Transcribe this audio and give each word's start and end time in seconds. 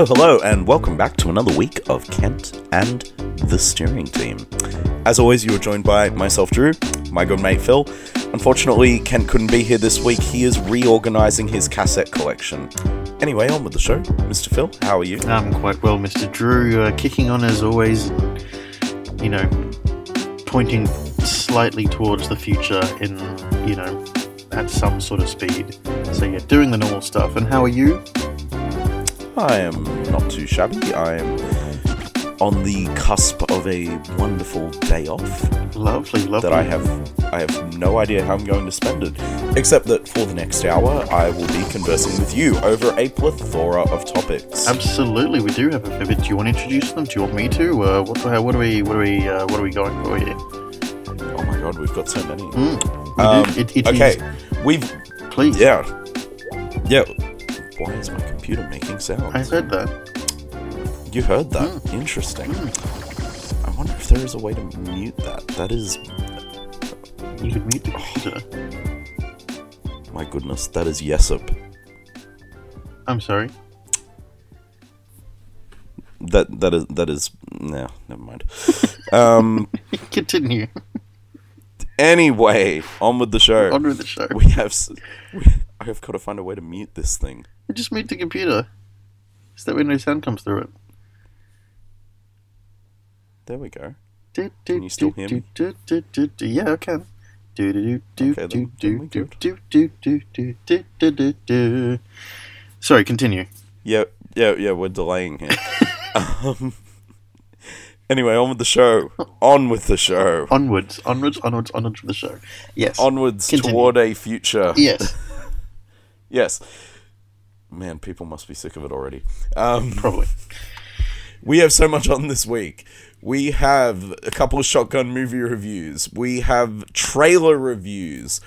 Hello, 0.00 0.14
hello, 0.14 0.40
and 0.42 0.66
welcome 0.66 0.96
back 0.96 1.14
to 1.18 1.28
another 1.28 1.54
week 1.58 1.86
of 1.90 2.10
Kent 2.10 2.66
and 2.72 3.02
the 3.36 3.58
steering 3.58 4.06
team. 4.06 4.38
As 5.04 5.18
always, 5.18 5.44
you 5.44 5.54
are 5.54 5.58
joined 5.58 5.84
by 5.84 6.08
myself, 6.08 6.50
Drew, 6.50 6.72
my 7.10 7.26
good 7.26 7.42
mate 7.42 7.60
Phil. 7.60 7.86
Unfortunately, 8.32 9.00
Kent 9.00 9.28
couldn't 9.28 9.50
be 9.50 9.62
here 9.62 9.76
this 9.76 10.02
week. 10.02 10.18
He 10.18 10.44
is 10.44 10.58
reorganizing 10.58 11.46
his 11.48 11.68
cassette 11.68 12.10
collection. 12.10 12.70
Anyway, 13.20 13.50
on 13.50 13.62
with 13.62 13.74
the 13.74 13.78
show. 13.78 14.00
Mr. 14.00 14.48
Phil, 14.48 14.70
how 14.80 14.98
are 14.98 15.04
you? 15.04 15.20
I'm 15.26 15.52
quite 15.60 15.82
well, 15.82 15.98
Mr. 15.98 16.32
Drew. 16.32 16.80
Uh, 16.80 16.96
kicking 16.96 17.28
on 17.28 17.44
as 17.44 17.62
always, 17.62 18.08
you 19.22 19.28
know, 19.28 19.46
pointing 20.46 20.86
slightly 20.86 21.84
towards 21.84 22.26
the 22.26 22.36
future 22.36 22.80
in, 23.02 23.18
you 23.68 23.76
know, 23.76 24.02
at 24.52 24.70
some 24.70 24.98
sort 24.98 25.20
of 25.20 25.28
speed. 25.28 25.76
So, 26.14 26.24
yeah, 26.24 26.38
doing 26.48 26.70
the 26.70 26.78
normal 26.78 27.02
stuff. 27.02 27.36
And 27.36 27.46
how 27.46 27.62
are 27.62 27.68
you? 27.68 28.02
I 29.40 29.56
am 29.58 29.84
not 30.10 30.30
too 30.30 30.46
shabby. 30.46 30.92
I 30.94 31.16
am 31.16 31.38
on 32.40 32.62
the 32.62 32.86
cusp 32.96 33.42
of 33.50 33.66
a 33.66 33.86
wonderful 34.16 34.70
day 34.70 35.06
off 35.06 35.20
Lovely, 35.76 36.22
lovely. 36.24 36.40
that 36.48 36.52
I 36.52 36.62
have 36.62 37.32
I 37.34 37.40
have 37.40 37.78
no 37.78 37.98
idea 37.98 38.24
how 38.24 38.34
I'm 38.34 38.44
going 38.44 38.64
to 38.66 38.72
spend 38.72 39.02
it. 39.04 39.14
Except 39.56 39.86
that 39.86 40.08
for 40.08 40.24
the 40.24 40.34
next 40.34 40.64
hour 40.64 41.06
I 41.12 41.30
will 41.30 41.46
be 41.48 41.64
conversing 41.70 42.18
with 42.18 42.34
you 42.36 42.56
over 42.60 42.94
a 42.98 43.08
plethora 43.10 43.82
of 43.90 44.04
topics. 44.04 44.66
Absolutely, 44.68 45.40
we 45.40 45.50
do 45.52 45.68
have 45.70 45.84
a 46.00 46.06
bit. 46.06 46.18
Do 46.22 46.28
you 46.28 46.36
want 46.36 46.48
to 46.48 46.54
introduce 46.54 46.92
them? 46.92 47.04
Do 47.04 47.12
you 47.16 47.22
want 47.22 47.34
me 47.34 47.48
to? 47.50 47.82
Uh, 47.82 48.02
what, 48.02 48.42
what 48.42 48.54
are 48.54 48.58
we? 48.58 48.82
What 48.82 48.96
are 48.96 49.00
we? 49.00 49.28
Uh, 49.28 49.44
what 49.46 49.60
are 49.60 49.62
we 49.62 49.70
going 49.70 50.02
for 50.04 50.18
here? 50.18 50.34
oh 50.38 51.44
my 51.46 51.58
god, 51.60 51.78
we've 51.78 51.94
got 51.94 52.08
so 52.08 52.22
many. 52.26 52.42
Mm, 52.42 53.16
we 53.16 53.22
Um. 53.24 53.48
It, 53.58 53.76
it 53.76 53.86
okay, 53.86 54.16
is- 54.16 54.64
we've 54.64 54.92
please. 55.30 55.56
yeah. 55.58 55.84
Yeah. 56.86 57.04
Why 57.80 57.92
is 57.94 58.10
my 58.10 58.20
computer 58.20 58.68
making 58.68 58.98
sounds? 58.98 59.34
I 59.34 59.42
heard 59.42 59.70
that. 59.70 59.88
You 61.14 61.22
heard 61.22 61.50
that? 61.52 61.66
Mm. 61.66 61.94
Interesting. 61.94 62.50
I 63.64 63.70
wonder 63.70 63.94
if 63.94 64.06
there 64.10 64.22
is 64.22 64.34
a 64.34 64.38
way 64.38 64.52
to 64.52 64.62
mute 64.80 65.16
that. 65.16 65.48
That 65.56 65.72
is 65.72 65.96
You 67.42 67.52
could 67.52 67.64
mute 67.72 67.84
the 67.84 67.92
computer. 67.92 68.42
my 70.12 70.26
goodness, 70.26 70.66
that 70.68 70.86
is 70.86 71.00
Yesup. 71.00 71.56
I'm 73.06 73.18
sorry. 73.18 73.48
That 76.20 76.60
that 76.60 76.74
is 76.74 76.84
that 76.90 77.08
is 77.08 77.30
no, 77.60 77.86
never 78.10 78.22
mind. 78.22 78.44
Um 79.12 79.68
Continue. 80.12 80.68
Anyway, 82.00 82.82
on 83.00 83.18
with 83.18 83.30
the 83.30 83.38
show. 83.38 83.72
On 83.72 83.82
with 83.82 83.98
the 83.98 84.06
show. 84.06 84.26
We 84.34 84.46
have 84.50 84.74
we, 85.32 85.44
I 85.80 85.84
have 85.84 86.00
got 86.00 86.12
to 86.12 86.18
find 86.18 86.38
a 86.38 86.42
way 86.42 86.54
to 86.54 86.60
mute 86.60 86.94
this 86.94 87.16
thing. 87.16 87.44
Just 87.72 87.92
mute 87.92 88.08
the 88.08 88.16
computer. 88.16 88.66
So 89.54 89.70
that 89.70 89.76
way 89.76 89.84
no 89.84 89.96
sound 89.98 90.22
comes 90.22 90.42
through 90.42 90.62
it. 90.62 90.70
There 93.46 93.58
we 93.58 93.68
go. 93.68 93.94
Can 94.34 94.82
you 94.82 94.88
still 94.88 95.10
hear 95.12 95.28
me? 95.28 95.42
Yeah, 96.38 96.72
I 96.72 96.76
can. 96.76 97.06
Do 97.54 97.72
do 97.72 98.00
do 98.16 98.30
Okay, 98.32 98.46
do 98.46 98.70
do 98.78 99.06
do 99.06 99.06
good. 99.08 99.36
do 99.40 99.58
do 99.68 99.90
do 100.00 100.22
do 100.32 100.54
do 100.66 100.84
do 100.98 101.10
do 101.10 101.32
do. 101.46 101.98
Sorry, 102.78 103.04
continue. 103.04 103.46
Yeah, 103.82 104.04
yeah, 104.34 104.54
yeah. 104.56 104.72
We're 104.72 104.88
delaying 104.88 105.40
here. 105.40 105.50
um, 106.14 106.72
anyway, 108.10 108.34
on 108.36 108.50
with 108.50 108.58
the 108.58 108.64
show. 108.66 109.10
On 109.40 109.70
with 109.70 109.86
the 109.86 109.96
show. 109.96 110.46
Onwards, 110.50 111.00
onwards, 111.06 111.38
onwards, 111.42 111.70
onwards 111.70 112.02
with 112.02 112.08
the 112.08 112.14
show. 112.14 112.38
Yes. 112.74 112.98
Onwards 112.98 113.48
Continue. 113.48 113.72
toward 113.72 113.96
a 113.96 114.12
future. 114.12 114.74
Yes, 114.76 115.14
Yes. 116.28 116.60
Man, 117.70 117.98
people 118.00 118.26
must 118.26 118.46
be 118.48 118.54
sick 118.54 118.76
of 118.76 118.84
it 118.84 118.92
already. 118.92 119.22
Um, 119.56 119.92
probably. 119.92 120.26
we 121.42 121.58
have 121.58 121.72
so 121.72 121.88
much 121.88 122.08
on 122.08 122.26
this 122.28 122.44
week. 122.44 122.84
We 123.22 123.52
have 123.52 124.12
a 124.24 124.30
couple 124.30 124.58
of 124.58 124.66
shotgun 124.66 125.10
movie 125.10 125.38
reviews. 125.38 126.08
We 126.12 126.40
have 126.40 126.92
trailer 126.92 127.56
reviews, 127.58 128.40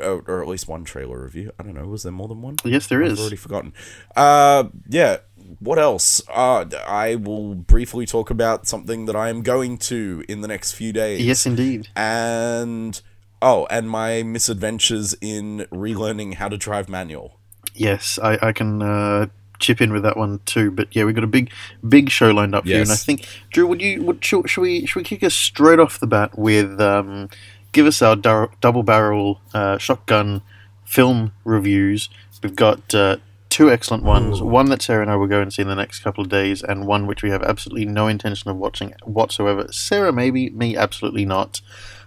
uh, 0.00 0.18
or 0.26 0.40
at 0.40 0.48
least 0.48 0.66
one 0.68 0.84
trailer 0.84 1.22
review. 1.22 1.50
I 1.58 1.62
don't 1.62 1.74
know. 1.74 1.86
Was 1.86 2.04
there 2.04 2.12
more 2.12 2.28
than 2.28 2.40
one? 2.40 2.56
Yes, 2.64 2.86
there 2.86 3.02
I've 3.04 3.12
is. 3.12 3.20
already 3.20 3.36
forgotten. 3.36 3.74
Uh, 4.16 4.64
yeah. 4.88 5.18
What 5.58 5.78
else? 5.78 6.22
Uh, 6.28 6.66
I 6.86 7.16
will 7.16 7.54
briefly 7.54 8.06
talk 8.06 8.30
about 8.30 8.66
something 8.66 9.06
that 9.06 9.16
I 9.16 9.28
am 9.28 9.42
going 9.42 9.78
to 9.78 10.24
in 10.28 10.40
the 10.40 10.48
next 10.48 10.72
few 10.72 10.92
days. 10.92 11.24
Yes, 11.24 11.46
indeed. 11.46 11.88
And 11.96 13.00
oh, 13.42 13.66
and 13.70 13.90
my 13.90 14.22
misadventures 14.22 15.14
in 15.20 15.66
relearning 15.72 16.34
how 16.34 16.48
to 16.48 16.56
drive 16.56 16.88
manual. 16.88 17.38
Yes, 17.74 18.18
I, 18.22 18.38
I 18.42 18.52
can 18.52 18.82
uh, 18.82 19.26
chip 19.58 19.80
in 19.80 19.92
with 19.92 20.02
that 20.02 20.16
one 20.16 20.40
too. 20.44 20.70
But 20.70 20.94
yeah, 20.94 21.04
we 21.04 21.12
got 21.12 21.24
a 21.24 21.28
big, 21.28 21.50
big 21.86 22.10
show 22.10 22.30
lined 22.30 22.54
up 22.54 22.64
for 22.64 22.70
you, 22.70 22.80
and 22.80 22.90
I 22.90 22.96
think 22.96 23.26
Drew, 23.50 23.66
would 23.66 23.80
you, 23.80 24.02
would 24.04 24.24
should, 24.24 24.48
should 24.48 24.62
we, 24.62 24.86
should 24.86 25.00
we 25.00 25.04
kick 25.04 25.22
us 25.22 25.34
straight 25.34 25.78
off 25.78 26.00
the 26.00 26.06
bat 26.06 26.38
with 26.38 26.80
um, 26.80 27.28
give 27.72 27.86
us 27.86 28.02
our 28.02 28.16
dar- 28.16 28.50
double 28.60 28.82
barrel 28.82 29.40
uh, 29.54 29.78
shotgun 29.78 30.42
film 30.84 31.32
reviews? 31.44 32.08
We've 32.42 32.56
got 32.56 32.94
uh, 32.94 33.18
two 33.50 33.70
excellent 33.70 34.04
ones. 34.04 34.40
Ooh. 34.40 34.46
One 34.46 34.70
that 34.70 34.80
Sarah 34.80 35.02
and 35.02 35.10
I 35.10 35.16
will 35.16 35.26
go 35.26 35.42
and 35.42 35.52
see 35.52 35.62
in 35.62 35.68
the 35.68 35.74
next 35.74 36.00
couple 36.00 36.22
of 36.22 36.30
days, 36.30 36.62
and 36.62 36.86
one 36.86 37.06
which 37.06 37.22
we 37.22 37.30
have 37.30 37.42
absolutely 37.42 37.84
no 37.84 38.06
intention 38.06 38.50
of 38.50 38.56
watching 38.56 38.94
whatsoever. 39.04 39.70
Sarah, 39.70 40.12
maybe 40.12 40.48
me, 40.50 40.76
absolutely 40.76 41.26
not. 41.26 41.60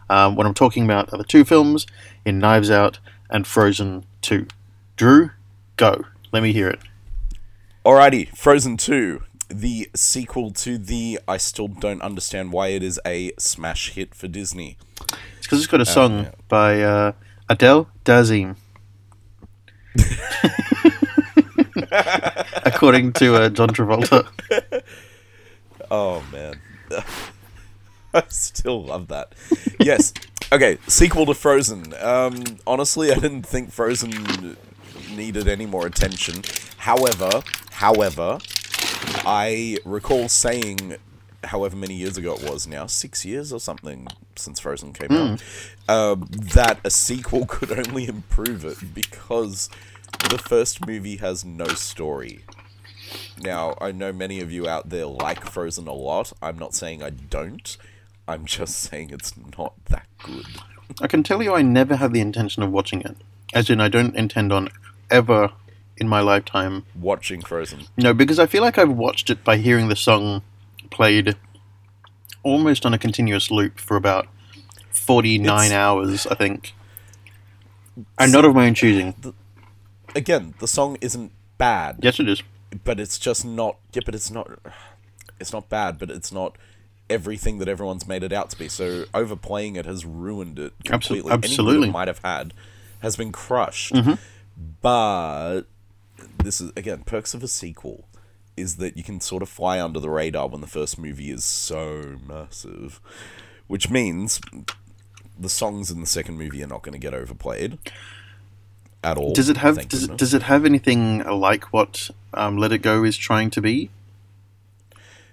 Um, 0.09 0.35
what 0.35 0.45
I'm 0.45 0.53
talking 0.53 0.85
about 0.85 1.13
are 1.13 1.17
the 1.17 1.23
two 1.23 1.45
films 1.45 1.85
in 2.25 2.39
Knives 2.39 2.71
Out 2.71 2.99
and 3.29 3.45
Frozen 3.45 4.05
Two. 4.21 4.47
Drew, 4.95 5.31
go. 5.75 6.05
Let 6.31 6.41
me 6.41 6.51
hear 6.51 6.69
it. 6.69 6.79
Alrighty, 7.85 8.29
Frozen 8.35 8.77
2, 8.77 9.21
the 9.49 9.89
sequel 9.93 10.51
to 10.51 10.77
the 10.77 11.19
I 11.27 11.35
still 11.35 11.67
don't 11.67 12.01
understand 12.01 12.53
why 12.53 12.69
it 12.69 12.81
is 12.81 12.97
a 13.05 13.33
smash 13.37 13.91
hit 13.91 14.15
for 14.15 14.29
Disney. 14.29 14.77
It's 15.37 15.45
because 15.47 15.59
it's 15.59 15.67
got 15.67 15.81
a 15.81 15.85
song 15.85 16.23
yeah. 16.23 16.31
by 16.47 16.81
uh, 16.81 17.11
Adele 17.49 17.89
Dazeem. 18.05 18.55
According 21.75 23.13
to 23.13 23.35
uh, 23.35 23.49
John 23.49 23.69
Travolta. 23.69 24.27
Oh 25.91 26.23
man. 26.31 26.59
I 28.15 28.23
still 28.29 28.83
love 28.85 29.09
that. 29.09 29.33
Yes. 29.79 30.11
Okay, 30.51 30.79
sequel 30.87 31.27
to 31.27 31.35
Frozen. 31.35 31.93
Um 31.99 32.43
honestly, 32.65 33.11
I 33.11 33.15
didn't 33.15 33.43
think 33.43 33.71
Frozen 33.71 34.57
needed 35.15 35.47
any 35.47 35.67
more 35.67 35.85
attention. 35.85 36.41
However, 36.77 37.43
however, 37.71 38.39
I 39.23 39.77
recall 39.85 40.29
saying 40.29 40.95
however 41.43 41.75
many 41.75 41.93
years 41.93 42.17
ago 42.17 42.33
it 42.35 42.49
was 42.49 42.65
now, 42.65 42.87
6 42.87 43.25
years 43.25 43.51
or 43.53 43.59
something 43.59 44.07
since 44.35 44.59
Frozen 44.59 44.93
came 44.93 45.11
out, 45.11 45.43
um, 45.89 46.27
that 46.31 46.79
a 46.83 46.89
sequel 46.89 47.45
could 47.47 47.71
only 47.71 48.07
improve 48.07 48.65
it 48.65 48.77
because 48.95 49.69
the 50.29 50.37
first 50.37 50.85
movie 50.85 51.17
has 51.17 51.43
no 51.45 51.67
story. 51.67 52.39
Now, 53.41 53.75
I 53.81 53.91
know 53.91 54.11
many 54.13 54.39
of 54.41 54.51
you 54.51 54.67
out 54.67 54.89
there 54.89 55.05
like 55.05 55.43
Frozen 55.45 55.87
a 55.87 55.93
lot. 55.93 56.33
I'm 56.41 56.57
not 56.57 56.73
saying 56.73 57.03
I 57.03 57.09
don't. 57.11 57.77
I'm 58.27 58.45
just 58.45 58.79
saying 58.89 59.09
it's 59.11 59.33
not 59.57 59.73
that 59.85 60.05
good. 60.23 60.45
I 61.01 61.07
can 61.07 61.23
tell 61.23 61.41
you 61.41 61.53
I 61.53 61.61
never 61.61 61.95
had 61.97 62.13
the 62.13 62.21
intention 62.21 62.63
of 62.63 62.71
watching 62.71 63.01
it. 63.01 63.17
As 63.53 63.69
in, 63.69 63.79
I 63.81 63.87
don't 63.87 64.15
intend 64.15 64.51
on 64.51 64.69
ever 65.11 65.51
in 65.97 66.07
my 66.07 66.21
lifetime. 66.21 66.85
Watching 66.99 67.41
Frozen. 67.41 67.83
No, 67.97 68.13
because 68.13 68.39
I 68.39 68.47
feel 68.47 68.63
like 68.63 68.77
I've 68.77 68.89
watched 68.91 69.29
it 69.29 69.43
by 69.43 69.57
hearing 69.57 69.89
the 69.89 69.95
song 69.95 70.41
played 70.89 71.35
almost 72.41 72.85
on 72.85 72.93
a 72.93 72.97
continuous 72.97 73.51
loop 73.51 73.79
for 73.79 73.95
about 73.95 74.27
49 74.89 75.45
It's- 75.65 75.71
hours, 75.71 76.27
I 76.27 76.35
think. 76.35 76.73
And 78.17 78.31
not 78.31 78.43
of 78.45 78.55
my 78.55 78.65
own 78.67 78.73
choosing. 78.73 79.13
Again, 80.15 80.53
the 80.59 80.67
song 80.67 80.97
isn't 81.01 81.31
bad, 81.57 81.99
Yes, 82.01 82.19
it 82.19 82.27
is. 82.29 82.43
but 82.83 82.99
it's 82.99 83.17
just 83.17 83.45
not. 83.45 83.77
Yeah, 83.93 84.01
but 84.05 84.15
it's 84.15 84.29
not. 84.31 84.59
It's 85.39 85.51
not 85.51 85.69
bad, 85.69 85.97
but 85.99 86.09
it's 86.09 86.31
not 86.31 86.55
everything 87.09 87.57
that 87.59 87.67
everyone's 87.67 88.07
made 88.07 88.23
it 88.23 88.31
out 88.31 88.49
to 88.51 88.57
be. 88.57 88.69
So 88.69 89.05
overplaying 89.13 89.75
it 89.75 89.85
has 89.85 90.05
ruined 90.05 90.57
it 90.59 90.73
completely. 90.85 91.31
Absolutely. 91.31 91.89
it 91.89 91.91
might 91.91 92.07
have 92.07 92.19
had 92.19 92.53
has 93.01 93.15
been 93.15 93.31
crushed. 93.31 93.93
Mm-hmm. 93.93 94.13
But 94.81 95.61
this 96.43 96.61
is 96.61 96.71
again 96.75 97.03
perks 97.03 97.33
of 97.33 97.43
a 97.43 97.47
sequel 97.47 98.05
is 98.55 98.75
that 98.77 98.95
you 98.95 99.03
can 99.03 99.19
sort 99.19 99.41
of 99.41 99.49
fly 99.49 99.81
under 99.81 99.99
the 99.99 100.09
radar 100.09 100.47
when 100.47 100.61
the 100.61 100.67
first 100.67 100.99
movie 100.99 101.31
is 101.31 101.43
so 101.43 102.17
massive, 102.27 103.01
which 103.67 103.89
means 103.89 104.39
the 105.39 105.49
songs 105.49 105.89
in 105.89 105.99
the 105.99 106.05
second 106.05 106.37
movie 106.37 106.63
are 106.63 106.67
not 106.67 106.83
going 106.83 106.93
to 106.93 106.99
get 106.99 107.13
overplayed 107.15 107.79
at 109.03 109.17
all. 109.17 109.33
Does 109.33 109.49
it 109.49 109.57
have 109.57 109.87
does 109.87 110.03
it, 110.05 110.17
does 110.17 110.33
it 110.33 110.43
have 110.43 110.65
anything 110.65 111.19
like 111.23 111.65
what 111.73 112.09
um, 112.33 112.57
Let 112.57 112.71
It 112.71 112.79
Go 112.79 113.03
is 113.03 113.17
trying 113.17 113.49
to 113.51 113.61
be? 113.61 113.89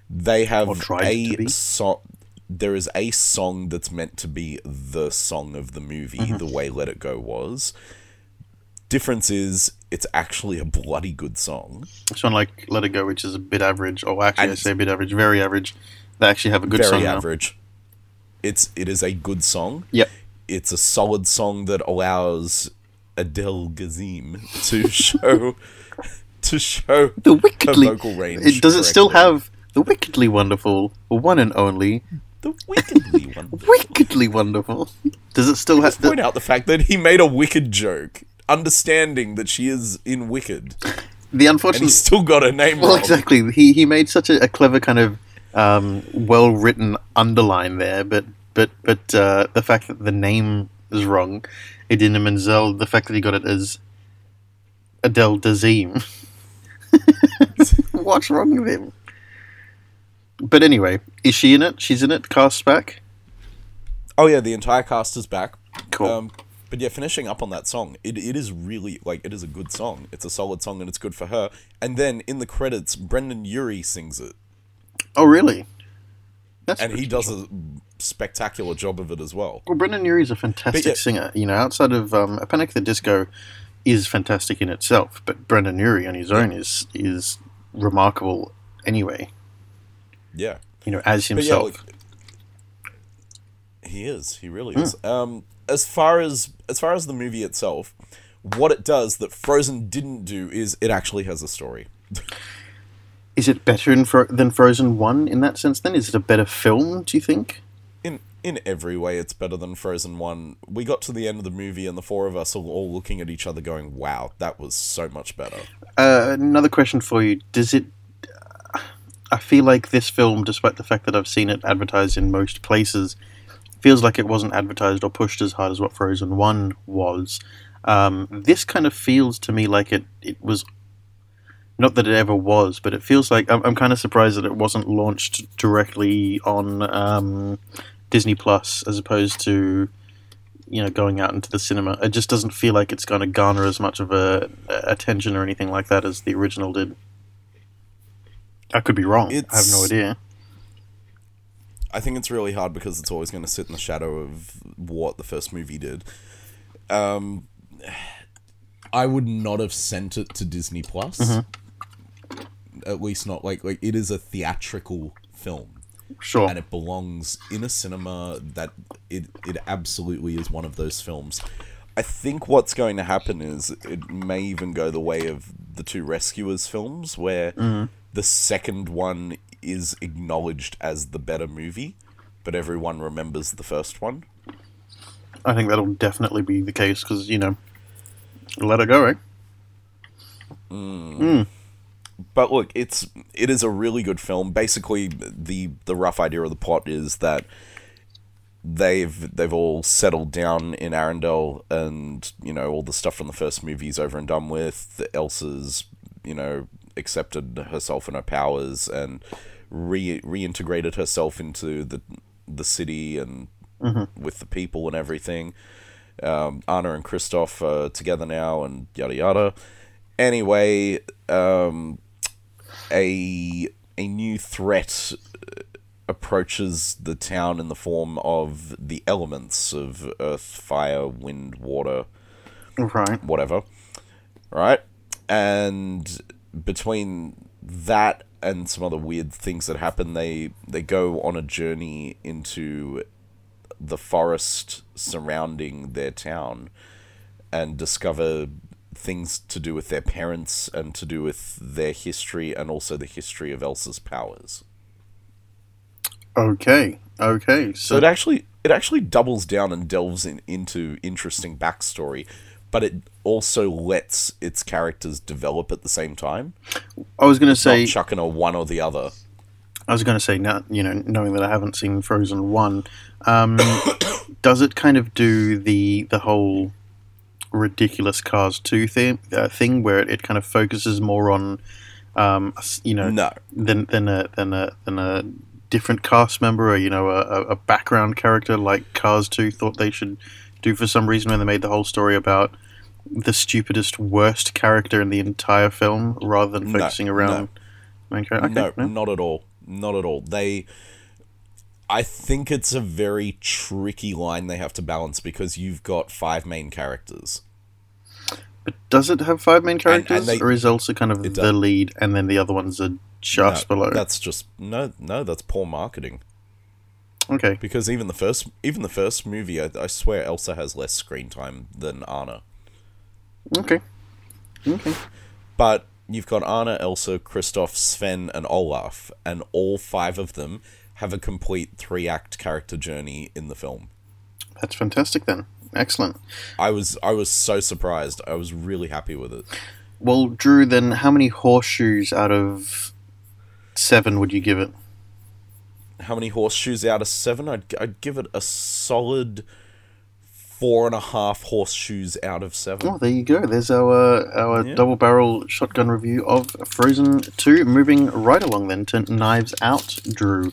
They 0.09 0.45
have 0.47 0.69
a 0.91 1.49
song. 1.49 2.01
There 2.49 2.75
is 2.75 2.91
a 2.97 3.13
song 3.13 3.69
that's 3.69 3.93
meant 3.93 4.17
to 4.19 4.29
be 4.29 4.59
the 4.65 5.11
song 5.11 5.55
of 5.55 5.73
the 5.73 5.81
movie, 5.81 6.19
Mm-hmm. 6.19 6.39
the 6.39 6.47
way 6.47 6.69
"Let 6.69 6.89
It 6.89 6.99
Go" 6.99 7.19
was. 7.19 7.73
Difference 8.89 9.31
is 9.31 9.71
it's 9.93 10.07
actually 10.13 10.59
a 10.59 10.65
bloody 10.65 11.13
good 11.13 11.39
song. 11.39 11.85
It's 12.11 12.25
one 12.25 12.33
like 12.33 12.65
Let 12.69 12.83
It 12.83 12.89
Go, 12.89 13.07
which 13.07 13.25
is 13.25 13.37
a 13.37 13.39
bit 13.39 13.63
average, 13.63 14.03
or 14.03 14.25
actually 14.25 14.43
And 14.45 14.53
I 14.53 14.55
say 14.57 14.73
a 14.73 14.75
bit 14.75 14.89
average, 14.89 15.13
very 15.13 15.41
average. 15.41 15.77
They 16.19 16.27
actually 16.29 16.51
have 16.51 16.65
a 16.65 16.67
good 16.67 16.79
Very 16.81 16.91
song 16.91 17.03
now. 17.05 17.17
average. 17.17 17.57
It's 18.43 18.71
it 18.75 18.89
is 18.89 19.03
a 19.05 19.13
good 19.13 19.45
song. 19.45 19.85
Yep. 19.93 20.11
It's 20.49 20.73
a 20.73 20.77
solid 20.77 21.29
song 21.29 21.67
that 21.67 21.81
allows 21.87 22.71
Adele 23.21 23.69
Gazim 23.69 24.41
to 24.65 24.89
show 24.89 25.57
to 26.43 26.59
show 26.59 27.09
The 27.23 27.35
wickedly. 27.35 27.87
vocal 27.89 28.15
range. 28.15 28.45
It, 28.47 28.63
does 28.63 28.75
it 28.77 28.85
still 28.85 29.11
have 29.11 29.51
the 29.75 29.83
wickedly 29.83 30.27
wonderful, 30.29 30.93
one 31.09 31.39
and 31.39 31.53
only, 31.55 32.03
the 32.41 32.53
wickedly 32.67 33.27
one? 33.35 33.49
wickedly 33.69 34.27
wonderful? 34.29 34.89
Does 35.35 35.49
it 35.49 35.57
still 35.57 35.83
have? 35.83 36.01
Point 36.01 36.19
out 36.21 36.35
the 36.35 36.41
fact 36.41 36.67
that 36.67 36.83
he 36.83 36.97
made 36.97 37.21
a 37.21 37.27
wicked 37.27 37.71
joke, 37.71 38.23
understanding 38.49 39.35
that 39.37 39.49
she 39.49 39.69
is 39.69 39.99
in 40.05 40.29
Wicked, 40.29 40.75
the 41.33 41.47
and 41.47 41.55
unfortunate. 41.55 41.85
he's 41.85 41.99
still 42.01 42.23
got 42.23 42.43
her 42.43 42.51
name 42.53 42.81
Well, 42.81 42.91
wrong. 42.93 42.99
exactly. 42.99 43.53
He 43.53 43.73
he 43.73 43.85
made 43.87 44.09
such 44.09 44.29
a, 44.31 44.43
a 44.43 44.49
clever 44.49 44.81
kind 44.81 44.99
of 44.99 45.19
um, 45.55 46.03
well 46.15 46.51
written 46.51 46.97
underline 47.15 47.79
there, 47.79 48.03
but 48.03 48.25
but 48.55 48.71
but 48.83 49.15
uh, 49.15 49.47
the 49.53 49.63
fact 49.63 49.87
that 49.89 50.03
the 50.03 50.11
name 50.13 50.69
is 50.91 51.05
wrong, 51.05 51.45
Idina 51.91 52.21
Menzel, 52.21 52.75
the 52.75 52.87
fact 52.87 53.09
that 53.09 53.15
he 53.15 53.21
got 53.21 53.35
it 53.35 53.45
as 53.45 53.79
Adele 55.03 55.39
Dazeem. 55.39 56.05
What's 57.93 58.31
wrong 58.31 58.61
with 58.61 58.69
him? 58.69 58.93
But 60.39 60.63
anyway, 60.63 61.01
is 61.23 61.35
she 61.35 61.55
in 61.55 61.63
it? 61.63 61.81
She's 61.81 62.03
in 62.03 62.11
it. 62.11 62.29
Cast 62.29 62.65
back. 62.65 63.03
Oh 64.17 64.27
yeah, 64.27 64.41
the 64.41 64.53
entire 64.53 64.83
cast 64.83 65.17
is 65.17 65.27
back. 65.27 65.55
Cool. 65.91 66.07
Um, 66.07 66.31
but 66.71 66.81
yeah, 66.81 66.89
finishing 66.89 67.27
up 67.27 67.43
on 67.43 67.51
that 67.51 67.67
song, 67.67 67.97
it, 68.05 68.17
it 68.17 68.37
is 68.37 68.53
really 68.53 69.01
like 69.05 69.21
it 69.25 69.33
is 69.33 69.43
a 69.43 69.47
good 69.47 69.73
song. 69.73 70.07
It's 70.13 70.25
a 70.25 70.31
solid 70.31 70.63
song 70.63 70.81
and 70.81 70.89
it's 70.89 70.99
good 70.99 71.15
for 71.15 71.27
her. 71.27 71.51
And 71.83 71.97
then 71.97 72.21
in 72.23 72.39
the 72.39 72.47
credits, 72.47 72.95
Brendon 72.97 73.45
Urie 73.45 73.83
sings 73.83 74.21
it, 74.21 74.35
oh, 75.17 75.25
really? 75.25 75.67
That's 76.79 76.83
and 76.83 76.99
he 76.99 77.07
does 77.07 77.31
a 77.31 77.47
spectacular 77.99 78.75
job 78.75 78.99
of 79.01 79.11
it 79.11 79.21
as 79.21 79.35
well. 79.35 79.63
Well, 79.67 79.77
Brendon 79.77 80.05
Urie 80.05 80.23
is 80.23 80.31
a 80.31 80.37
fantastic 80.37 80.85
yeah- 80.85 80.95
singer. 80.95 81.31
You 81.35 81.47
know, 81.47 81.55
outside 81.55 81.93
of 81.93 82.15
um, 82.15 82.39
A 82.39 82.47
Panic 82.47 82.71
at 82.71 82.75
the 82.75 82.81
Disco, 82.81 83.27
is 83.85 84.07
fantastic 84.07 84.61
in 84.61 84.69
itself. 84.69 85.23
But 85.25 85.49
Brendon 85.49 85.79
Urie 85.79 86.07
on 86.07 86.15
his 86.15 86.31
own 86.31 86.53
is 86.53 86.87
is 86.95 87.39
remarkable 87.73 88.53
anyway. 88.87 89.31
Yeah, 90.35 90.59
You 90.85 90.93
know, 90.93 91.03
as 91.05 91.23
but 91.29 91.31
yeah, 91.31 91.37
himself. 91.37 91.85
like, 91.87 91.95
he 93.83 94.05
is. 94.05 94.37
He 94.37 94.49
really 94.49 94.75
Hmm. 94.75 94.83
is. 94.83 94.97
Um, 95.05 95.45
as 95.69 95.87
far 95.87 96.21
as 96.21 96.51
as 96.69 96.79
far 96.79 96.95
as 96.95 97.07
the 97.07 97.13
movie 97.13 97.43
itself, 97.43 97.95
what 98.43 98.71
it 98.73 98.85
does 98.85 99.17
that 99.19 99.33
Frozen 99.33 99.89
didn't 99.89 100.25
do 100.25 100.49
is 100.51 100.77
it 100.81 100.91
actually 100.91 101.25
has 101.25 101.43
a 101.43 101.49
story. 101.49 101.89
is 103.37 103.49
it 103.49 103.65
better 103.65 103.93
in 103.93 104.05
Fro- 104.05 104.27
than 104.27 104.51
Frozen 104.51 104.99
One 104.99 105.29
in 105.29 105.41
that 105.41 105.59
sense? 105.59 105.81
Then 105.81 105.95
is 105.95 106.09
it 106.09 106.15
a 106.15 106.21
better 106.21 106.45
film? 106.45 107.03
Do 107.03 107.17
you 107.17 107.21
think? 107.21 107.63
in 108.03 108.21
in 108.43 108.59
every 108.65 108.97
way 108.97 109.19
it's 109.19 109.33
better 109.33 109.57
than 109.57 109.75
Frozen 109.75 110.19
1. 110.19 110.57
We 110.67 110.85
got 110.85 111.03
to 111.03 111.13
the 111.13 111.29
end 111.29 111.39
of 111.39 111.45
the 111.45 111.51
movie 111.51 111.87
and 111.87 111.97
the 111.97 112.03
four 112.03 112.27
of 112.27 112.37
us 112.37 112.57
are 112.57 112.61
all 112.61 112.93
looking 112.93 113.21
at 113.21 113.31
each 113.31 113.47
other 113.47 113.61
going, 113.61 113.97
"Wow, 113.97 114.33
that 114.39 114.59
was 114.59 114.75
so 114.75 115.09
much 115.09 115.37
better." 115.37 115.59
Uh, 115.99 116.37
another 116.39 116.69
question 116.69 117.01
for 117.01 117.23
you: 117.23 117.41
Does 117.53 117.75
it? 117.75 117.87
I 119.33 119.39
feel 119.39 119.65
like 119.65 119.91
this 119.91 120.11
film, 120.11 120.43
despite 120.43 120.77
the 120.77 120.83
fact 120.83 121.07
that 121.07 121.15
I've 121.15 121.29
seen 121.29 121.51
it 121.51 121.61
advertised 121.65 122.17
in 122.17 122.33
most 122.33 122.63
places, 122.63 123.15
feels 123.81 124.03
like 124.03 124.19
it 124.19 124.27
wasn't 124.27 124.55
advertised 124.55 125.05
or 125.05 125.11
pushed 125.11 125.41
as 125.41 125.53
hard 125.53 125.71
as 125.71 125.81
what 125.81 125.93
Frozen 125.93 126.37
One 126.37 126.73
was. 126.87 127.39
Um, 127.85 128.29
this 128.31 128.65
kind 128.65 128.87
of 128.87 128.93
feels 128.93 129.39
to 129.41 129.53
me 129.53 129.67
like 129.67 129.93
it. 129.93 130.05
It 130.21 130.43
was 130.43 130.65
not 131.81 131.95
that 131.95 132.07
it 132.07 132.15
ever 132.15 132.35
was, 132.35 132.79
but 132.79 132.93
it 132.93 133.03
feels 133.03 133.31
like 133.31 133.51
I'm, 133.51 133.63
I'm 133.65 133.75
kind 133.75 133.91
of 133.91 133.99
surprised 133.99 134.37
that 134.37 134.45
it 134.45 134.55
wasn't 134.55 134.87
launched 134.87 135.57
directly 135.57 136.39
on 136.45 136.83
um, 136.83 137.59
Disney 138.11 138.35
Plus 138.35 138.87
as 138.87 138.99
opposed 138.99 139.41
to 139.41 139.89
you 140.69 140.83
know 140.83 140.91
going 140.91 141.21
out 141.21 141.33
into 141.33 141.51
the 141.51 141.59
cinema. 141.59 141.99
It 142.03 142.11
just 142.11 142.29
doesn't 142.29 142.51
feel 142.51 142.75
like 142.75 142.93
it's 142.93 143.07
going 143.07 143.23
to 143.23 143.27
garner 143.27 143.65
as 143.65 143.81
much 143.81 143.99
of 143.99 144.13
a, 144.13 144.51
a 144.69 144.81
attention 144.93 145.37
or 145.37 145.43
anything 145.43 145.71
like 145.71 145.89
that 145.89 146.05
as 146.05 146.21
the 146.21 146.35
original 146.35 146.75
did. 146.75 146.95
I 148.75 148.81
could 148.81 148.95
be 148.95 149.07
wrong. 149.07 149.33
I 149.51 149.57
have 149.57 149.71
no 149.73 149.85
idea. 149.85 150.17
I 151.93 151.99
think 151.99 152.19
it's 152.19 152.31
really 152.31 152.53
hard 152.53 152.75
because 152.75 153.01
it's 153.01 153.11
always 153.11 153.31
going 153.31 153.43
to 153.43 153.51
sit 153.51 153.67
in 153.67 153.73
the 153.73 153.79
shadow 153.79 154.19
of 154.19 154.61
what 154.77 155.17
the 155.17 155.25
first 155.25 155.51
movie 155.53 155.79
did. 155.79 156.05
Um, 156.91 157.49
I 158.93 159.07
would 159.07 159.27
not 159.27 159.61
have 159.61 159.73
sent 159.73 160.17
it 160.19 160.35
to 160.35 160.45
Disney 160.45 160.83
Plus. 160.83 161.19
At 162.87 163.01
least 163.01 163.27
not 163.27 163.45
like 163.45 163.65
like 163.65 163.79
it 163.83 163.95
is 163.95 164.11
a 164.11 164.19
theatrical 164.19 165.15
film. 165.35 165.77
Sure. 166.19 166.49
and 166.49 166.59
it 166.59 166.69
belongs 166.71 167.39
in 167.53 167.63
a 167.63 167.69
cinema 167.69 168.41
that 168.43 168.73
it 169.09 169.27
it 169.47 169.59
absolutely 169.69 170.35
is 170.35 170.51
one 170.51 170.65
of 170.65 170.75
those 170.75 171.01
films. 171.01 171.41
I 171.97 172.03
think 172.03 172.49
what's 172.49 172.75
going 172.75 172.97
to 172.97 173.03
happen 173.03 173.43
is 173.43 173.71
it 173.85 174.11
may 174.11 174.41
even 174.41 174.73
go 174.73 174.91
the 174.91 175.01
way 175.01 175.27
of 175.27 175.53
the 175.75 175.83
two 175.83 176.03
Rescuers 176.05 176.67
films, 176.67 177.19
where 177.19 177.53
mm-hmm. 177.53 177.93
the 178.13 178.23
second 178.23 178.89
one 178.89 179.37
is 179.63 179.97
acknowledged 180.01 180.77
as 180.81 181.09
the 181.09 181.19
better 181.19 181.47
movie, 181.47 181.97
but 182.45 182.55
everyone 182.55 183.01
remembers 183.01 183.53
the 183.53 183.63
first 183.63 184.01
one. 184.01 184.25
I 185.45 185.55
think 185.55 185.69
that'll 185.69 185.95
definitely 185.95 186.43
be 186.43 186.61
the 186.61 186.73
case 186.73 187.03
because 187.03 187.29
you 187.29 187.39
know, 187.39 187.57
let 188.59 188.81
it 188.81 188.87
go, 188.87 189.07
eh? 189.07 189.15
Mm. 190.71 191.19
Mm. 191.19 191.47
But 192.35 192.53
look, 192.53 192.73
it's 192.75 193.07
it 193.35 193.51
is 193.51 193.63
a 193.63 193.71
really 193.71 194.03
good 194.03 194.21
film. 194.21 194.53
Basically, 194.53 195.09
the 195.09 195.71
the 195.85 195.97
rough 195.97 196.21
idea 196.21 196.43
of 196.43 196.51
the 196.51 196.57
plot 196.57 196.89
is 196.89 197.17
that 197.19 197.45
they've 198.65 199.35
they've 199.35 199.53
all 199.53 199.83
settled 199.83 200.31
down 200.31 200.75
in 200.75 200.93
Arendelle, 200.93 201.63
and 201.71 202.33
you 202.43 202.53
know 202.53 202.71
all 202.71 202.83
the 202.83 202.93
stuff 202.93 203.15
from 203.15 203.27
the 203.27 203.33
first 203.33 203.63
movie's 203.63 203.99
over 203.99 204.19
and 204.19 204.29
done 204.29 204.49
with. 204.49 205.07
Elsa's 205.15 205.85
you 206.25 206.35
know 206.35 206.69
accepted 206.97 207.67
herself 207.71 208.09
and 208.09 208.17
her 208.17 208.23
powers 208.23 208.89
and 208.89 209.25
re 209.71 210.21
reintegrated 210.21 210.97
herself 210.97 211.41
into 211.41 211.85
the 211.85 212.01
the 212.47 212.65
city 212.65 213.19
and 213.19 213.49
with 214.19 214.41
the 214.41 214.47
people 214.47 214.87
and 214.87 214.97
everything. 214.97 215.55
Um, 216.23 216.63
Anna 216.69 216.93
and 216.93 217.05
Kristoff 217.05 217.63
are 217.63 217.89
together 217.89 218.27
now, 218.27 218.65
and 218.65 218.89
yada 218.95 219.15
yada. 219.15 219.55
Anyway, 220.19 221.01
um, 221.31 221.99
a 222.91 223.69
a 223.99 224.09
new 224.09 224.39
threat 224.39 225.13
uh, 225.47 225.63
approaches 226.09 226.97
the 227.01 227.15
town 227.15 227.61
in 227.61 227.69
the 227.69 227.75
form 227.75 228.19
of 228.19 228.75
the 228.79 229.03
elements 229.07 229.73
of 229.73 230.13
earth, 230.19 230.41
fire, 230.43 231.07
wind, 231.07 231.57
water, 231.57 232.05
Right. 232.79 233.23
whatever. 233.23 233.63
Right? 234.51 234.81
And 235.29 236.21
between 236.65 237.49
that 237.63 238.25
and 238.43 238.69
some 238.69 238.83
other 238.85 238.97
weird 238.97 239.33
things 239.33 239.67
that 239.67 239.77
happen, 239.77 240.15
they 240.15 240.51
they 240.67 240.83
go 240.83 241.21
on 241.21 241.37
a 241.37 241.43
journey 241.43 242.17
into 242.25 243.05
the 243.81 243.99
forest 243.99 244.83
surrounding 244.95 245.93
their 245.93 246.11
town 246.11 246.69
and 247.53 247.77
discover 247.77 248.47
things 249.01 249.41
to 249.41 249.59
do 249.59 249.75
with 249.75 249.89
their 249.89 250.03
parents 250.03 250.69
and 250.73 250.95
to 250.95 251.07
do 251.07 251.23
with 251.23 251.57
their 251.61 251.93
history 251.93 252.55
and 252.55 252.71
also 252.71 252.97
the 252.97 253.07
history 253.07 253.53
of 253.53 253.63
Elsa's 253.63 253.99
powers. 253.99 254.65
Okay. 256.37 257.01
Okay. 257.19 257.73
So 257.73 257.79
So 257.79 257.97
it 257.97 258.05
actually 258.05 258.47
it 258.63 258.71
actually 258.71 259.01
doubles 259.01 259.47
down 259.47 259.73
and 259.73 259.89
delves 259.89 260.27
in, 260.27 260.41
into 260.47 260.99
interesting 261.03 261.57
backstory, 261.57 262.27
but 262.71 262.85
it 262.85 262.95
also 263.25 263.71
lets 263.71 264.33
its 264.41 264.63
characters 264.63 265.19
develop 265.19 265.73
at 265.73 265.83
the 265.83 265.89
same 265.89 266.15
time. 266.15 266.53
I 267.19 267.27
was 267.27 267.39
going 267.39 267.53
to 267.53 267.57
say, 267.57 267.87
chucking 267.87 268.19
a 268.19 268.27
one 268.27 268.55
or 268.55 268.67
the 268.67 268.81
other. 268.81 269.11
I 269.89 269.93
was 269.93 270.05
going 270.05 270.17
to 270.17 270.21
say, 270.21 270.39
now 270.39 270.63
you 270.71 270.83
know, 270.83 270.93
knowing 271.07 271.33
that 271.33 271.43
I 271.43 271.49
haven't 271.49 271.77
seen 271.77 272.03
Frozen 272.03 272.51
one, 272.53 272.85
um, 273.27 273.59
does 274.43 274.61
it 274.61 274.75
kind 274.75 274.97
of 274.97 275.15
do 275.15 275.59
the 275.59 276.05
the 276.11 276.21
whole 276.21 276.73
ridiculous 277.53 278.21
Cars 278.21 278.59
two 278.61 278.87
thing 278.87 279.19
uh, 279.33 279.49
thing 279.49 279.83
where 279.83 279.99
it, 280.01 280.09
it 280.11 280.23
kind 280.23 280.39
of 280.39 280.45
focuses 280.47 281.01
more 281.01 281.31
on, 281.31 281.61
um, 282.17 282.55
you 282.85 282.95
know, 282.95 283.11
No. 283.11 283.31
than 283.53 283.87
than 283.87 284.09
a 284.09 284.29
than 284.37 284.53
a 284.53 284.77
than 284.85 284.99
a 284.99 285.25
different 285.71 286.03
cast 286.03 286.41
member 286.41 286.71
or 286.71 286.77
you 286.77 286.91
know 286.91 287.11
a, 287.11 287.21
a- 287.43 287.57
background 287.57 288.17
character 288.17 288.57
like 288.57 288.93
Cars 288.93 289.29
two 289.29 289.51
thought 289.51 289.77
they 289.79 289.91
should 289.91 290.17
do 290.63 290.75
for 290.75 290.87
some 290.87 291.09
reason 291.09 291.31
when 291.31 291.39
they 291.39 291.45
made 291.45 291.63
the 291.63 291.69
whole 291.69 291.85
story 291.85 292.17
about 292.17 292.55
the 293.11 293.33
stupidest 293.33 293.99
worst 293.99 294.53
character 294.55 295.01
in 295.01 295.09
the 295.11 295.19
entire 295.21 295.71
film 295.71 296.19
rather 296.23 296.59
than 296.59 296.71
No, 296.73 296.79
focusing 296.79 297.09
around 297.09 297.49
main 298.11 298.25
character. 298.25 298.49
Okay, 298.61 298.73
no, 298.77 298.87
not 298.87 299.09
at 299.09 299.19
all. 299.21 299.45
Not 299.67 299.95
at 299.95 300.05
all. 300.05 300.21
They 300.23 300.67
I 301.91 302.03
think 302.03 302.51
it's 302.51 302.73
a 302.73 302.81
very 302.81 303.37
tricky 303.41 304.15
line 304.15 304.47
they 304.47 304.57
have 304.59 304.73
to 304.75 304.83
balance 304.83 305.19
because 305.21 305.59
you've 305.59 305.83
got 305.83 306.11
five 306.11 306.47
main 306.47 306.71
characters. 306.71 307.43
But 308.65 308.75
does 308.91 309.11
it 309.11 309.21
have 309.23 309.43
five 309.43 309.65
main 309.65 309.79
characters, 309.79 310.19
and 310.19 310.27
characters, 310.27 310.39
they- 310.41 310.45
or 310.45 310.53
is 310.53 310.65
Elsa 310.65 310.95
kind 310.95 311.11
of 311.11 311.23
the 311.23 311.29
does. 311.31 311.53
lead, 311.53 311.93
and 312.01 312.15
then 312.15 312.27
the 312.29 312.39
other 312.39 312.53
ones 312.55 312.81
are 312.81 312.91
just 313.21 313.69
No, 313.69 313.75
below? 313.77 313.91
That's 313.91 314.19
just 314.21 314.47
no, 314.59 314.93
no. 314.99 315.25
That's 315.25 315.43
poor 315.43 315.67
marketing. 315.67 316.21
Okay, 317.29 317.59
Because 317.61 317.89
even 317.89 318.07
the 318.09 318.13
first, 318.15 318.49
even 318.63 318.83
the 318.83 318.89
first 318.89 319.25
movie, 319.25 319.61
I, 319.61 319.71
I 319.79 319.87
swear 319.87 320.25
Elsa 320.25 320.57
has 320.57 320.75
less 320.75 320.93
screen 320.93 321.29
time 321.29 321.69
than 321.77 322.03
Anna. 322.09 322.43
okay, 323.57 323.81
okay. 324.67 324.95
But 325.57 325.87
you've 326.09 326.27
got 326.27 326.43
Anna, 326.47 326.77
Elsa, 326.81 327.19
Kristoff, 327.21 327.77
Sven, 327.77 328.31
and 328.35 328.47
Olaf, 328.51 329.13
and 329.25 329.43
all 329.53 329.79
five 329.79 330.19
of 330.19 330.33
them 330.33 330.61
have 331.01 331.15
a 331.15 331.19
complete 331.19 331.71
three-act 331.79 332.39
character 332.39 332.77
journey 332.77 333.31
in 333.35 333.49
the 333.49 333.55
film. 333.55 333.89
That's 334.61 334.75
fantastic. 334.75 335.25
Then, 335.25 335.47
excellent. 335.75 336.21
I 336.59 336.71
was 336.71 336.99
I 337.03 337.13
was 337.13 337.31
so 337.31 337.59
surprised. 337.61 338.21
I 338.27 338.35
was 338.35 338.53
really 338.53 338.89
happy 338.89 339.17
with 339.17 339.33
it. 339.33 339.47
Well, 339.99 340.29
Drew, 340.29 340.67
then 340.67 340.93
how 340.93 341.11
many 341.11 341.29
horseshoes 341.29 342.13
out 342.13 342.31
of 342.31 342.93
seven 343.75 344.21
would 344.21 344.33
you 344.33 344.41
give 344.41 344.59
it? 344.59 344.73
How 346.01 346.15
many 346.15 346.29
horseshoes 346.29 346.85
out 346.85 347.01
of 347.01 347.09
seven? 347.09 347.49
I'd 347.49 347.75
I'd 347.81 348.01
give 348.03 348.19
it 348.19 348.27
a 348.35 348.43
solid 348.43 349.43
four 350.61 350.85
and 350.87 350.95
a 350.95 351.01
half 351.01 351.43
horseshoes 351.45 352.19
out 352.23 352.43
of 352.43 352.55
seven. 352.55 352.87
Oh, 352.87 352.99
there 352.99 353.09
you 353.11 353.23
go. 353.23 353.47
There's 353.47 353.71
our 353.71 354.31
our 354.37 354.67
Yeah. 354.67 354.75
double 354.75 354.95
barrel 354.97 355.45
shotgun 355.49 355.89
review 355.89 356.25
of 356.27 356.55
Frozen 356.67 357.21
2. 357.39 357.65
Moving 357.65 358.07
right 358.11 358.43
along 358.43 358.69
then 358.69 358.85
to 358.87 359.01
Knives 359.13 359.55
Out, 359.63 359.99
Drew. 360.13 360.53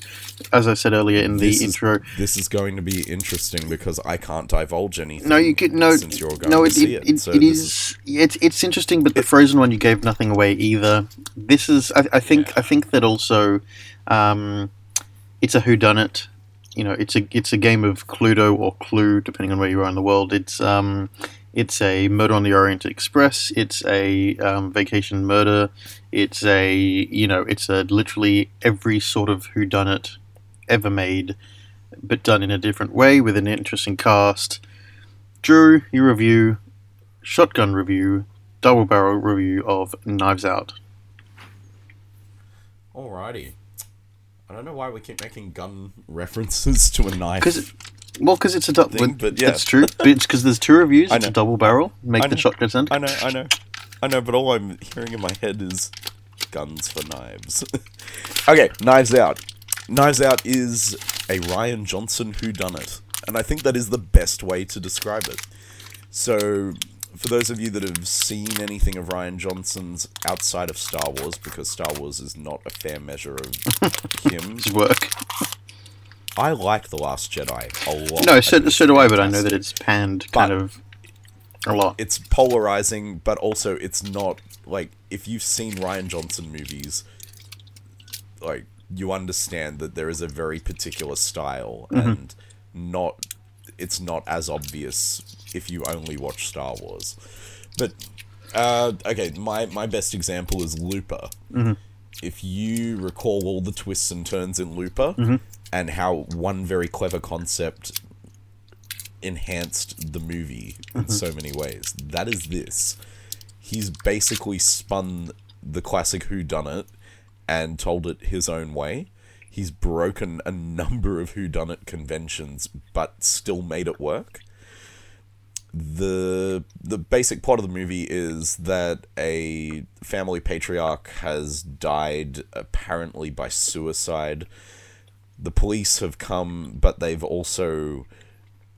As 0.54 0.66
I 0.66 0.76
said 0.76 0.94
earlier 0.94 1.22
in 1.22 1.36
the 1.38 1.48
This 1.48 1.58
is- 1.58 1.62
intro, 1.64 2.00
This 2.18 2.38
is 2.38 2.48
going 2.48 2.78
to 2.78 2.82
be 2.82 3.02
interesting 3.02 3.68
because 3.68 4.00
I 4.06 4.16
can't 4.16 4.48
divulge 4.48 4.98
anything. 4.98 5.28
no, 5.28 5.36
you 5.36 5.54
could 5.54 5.74
no, 5.74 5.96
since 5.98 6.20
you're 6.22 6.30
going 6.30 6.50
no, 6.52 6.60
to 6.64 6.70
it, 6.70 6.74
see 6.74 6.96
it, 6.96 7.04
it. 7.04 7.10
it, 7.16 7.20
So 7.20 7.32
it 7.32 7.40
this 7.42 7.58
is, 7.60 7.98
it's 8.06 8.38
it's 8.42 8.64
interesting, 8.64 9.04
but 9.04 9.14
the 9.14 9.24
Frozen 9.24 9.60
one 9.60 9.72
you 9.72 9.78
gave 9.78 10.04
nothing 10.06 10.32
away 10.32 10.54
either. 10.54 11.06
This 11.36 11.68
is, 11.68 11.92
I, 11.96 12.06
I 12.14 12.20
think, 12.22 12.48
Yeah. 12.48 12.54
I 12.58 12.62
think 12.62 12.92
that 12.92 13.04
also, 13.04 13.60
um, 14.08 14.70
it's 15.42 15.54
a 15.56 15.60
whodunit. 15.62 16.28
You 16.78 16.84
know, 16.84 16.92
it's 16.92 17.16
a 17.16 17.28
it's 17.32 17.52
a 17.52 17.58
game 17.58 17.84
of 17.84 18.06
Cluedo 18.06 18.56
or 18.56 18.76
Clue, 18.76 19.20
depending 19.20 19.52
on 19.52 19.58
where 19.58 19.68
you 19.68 19.82
are 19.82 19.90
in 19.90 19.96
the 19.96 20.02
world. 20.02 20.32
It's 20.32 20.62
um, 20.62 21.10
it's 21.52 21.82
a 21.82 22.08
Murder 22.08 22.36
on 22.36 22.44
the 22.44 22.54
Orient 22.54 22.86
Express. 22.86 23.52
It's 23.56 23.84
a 23.86 24.38
um, 24.38 24.72
vacation 24.72 25.26
murder. 25.26 25.72
It's 26.12 26.46
a 26.46 26.76
you 26.76 27.28
know, 27.28 27.42
it's 27.42 27.68
a 27.68 27.82
literally 27.86 28.52
every 28.62 29.00
sort 29.00 29.28
of 29.28 29.48
whodunit 29.56 30.18
ever 30.70 30.92
made, 30.92 31.36
but 32.04 32.22
done 32.22 32.44
in 32.44 32.52
a 32.52 32.60
different 32.60 32.94
way 32.94 33.22
with 33.22 33.38
an 33.38 33.48
interesting 33.48 33.98
cast. 33.98 34.60
Drew, 35.42 35.82
your 35.92 36.08
review, 36.08 36.60
shotgun 37.24 37.74
review, 37.74 38.26
double 38.62 38.86
barrel 38.86 39.16
review 39.16 39.64
of 39.66 39.96
Knives 40.06 40.46
Out. 40.46 40.74
Alrighty. 42.96 43.54
I 44.50 44.54
don't 44.54 44.66
know 44.66 44.74
why 44.74 44.90
we 44.90 45.02
keep 45.02 45.22
making 45.22 45.52
gun 45.52 45.94
references 46.08 46.90
to 46.92 47.08
a 47.08 47.16
knife. 47.16 47.42
Because, 47.42 47.74
well, 48.20 48.36
because 48.36 48.56
it's 48.56 48.70
a 48.70 48.74
double. 48.74 48.98
Thing, 48.98 49.14
but 49.14 49.40
yeah. 49.40 49.52
That's 49.52 49.66
true. 49.66 49.84
It's 49.84 50.26
because 50.26 50.44
there's 50.44 50.60
two 50.60 50.74
reviews. 50.74 51.12
It's 51.12 51.26
a 51.26 51.32
double 51.32 51.58
barrel. 51.58 51.92
Make 52.04 52.30
the 52.30 52.38
shotgun 52.38 52.70
sound. 52.70 52.90
I 52.92 52.98
know, 52.98 53.16
I 53.22 53.32
know, 53.32 53.48
I 54.02 54.08
know, 54.08 54.22
but 54.22 54.36
all 54.36 54.54
I'm 54.54 54.78
hearing 54.94 55.14
in 55.14 55.22
my 55.22 55.32
head 55.42 55.62
is 55.62 55.92
guns 56.52 56.88
for 56.88 57.06
knives. 57.08 57.64
okay, 58.48 58.70
Knives 58.82 59.14
Out. 59.14 59.40
Knives 59.90 60.22
Out 60.22 60.46
is 60.46 60.94
a 61.30 61.40
Rian 61.40 61.84
Johnson 61.84 62.34
whodunit, 62.34 63.02
and 63.28 63.38
I 63.38 63.42
think 63.42 63.64
that 63.64 63.76
is 63.76 63.90
the 63.90 63.98
best 63.98 64.44
way 64.44 64.66
to 64.66 64.80
describe 64.80 65.28
it. 65.28 65.42
So, 66.10 66.74
for 67.18 67.28
those 67.28 67.50
of 67.50 67.60
you 67.60 67.70
that 67.72 67.84
have 67.84 68.08
seen 68.08 68.60
anything 68.62 68.98
of 68.98 69.08
Rian 69.10 69.38
Johnson's 69.38 70.08
outside 70.28 70.70
of 70.70 70.78
Star 70.78 71.12
Wars, 71.12 71.38
because 71.38 71.70
Star 71.70 71.92
Wars 72.00 72.20
is 72.20 72.38
not 72.38 72.62
a 72.66 72.70
fair 72.70 73.00
measure 73.00 73.36
of 73.36 73.46
him, 74.32 74.58
It's 74.58 74.72
work. 74.72 75.10
I 76.38 76.52
like 76.52 76.90
The 76.90 76.98
Last 76.98 77.32
Jedi 77.32 77.88
a 77.88 78.14
lot. 78.14 78.26
No, 78.26 78.40
so, 78.42 78.70
so 78.70 78.86
do 78.86 78.98
I, 78.98 79.08
but 79.08 79.20
I 79.20 79.28
know 79.28 79.42
that 79.42 79.54
it's 79.54 79.74
panned 79.74 80.32
kind 80.32 80.50
But- 80.50 80.52
of 80.52 80.82
a 81.66 81.74
lot. 81.74 81.96
it's 81.98 82.18
polarizing, 82.20 83.18
but 83.24 83.38
also 83.40 83.76
it's 83.76 84.04
not 84.04 84.40
like 84.66 84.92
if 85.10 85.28
you've 85.28 85.44
seen 85.44 85.74
Rian 85.74 86.08
Johnson 86.08 86.52
movies, 86.52 87.04
like 88.42 88.66
you 88.94 89.12
understand 89.12 89.80
that 89.80 89.96
there 89.96 90.10
is 90.10 90.22
a 90.22 90.28
very 90.28 90.60
particular 90.60 91.16
style 91.16 91.88
mm-hmm. 91.92 92.10
and 92.10 92.36
not 92.74 93.26
it's 93.78 94.00
not 94.00 94.24
as 94.28 94.50
obvious 94.50 95.36
if 95.58 95.70
you 95.70 95.84
only 95.88 96.18
watch 96.18 96.48
Star 96.48 96.76
Wars. 96.82 97.18
But 97.78 97.94
uh, 98.54 98.94
okay, 99.06 99.32
my 99.38 99.66
my 99.66 99.86
best 99.86 100.14
example 100.14 100.64
is 100.64 100.80
Looper. 100.80 101.30
Mm-hmm. 101.52 101.74
If 102.24 102.44
you 102.44 102.98
recall 102.98 103.46
all 103.46 103.62
the 103.62 103.72
twists 103.72 104.10
and 104.10 104.26
turns 104.26 104.60
in 104.60 104.76
Looper 104.76 105.14
mm-hmm. 105.18 105.36
and 105.72 105.92
how 105.92 106.26
one 106.34 106.66
very 106.66 106.88
clever 106.88 107.20
concept 107.20 108.02
enhanced 109.22 110.14
the 110.14 110.20
movie 110.20 110.76
in 110.96 111.04
mm-hmm. 111.04 111.12
so 111.12 111.34
many 111.34 111.52
ways. 111.52 111.94
That 112.02 112.28
is 112.28 112.46
this. 112.46 112.98
He's 113.60 113.90
basically 113.90 114.60
spun 114.60 115.32
the 115.62 115.82
classic 115.82 116.26
Who 116.26 116.44
Done 116.44 116.68
It 116.68 116.88
and 117.48 117.78
told 117.78 118.08
it 118.08 118.28
his 118.28 118.48
own 118.48 118.74
way. 118.74 119.08
He's 119.50 119.72
broken 119.72 120.42
a 120.46 120.52
number 120.52 121.20
of 121.20 121.32
Who 121.32 121.48
Done 121.48 121.72
It 121.72 121.86
conventions, 121.86 122.68
but 122.94 123.24
still 123.24 123.62
made 123.62 123.88
it 123.88 124.00
work. 124.00 124.42
The 125.80 126.64
the 126.82 126.98
basic 126.98 127.44
plot 127.44 127.60
of 127.60 127.68
the 127.68 127.74
movie 127.74 128.08
is 128.10 128.58
that 128.58 129.06
a 129.16 129.86
family 130.04 130.40
patriarch 130.40 131.10
has 131.20 131.62
died 131.62 132.44
apparently 132.54 133.30
by 133.30 133.50
suicide. 133.50 134.48
The 135.38 135.52
police 135.52 136.00
have 136.00 136.18
come, 136.18 136.78
but 136.82 137.00
they've 137.00 137.24
also 137.24 138.08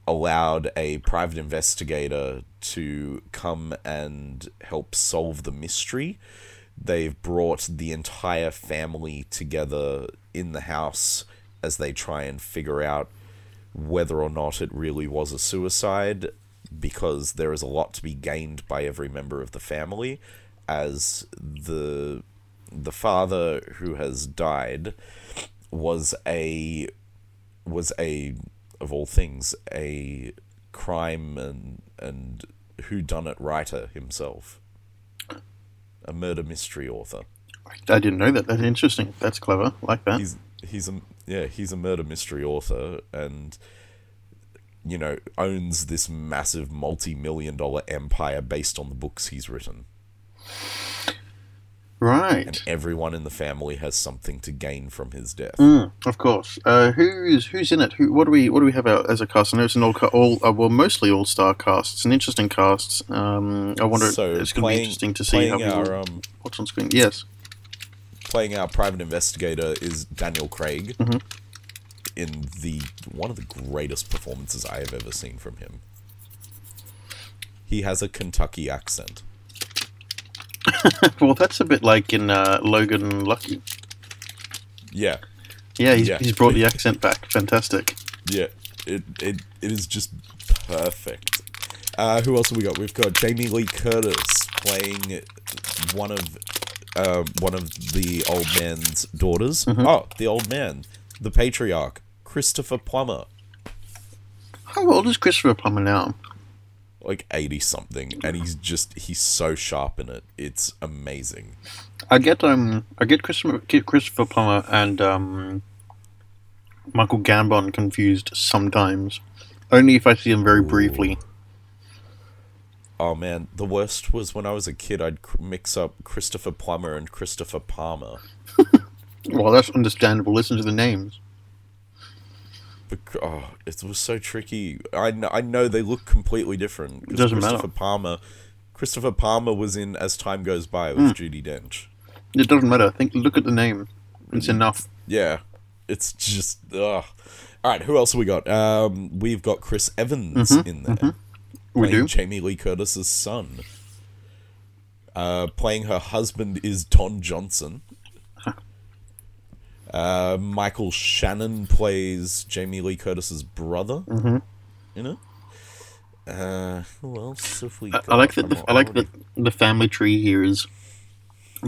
allowed 0.05 0.71
a 0.75 0.97
private 0.99 1.37
investigator 1.37 2.41
to 2.61 3.21
come 3.31 3.75
and 3.85 4.49
help 4.61 4.93
solve 4.93 5.43
the 5.43 5.53
mystery. 5.53 6.19
They've 6.77 7.19
brought 7.21 7.69
the 7.71 7.93
entire 7.93 8.51
family 8.51 9.25
together 9.29 10.07
in 10.33 10.51
the 10.51 10.61
house 10.61 11.23
as 11.63 11.77
they 11.77 11.93
try 11.93 12.23
and 12.23 12.41
figure 12.41 12.81
out 12.81 13.09
whether 13.73 14.21
or 14.21 14.29
not 14.29 14.61
it 14.61 14.73
really 14.73 15.07
was 15.07 15.31
a 15.31 15.39
suicide 15.39 16.31
because 16.77 17.33
there 17.33 17.53
is 17.53 17.61
a 17.61 17.67
lot 17.67 17.93
to 17.93 18.03
be 18.03 18.13
gained 18.13 18.67
by 18.67 18.83
every 18.83 19.09
member 19.09 19.41
of 19.41 19.51
the 19.51 19.59
family 19.59 20.19
as 20.67 21.25
the 21.41 22.23
the 22.71 22.91
father 22.91 23.61
who 23.77 23.95
has 23.95 24.27
died 24.27 24.93
was 25.71 26.13
a 26.27 26.87
was 27.65 27.91
a 27.97 28.35
of 28.79 28.93
all 28.93 29.05
things 29.05 29.55
a 29.73 30.31
crime 30.71 31.37
and 31.37 31.81
and 31.97 32.45
who 32.85 33.01
done 33.01 33.25
it 33.27 33.39
writer 33.39 33.89
himself 33.93 34.61
a 36.05 36.13
murder 36.13 36.43
mystery 36.43 36.87
author 36.87 37.23
I 37.89 37.99
didn't 37.99 38.17
know 38.17 38.31
that. 38.31 38.47
That's 38.47 38.61
interesting. 38.61 39.13
That's 39.19 39.39
clever. 39.39 39.73
Like 39.81 40.03
that. 40.05 40.19
he's 40.19 40.37
he's 40.63 40.89
a 40.89 41.01
yeah 41.25 41.45
he's 41.45 41.71
a 41.71 41.77
murder 41.77 42.03
mystery 42.03 42.43
author 42.43 42.99
and 43.13 43.57
you 44.85 44.97
know 44.97 45.17
owns 45.37 45.87
this 45.87 46.07
massive 46.09 46.71
multi-million 46.71 47.55
dollar 47.57 47.81
empire 47.87 48.41
based 48.41 48.79
on 48.79 48.89
the 48.89 48.95
books 48.95 49.27
he's 49.27 49.49
written 49.49 49.85
right. 51.99 52.47
and 52.47 52.61
everyone 52.65 53.13
in 53.13 53.23
the 53.23 53.29
family 53.29 53.75
has 53.75 53.95
something 53.95 54.39
to 54.39 54.51
gain 54.51 54.89
from 54.89 55.11
his 55.11 55.33
death 55.33 55.55
Mm, 55.57 55.91
of 56.05 56.17
course. 56.17 56.57
Uh, 56.65 56.91
who's 56.93 57.47
who's 57.47 57.71
in 57.71 57.81
it? 57.81 57.93
Who? 57.93 58.13
What 58.13 58.25
do 58.25 58.31
we 58.31 58.49
what 58.49 58.61
do 58.61 58.65
we 58.65 58.71
have 58.71 58.87
out 58.87 59.09
as 59.09 59.19
a 59.21 59.27
cast? 59.27 59.53
I 59.53 59.57
know 59.57 59.65
it's 59.65 59.75
an 59.75 59.83
all 59.83 59.93
all 60.13 60.39
uh, 60.45 60.51
well 60.53 60.69
mostly 60.69 61.11
all 61.11 61.25
star 61.25 61.53
cast. 61.53 61.95
It's 61.95 62.05
an 62.05 62.13
interesting 62.13 62.47
cast. 62.47 63.09
Um, 63.11 63.75
I 63.81 63.83
wonder. 63.83 64.07
so 64.11 64.31
it's 64.33 64.53
going 64.53 64.71
to 64.73 64.77
be 64.77 64.83
interesting 64.83 65.13
to 65.15 65.23
see 65.25 65.47
how 65.49 65.61
our 65.61 65.95
um 65.95 66.21
watch 66.43 66.59
on 66.59 66.65
screen. 66.65 66.89
Yes. 66.91 67.25
playing 68.25 68.55
our 68.55 68.67
private 68.67 69.01
investigator 69.01 69.73
is 69.81 70.05
Daniel 70.05 70.47
Craig 70.47 70.95
Mhm. 70.97 71.21
In 72.19 72.45
the 72.61 72.81
one 73.11 73.29
of 73.29 73.35
the 73.35 73.43
greatest 73.43 74.09
performances 74.09 74.65
I 74.65 74.79
have 74.79 74.93
ever 74.93 75.11
seen 75.11 75.37
from 75.37 75.57
him. 75.57 75.79
He 77.65 77.81
has 77.83 78.01
a 78.01 78.09
Kentucky 78.09 78.69
accent. 78.69 79.21
well, 81.21 81.33
that's 81.35 81.59
a 81.59 81.65
bit 81.65 81.83
like 81.83 82.13
in 82.13 82.29
uh, 82.29 82.59
Logan 82.61 83.23
Lucky. 83.25 83.61
Yeah, 84.91 85.17
Yeah, 85.77 85.95
he's, 85.95 86.07
Yeah. 86.07 86.17
he's 86.19 86.33
brought 86.35 86.53
the 86.55 86.65
accent 86.65 86.99
back. 87.01 87.25
Fantastic. 87.31 87.95
yeah. 88.29 88.47
It 88.87 89.03
it, 89.21 89.41
it 89.61 89.71
is 89.71 89.85
just 89.87 90.09
perfect. 90.67 91.41
Uh, 91.97 92.21
who 92.21 92.35
else 92.37 92.49
have 92.49 92.57
we 92.57 92.63
got? 92.63 92.77
We've 92.77 92.93
got 92.93 93.13
Jamie 93.13 93.47
Lee 93.47 93.65
Curtis 93.65 94.47
playing 94.61 95.21
one 95.93 96.11
of 96.11 96.37
uh, 96.95 97.23
one 97.39 97.53
of 97.53 97.69
the 97.93 98.23
old 98.29 98.47
man's 98.59 99.03
daughters. 99.07 99.65
Oh, 99.67 100.07
the 100.17 100.25
old 100.27 100.49
man, 100.49 100.85
the 101.21 101.29
patriarch, 101.29 102.01
Christopher 102.29 102.77
Plummer. 102.77 103.25
How 104.63 104.87
old 104.87 105.07
is 105.07 105.17
Christopher 105.17 105.55
Plummer 105.55 105.81
now? 105.81 106.13
like 107.01 107.25
eighty 107.31 107.57
something, 107.57 108.13
and 108.23 108.35
he's 108.35 108.53
just 108.53 108.95
he's 108.99 109.19
so 109.19 109.55
sharp 109.55 109.99
in 109.99 110.09
it. 110.09 110.23
It's 110.37 110.73
amazing. 110.79 111.55
I 112.11 112.19
get 112.19 112.43
um 112.43 112.85
I 112.99 113.05
get 113.05 113.23
Christopher 113.23 113.57
Christopher 113.81 114.27
Plummer 114.27 114.63
and 114.69 115.01
um 115.01 115.63
Michael 116.93 117.17
Gambon 117.17 117.73
confused 117.73 118.29
sometimes. 118.35 119.19
Only 119.71 119.95
if 119.95 120.05
I 120.05 120.13
see 120.13 120.29
him 120.29 120.43
very 120.43 120.61
briefly. 120.61 121.17
Oh 122.99 123.15
man, 123.15 123.47
the 123.55 123.65
worst 123.65 124.13
was 124.13 124.35
when 124.35 124.45
I 124.45 124.51
was 124.51 124.67
a 124.67 124.73
kid. 124.73 125.01
I'd 125.01 125.23
cr- 125.23 125.41
mix 125.41 125.75
up 125.75 125.95
Christopher 126.03 126.51
Plummer 126.51 126.93
and 126.93 127.09
Christopher 127.09 127.59
Palmer. 127.59 128.17
Well, 129.31 129.51
that's 129.51 129.69
understandable. 129.71 130.33
Listen 130.33 130.57
to 130.57 130.63
the 130.63 130.71
names. 130.71 131.19
Oh, 133.21 133.51
it 133.65 133.83
was 133.83 133.97
so 133.99 134.17
tricky. 134.19 134.79
I 134.93 135.11
know, 135.11 135.29
I 135.31 135.41
know 135.41 135.67
they 135.67 135.81
look 135.81 136.05
completely 136.05 136.57
different. 136.57 137.07
'cause 137.07 137.17
Doesn't 137.17 137.37
matter. 137.39 137.57
Christopher 137.57 137.73
Palmer, 137.73 138.17
Christopher 138.73 139.11
Palmer 139.11 139.53
was 139.53 139.75
in 139.75 139.95
As 139.95 140.15
Time 140.17 140.43
Goes 140.43 140.65
By 140.67 140.93
with 140.93 141.13
Judi 141.15 141.43
Dench. 141.43 141.85
It 142.33 142.47
doesn't 142.47 142.69
matter. 142.69 142.85
I 142.87 142.91
think. 142.91 143.13
Look 143.15 143.37
at 143.37 143.43
the 143.43 143.51
name. 143.51 143.87
It's 144.31 144.47
enough. 144.47 144.87
Yeah, 145.07 145.39
it's 145.87 146.13
just 146.13 146.59
ugh. 146.73 147.03
All 147.63 147.71
right, 147.71 147.81
who 147.81 147.97
else 147.97 148.13
have 148.13 148.19
we 148.19 148.25
got? 148.25 148.47
Um, 148.47 149.19
we've 149.19 149.41
got 149.41 149.59
Chris 149.61 149.91
Evans 149.97 150.51
in 150.51 150.83
there, 150.83 150.95
Mm-hmm, 150.95 151.79
We 151.81 151.89
do. 151.91 152.05
Jamie 152.05 152.39
Lee 152.39 152.55
Curtis's 152.55 153.07
son. 153.07 153.59
Uh, 155.15 155.47
playing 155.47 155.83
her 155.83 155.99
husband 155.99 156.59
is 156.63 156.85
Don 156.85 157.19
Johnson. 157.21 157.81
Uh, 159.93 160.37
Michael 160.39 160.91
Shannon 160.91 161.67
plays 161.67 162.43
Jamie 162.43 162.81
Lee 162.81 162.95
Curtis's 162.95 163.43
brother. 163.43 164.03
Mm-hmm. 164.07 164.37
You 164.95 165.03
know. 165.03 165.19
Uh, 166.27 166.83
who 167.01 167.15
else 167.17 167.61
have 167.61 167.81
we? 167.81 167.91
I, 167.91 168.01
I 168.09 168.15
like 168.15 168.33
that. 168.35 168.45
I'm 168.45 168.49
The, 168.49 168.63
I 168.67 168.73
like 168.73 168.93
that 168.93 169.07
the 169.35 169.51
family 169.51 169.87
tree 169.87 170.21
here 170.21 170.43
is 170.43 170.67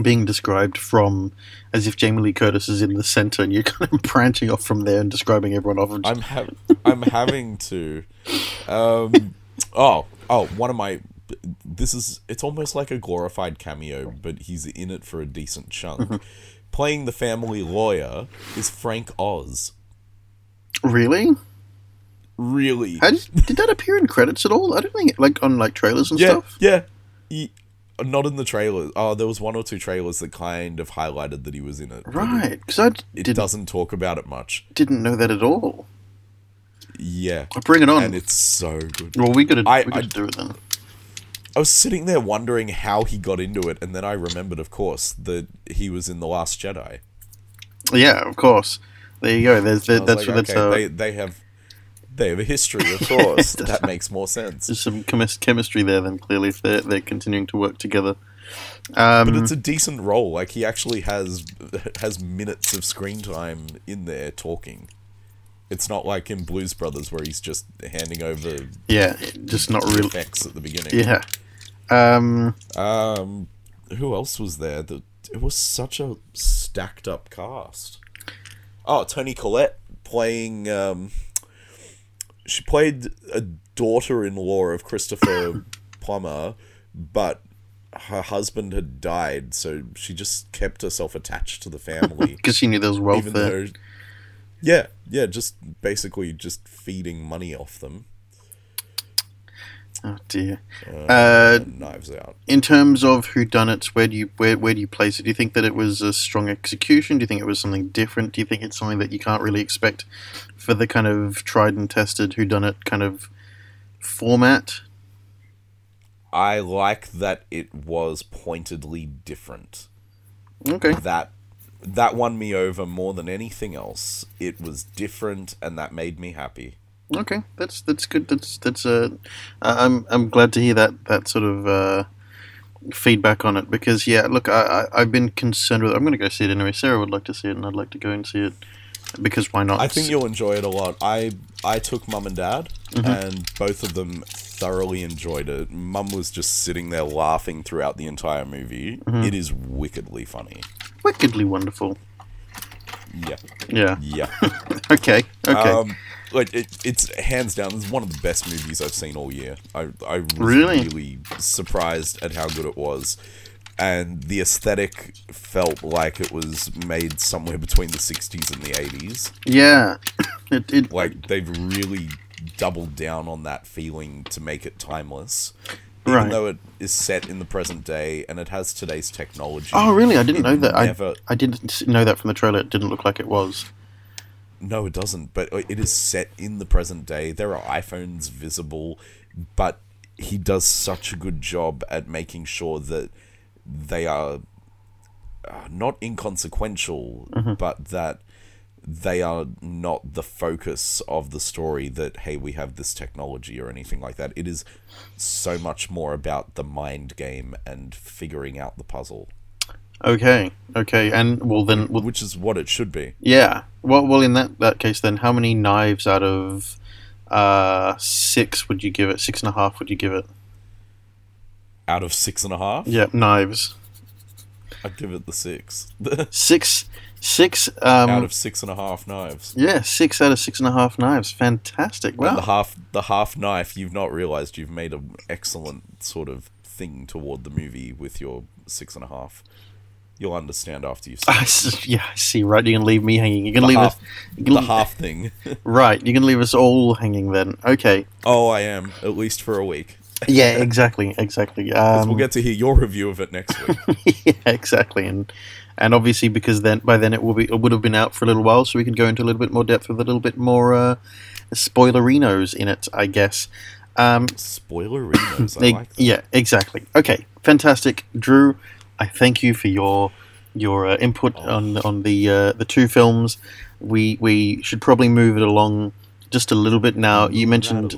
being 0.00 0.24
described 0.24 0.78
from 0.78 1.32
as 1.72 1.86
if 1.86 1.96
Jamie 1.96 2.22
Lee 2.22 2.32
Curtis 2.32 2.68
is 2.68 2.80
in 2.80 2.94
the 2.94 3.02
center, 3.02 3.42
and 3.42 3.52
you're 3.52 3.62
kind 3.64 3.92
of 3.92 4.02
branching 4.02 4.50
off 4.50 4.62
from 4.62 4.82
there 4.82 5.00
and 5.00 5.10
describing 5.10 5.54
everyone 5.54 5.78
off. 5.78 5.90
Of 5.90 6.02
I'm 6.04 6.20
ha- 6.20 6.46
I'm 6.84 7.02
having 7.02 7.56
to. 7.58 8.04
Um, 8.68 9.34
oh, 9.72 10.06
oh, 10.30 10.46
one 10.46 10.70
of 10.70 10.76
my. 10.76 11.00
This 11.64 11.92
is. 11.94 12.20
It's 12.28 12.44
almost 12.44 12.74
like 12.74 12.90
a 12.90 12.98
glorified 12.98 13.58
cameo, 13.58 14.12
but 14.22 14.42
he's 14.42 14.66
in 14.66 14.90
it 14.90 15.04
for 15.04 15.20
a 15.20 15.26
decent 15.26 15.70
chunk. 15.70 16.22
Playing 16.72 17.04
the 17.04 17.12
family 17.12 17.62
lawyer 17.62 18.26
is 18.56 18.68
Frank 18.70 19.10
Oz. 19.18 19.72
really? 20.82 21.28
Really? 22.38 22.98
Did, 22.98 23.28
did 23.46 23.56
that 23.58 23.68
appear 23.70 23.96
in 23.98 24.06
credits 24.06 24.44
at 24.44 24.50
all? 24.50 24.74
I 24.76 24.80
don't 24.80 24.92
think 24.94 25.16
like 25.18 25.40
on 25.42 25.58
like 25.58 25.74
trailers 25.74 26.10
and 26.10 26.18
yeah, 26.18 26.28
stuff. 26.30 26.56
yeah. 26.58 26.82
He, 27.28 27.52
uh, 27.98 28.02
not 28.04 28.24
in 28.26 28.36
the 28.36 28.44
trailers. 28.44 28.90
Oh, 28.96 29.10
uh, 29.10 29.14
there 29.14 29.26
was 29.26 29.40
one 29.40 29.54
or 29.54 29.62
two 29.62 29.78
trailers 29.78 30.18
that 30.20 30.32
kind 30.32 30.80
of 30.80 30.92
highlighted 30.92 31.44
that 31.44 31.54
he 31.54 31.60
was 31.60 31.78
in 31.78 31.92
it. 31.92 32.02
Right, 32.06 32.58
because 32.58 32.78
I 32.78 32.88
d- 32.88 33.04
It 33.14 33.24
doesn't 33.36 33.66
talk 33.68 33.92
about 33.92 34.16
it 34.18 34.26
much. 34.26 34.64
didn't 34.74 35.02
know 35.02 35.14
that 35.14 35.30
at 35.30 35.42
all. 35.42 35.86
Yeah. 36.98 37.46
Bring 37.64 37.82
it 37.82 37.88
on. 37.90 38.02
And 38.02 38.14
it's 38.14 38.32
so 38.32 38.80
good. 38.80 39.14
well, 39.16 39.32
we 39.32 39.44
gotta 39.44 39.62
I- 39.66 39.84
we 39.84 39.92
gotta 39.92 40.04
I- 40.06 40.08
do 40.08 40.24
it 40.24 40.36
then. 40.36 40.54
I 41.54 41.58
was 41.58 41.70
sitting 41.70 42.06
there 42.06 42.20
wondering 42.20 42.68
how 42.68 43.04
he 43.04 43.18
got 43.18 43.40
into 43.40 43.68
it, 43.68 43.78
and 43.82 43.94
then 43.94 44.04
I 44.04 44.12
remembered, 44.12 44.58
of 44.58 44.70
course, 44.70 45.12
that 45.12 45.48
he 45.70 45.90
was 45.90 46.08
in 46.08 46.20
The 46.20 46.26
Last 46.26 46.58
Jedi. 46.60 47.00
Yeah, 47.92 48.26
of 48.28 48.36
course. 48.36 48.78
There 49.20 49.36
you 49.36 49.44
go. 49.44 49.60
There's 49.60 49.86
that's 49.86 50.00
like, 50.00 50.26
that's 50.26 50.50
okay, 50.50 50.70
they, 50.70 50.88
they 50.88 51.12
have 51.12 51.40
they 52.14 52.28
have 52.30 52.38
a 52.40 52.44
history, 52.44 52.92
of 52.94 53.00
course. 53.08 53.52
that 53.52 53.82
makes 53.84 54.10
more 54.10 54.28
sense. 54.28 54.66
there's 54.66 54.80
some 54.80 55.04
chemis- 55.04 55.38
chemistry 55.38 55.82
there. 55.82 56.00
Then 56.00 56.18
clearly, 56.18 56.48
if 56.48 56.62
they're 56.62 56.80
they're 56.80 57.00
continuing 57.00 57.46
to 57.48 57.56
work 57.56 57.78
together. 57.78 58.16
Um, 58.94 59.28
But 59.28 59.36
it's 59.36 59.50
a 59.52 59.56
decent 59.56 60.00
role. 60.00 60.32
Like 60.32 60.50
he 60.50 60.64
actually 60.64 61.02
has 61.02 61.44
has 62.00 62.22
minutes 62.22 62.76
of 62.76 62.84
screen 62.84 63.20
time 63.20 63.66
in 63.86 64.04
there 64.06 64.30
talking. 64.30 64.88
It's 65.70 65.88
not 65.88 66.04
like 66.04 66.30
in 66.30 66.44
Blues 66.44 66.74
Brothers 66.74 67.10
where 67.10 67.22
he's 67.24 67.40
just 67.40 67.64
handing 67.92 68.22
over 68.22 68.68
yeah, 68.88 69.16
just 69.44 69.70
not 69.70 69.84
really. 69.84 70.08
effects 70.08 70.44
at 70.44 70.54
the 70.54 70.60
beginning. 70.60 70.98
Yeah. 70.98 71.22
Um, 71.92 72.54
Um, 72.76 73.48
who 73.98 74.14
else 74.14 74.40
was 74.40 74.58
there? 74.58 74.82
The, 74.82 75.02
it 75.32 75.40
was 75.40 75.54
such 75.54 76.00
a 76.00 76.16
stacked 76.34 77.06
up 77.08 77.30
cast. 77.30 77.98
Oh, 78.84 79.04
Toni 79.04 79.34
Collette 79.34 79.78
playing. 80.04 80.68
Um, 80.68 81.10
she 82.46 82.62
played 82.64 83.06
a 83.32 83.40
daughter-in-law 83.40 84.66
of 84.70 84.84
Christopher 84.84 85.64
Plummer, 86.00 86.54
but 86.94 87.42
her 88.08 88.22
husband 88.22 88.72
had 88.72 89.00
died, 89.00 89.54
so 89.54 89.82
she 89.94 90.14
just 90.14 90.50
kept 90.52 90.82
herself 90.82 91.14
attached 91.14 91.62
to 91.62 91.68
the 91.68 91.78
family, 91.78 92.34
because 92.36 92.56
she 92.56 92.66
knew 92.66 92.78
there 92.78 92.90
was 92.90 92.98
wealth 93.00 93.18
even 93.18 93.32
there. 93.34 93.66
though. 93.66 93.72
Yeah, 94.60 94.86
yeah, 95.08 95.26
just 95.26 95.56
basically 95.82 96.32
just 96.32 96.66
feeding 96.66 97.22
money 97.24 97.54
off 97.54 97.78
them. 97.78 98.06
Oh 100.04 100.16
dear. 100.28 100.60
Uh, 100.86 101.12
Uh, 101.12 101.58
knives 101.66 102.10
out. 102.10 102.34
in 102.48 102.60
terms 102.60 103.04
of 103.04 103.26
who 103.26 103.44
done 103.44 103.68
it, 103.68 103.84
where 103.94 104.08
do 104.08 104.16
you 104.16 104.30
where 104.36 104.58
where 104.58 104.74
do 104.74 104.80
you 104.80 104.88
place 104.88 105.20
it? 105.20 105.22
Do 105.22 105.30
you 105.30 105.34
think 105.34 105.54
that 105.54 105.64
it 105.64 105.74
was 105.76 106.00
a 106.02 106.12
strong 106.12 106.48
execution? 106.48 107.18
Do 107.18 107.22
you 107.22 107.26
think 107.28 107.40
it 107.40 107.46
was 107.46 107.60
something 107.60 107.88
different? 107.88 108.32
Do 108.32 108.40
you 108.40 108.44
think 108.44 108.62
it's 108.62 108.76
something 108.78 108.98
that 108.98 109.12
you 109.12 109.20
can't 109.20 109.42
really 109.42 109.60
expect 109.60 110.04
for 110.56 110.74
the 110.74 110.86
kind 110.88 111.06
of 111.06 111.44
tried 111.44 111.74
and 111.74 111.88
tested 111.88 112.34
who 112.34 112.44
done 112.44 112.64
it 112.64 112.84
kind 112.84 113.02
of 113.02 113.30
format? 114.00 114.80
I 116.32 116.60
like 116.60 117.12
that 117.12 117.44
it 117.50 117.72
was 117.74 118.22
pointedly 118.22 119.06
different. 119.06 119.88
Okay. 120.68 120.92
That 120.94 121.30
that 121.82 122.14
won 122.16 122.38
me 122.38 122.54
over 122.54 122.86
more 122.86 123.12
than 123.14 123.28
anything 123.28 123.74
else. 123.74 124.24
It 124.40 124.60
was 124.60 124.82
different, 124.84 125.56
and 125.60 125.78
that 125.78 125.92
made 125.92 126.18
me 126.18 126.32
happy. 126.32 126.76
Okay, 127.16 127.42
that's 127.56 127.82
that's 127.82 128.06
good. 128.06 128.28
That's 128.28 128.58
that's 128.58 128.86
uh, 128.86 129.10
I'm 129.60 130.06
I'm 130.10 130.28
glad 130.30 130.52
to 130.54 130.60
hear 130.60 130.74
that 130.74 131.04
that 131.06 131.28
sort 131.28 131.44
of 131.44 131.66
uh, 131.66 132.04
feedback 132.94 133.44
on 133.44 133.56
it 133.56 133.70
because 133.70 134.06
yeah, 134.06 134.26
look, 134.26 134.48
I, 134.48 134.86
I 134.92 135.00
I've 135.02 135.12
been 135.12 135.30
concerned 135.30 135.82
with. 135.82 135.92
it. 135.92 135.96
I'm 135.96 136.02
going 136.02 136.12
to 136.12 136.18
go 136.18 136.28
see 136.28 136.44
it 136.44 136.50
anyway. 136.50 136.72
Sarah 136.72 136.98
would 136.98 137.10
like 137.10 137.24
to 137.24 137.34
see 137.34 137.48
it, 137.48 137.56
and 137.56 137.66
I'd 137.66 137.74
like 137.74 137.90
to 137.90 137.98
go 137.98 138.10
and 138.10 138.26
see 138.26 138.40
it 138.40 138.52
because 139.20 139.52
why 139.52 139.62
not? 139.62 139.80
I 139.80 139.88
think 139.88 140.08
you'll 140.08 140.26
enjoy 140.26 140.54
it 140.56 140.64
a 140.64 140.68
lot. 140.68 140.96
I 141.02 141.32
I 141.64 141.78
took 141.78 142.08
mum 142.08 142.26
and 142.26 142.36
dad, 142.36 142.68
Mm-hmm. 142.92 143.06
and 143.10 143.50
both 143.58 143.82
of 143.82 143.94
them 143.94 144.22
thoroughly 144.26 145.02
enjoyed 145.02 145.48
it. 145.48 145.70
Mum 145.70 146.10
was 146.12 146.30
just 146.30 146.62
sitting 146.62 146.90
there 146.90 147.04
laughing 147.04 147.62
throughout 147.62 147.96
the 147.96 148.06
entire 148.06 148.44
movie. 148.44 148.98
Mm-hmm. 148.98 149.22
It 149.24 149.34
is 149.34 149.50
wickedly 149.52 150.24
funny. 150.26 150.60
wickedly 151.02 151.44
wonderful. 151.44 151.96
Yeah, 153.14 153.36
Yeah. 153.68 153.96
yeah. 154.00 154.26
Okay. 154.90 155.22
Okay. 155.46 155.70
Um, 155.70 155.96
like 156.34 156.52
it, 156.54 156.66
it's 156.84 157.14
hands 157.18 157.54
down. 157.54 157.74
It's 157.74 157.90
one 157.90 158.02
of 158.02 158.12
the 158.12 158.20
best 158.22 158.48
movies 158.50 158.80
I've 158.80 158.92
seen 158.94 159.16
all 159.16 159.32
year. 159.32 159.56
I 159.74 159.88
I 160.06 160.18
was 160.20 160.38
Really? 160.38 160.80
really 160.88 161.18
surprised 161.38 162.22
at 162.22 162.32
how 162.34 162.48
good 162.48 162.66
it 162.66 162.76
was, 162.76 163.16
and 163.78 164.22
the 164.24 164.40
aesthetic 164.40 165.14
felt 165.30 165.82
like 165.82 166.20
it 166.20 166.32
was 166.32 166.74
made 166.86 167.20
somewhere 167.20 167.58
between 167.58 167.90
the 167.90 167.98
'60s 167.98 168.52
and 168.52 168.62
the 168.62 168.72
'80s. 168.72 169.32
yeah. 169.46 169.96
It, 170.50 170.70
it 170.72 170.92
Like 170.92 171.28
they've 171.28 171.48
really 171.48 172.10
doubled 172.58 172.94
down 172.94 173.26
on 173.28 173.42
that 173.44 173.66
feeling 173.66 174.24
to 174.24 174.40
make 174.40 174.66
it 174.66 174.78
timeless. 174.78 175.54
Even 176.04 176.14
Right. 176.14 176.30
though 176.30 176.46
it 176.46 176.58
is 176.80 176.92
set 176.92 177.28
in 177.28 177.38
the 177.38 177.44
present 177.46 177.84
day 177.84 178.26
and 178.28 178.38
it 178.40 178.48
has 178.50 178.74
today's 178.74 179.10
technology. 179.10 179.70
Oh, 179.72 179.94
really? 179.94 180.18
I 180.18 180.24
didn't 180.24 180.42
know 180.42 180.56
that. 180.56 180.74
Never, 180.74 181.14
I 181.28 181.32
I 181.32 181.34
didn't 181.36 181.86
know 181.88 182.04
that 182.04 182.18
from 182.18 182.28
the 182.28 182.34
trailer. 182.34 182.58
It 182.58 182.68
didn't 182.70 182.88
look 182.90 183.04
like 183.04 183.18
it 183.20 183.28
was. 183.28 183.64
No, 184.62 184.86
it 184.86 184.92
doesn't. 184.92 185.34
But 185.34 185.48
it 185.52 185.78
is 185.78 185.92
set 185.92 186.30
in 186.38 186.58
the 186.58 186.64
present 186.64 187.04
day. 187.04 187.32
There 187.32 187.56
are 187.56 187.80
iPhones 187.80 188.30
visible, 188.30 188.98
but 189.56 189.80
he 190.16 190.38
does 190.38 190.64
such 190.64 191.12
a 191.12 191.16
good 191.16 191.42
job 191.42 191.82
at 191.90 192.08
making 192.08 192.44
sure 192.44 192.78
that 192.78 193.10
they 193.66 194.06
are 194.06 194.40
uh, 195.46 195.68
not 195.68 195.96
inconsequential, 196.00 197.28
but 197.58 197.86
that 197.86 198.20
they 198.86 199.22
are 199.22 199.46
not 199.60 200.14
the 200.14 200.22
focus 200.22 201.02
of 201.06 201.30
the 201.30 201.40
story 201.40 201.88
that 201.88 202.18
hey 202.18 202.36
we 202.36 202.52
have 202.52 202.74
this 202.74 202.92
technology 202.92 203.60
or 203.60 203.70
anything 203.70 204.00
like 204.00 204.16
that 204.16 204.32
it 204.34 204.48
is 204.48 204.64
so 205.16 205.56
much 205.56 205.88
more 205.88 206.12
about 206.12 206.56
the 206.56 206.64
mind 206.64 207.14
game 207.14 207.54
and 207.64 207.94
figuring 207.94 208.58
out 208.58 208.76
the 208.78 208.84
puzzle 208.84 209.28
Okay. 210.04 210.50
Okay. 210.74 211.12
And 211.12 211.40
well, 211.48 211.64
then, 211.64 211.88
well, 211.88 212.02
which 212.02 212.22
is 212.22 212.36
what 212.36 212.56
it 212.58 212.68
should 212.68 212.90
be 212.92 213.14
yeah. 213.20 213.62
Well, 213.82 214.06
well, 214.06 214.22
in 214.22 214.32
that 214.34 214.58
that 214.58 214.78
case, 214.78 215.00
then, 215.00 215.18
how 215.18 215.32
many 215.32 215.54
knives 215.54 216.06
out 216.06 216.22
of 216.22 216.78
uh 217.28 217.96
six 217.98 218.68
would 218.68 218.82
you 218.84 218.90
give 218.90 219.10
it? 219.10 219.20
Six 219.20 219.42
and 219.42 219.48
a 219.48 219.52
half 219.52 219.78
would 219.78 219.90
you 219.90 219.96
give 219.96 220.12
it? 220.12 220.26
out 221.88 222.02
of 222.04 222.12
six 222.12 222.44
and 222.44 222.52
a 222.52 222.58
half 222.58 222.86
Yeah, 222.86 223.06
knives. 223.12 223.74
I'd 224.84 224.96
give 224.96 225.12
it 225.12 225.26
the 225.26 225.32
six. 225.32 225.92
Six, 227.24 227.68
Um, 227.82 228.10
out 228.10 228.24
of 228.24 228.32
six 228.32 228.62
and 228.62 228.70
a 228.70 228.74
half 228.74 229.06
knives. 229.06 229.54
yeah, 229.56 229.80
six 229.82 230.20
out 230.20 230.32
of 230.32 230.38
six 230.40 230.58
and 230.58 230.66
a 230.68 230.72
half 230.72 230.98
knives. 230.98 231.30
Fantastic. 231.30 232.12
And 232.14 232.20
Wow. 232.20 232.34
the 232.36 232.42
half 232.42 232.76
the 232.92 233.02
half 233.02 233.36
knife, 233.36 233.76
you've 233.76 233.92
not 233.92 234.12
realized 234.12 234.56
you've 234.58 234.70
made 234.70 234.92
an 234.92 235.14
excellent 235.28 236.02
sort 236.02 236.28
of 236.28 236.50
thing 236.64 237.06
toward 237.06 237.44
the 237.44 237.50
movie 237.50 237.92
with 237.92 238.20
your 238.20 238.44
six 238.66 238.94
and 238.96 239.04
a 239.04 239.08
half. 239.08 239.42
You'll 240.22 240.34
understand 240.34 240.84
after 240.84 241.10
you've 241.10 241.18
seen 241.18 241.34
I 241.34 241.40
s- 241.40 241.84
yeah, 241.84 242.04
I 242.08 242.14
see. 242.14 242.44
Right, 242.44 242.64
you're 242.64 242.78
gonna 242.78 242.86
leave 242.86 243.02
me 243.02 243.16
hanging. 243.16 243.44
You're 243.44 243.54
gonna 243.54 243.66
the 243.66 243.68
leave 243.70 243.78
half, 243.78 243.94
us. 243.96 244.00
The 244.38 244.60
half 244.60 244.94
thing. 244.94 245.32
Right, 245.64 246.00
you're 246.06 246.14
gonna 246.14 246.26
leave 246.26 246.40
us 246.40 246.54
all 246.54 246.94
hanging 246.94 247.32
then. 247.32 247.56
Okay. 247.64 248.06
oh, 248.24 248.48
I 248.48 248.60
am 248.60 248.92
at 249.02 249.16
least 249.16 249.42
for 249.42 249.58
a 249.58 249.64
week. 249.66 249.98
Yeah, 250.28 250.58
exactly, 250.58 251.12
exactly. 251.18 251.72
Um, 251.72 252.06
we'll 252.06 252.16
get 252.16 252.30
to 252.32 252.40
hear 252.42 252.52
your 252.52 252.76
review 252.76 253.10
of 253.10 253.18
it 253.20 253.32
next 253.32 253.56
week. 253.66 253.76
yeah, 254.24 254.32
exactly, 254.46 255.04
and 255.08 255.32
and 255.76 255.92
obviously 255.92 256.28
because 256.28 256.62
then 256.62 256.78
by 256.84 256.96
then 256.96 257.12
it 257.12 257.24
will 257.24 257.34
be 257.34 257.42
it 257.44 257.58
would 257.60 257.72
have 257.72 257.82
been 257.82 257.96
out 257.96 258.14
for 258.14 258.24
a 258.24 258.28
little 258.28 258.44
while, 258.44 258.64
so 258.64 258.78
we 258.78 258.84
can 258.84 258.94
go 258.94 259.08
into 259.08 259.24
a 259.24 259.26
little 259.26 259.40
bit 259.40 259.50
more 259.52 259.64
depth 259.64 259.88
with 259.88 259.98
a 259.98 260.04
little 260.04 260.20
bit 260.20 260.36
more 260.36 260.74
uh, 260.74 260.94
spoilerinos 261.52 262.54
in 262.54 262.68
it, 262.68 262.86
I 262.92 263.06
guess. 263.06 263.48
Um, 263.96 264.28
Spoilerinos, 264.28 265.56
I 265.60 265.70
like 265.72 265.88
that. 265.94 266.00
Yeah, 266.00 266.20
exactly. 266.32 266.84
Okay, 266.94 267.26
fantastic, 267.42 268.04
Drew. 268.16 268.56
I 269.02 269.06
thank 269.06 269.42
you 269.42 269.52
for 269.52 269.66
your 269.66 270.12
your 270.54 270.86
uh, 270.86 270.96
input 270.96 271.34
on 271.36 271.78
on 271.78 272.04
the 272.04 272.28
uh, 272.30 272.52
the 272.52 272.64
two 272.64 272.86
films. 272.86 273.36
We 273.80 274.16
we 274.20 274.62
should 274.62 274.80
probably 274.80 275.08
move 275.08 275.36
it 275.36 275.42
along 275.42 275.92
just 276.30 276.52
a 276.52 276.54
little 276.54 276.78
bit 276.78 276.96
now. 276.96 277.28
You 277.28 277.48
mentioned 277.48 277.96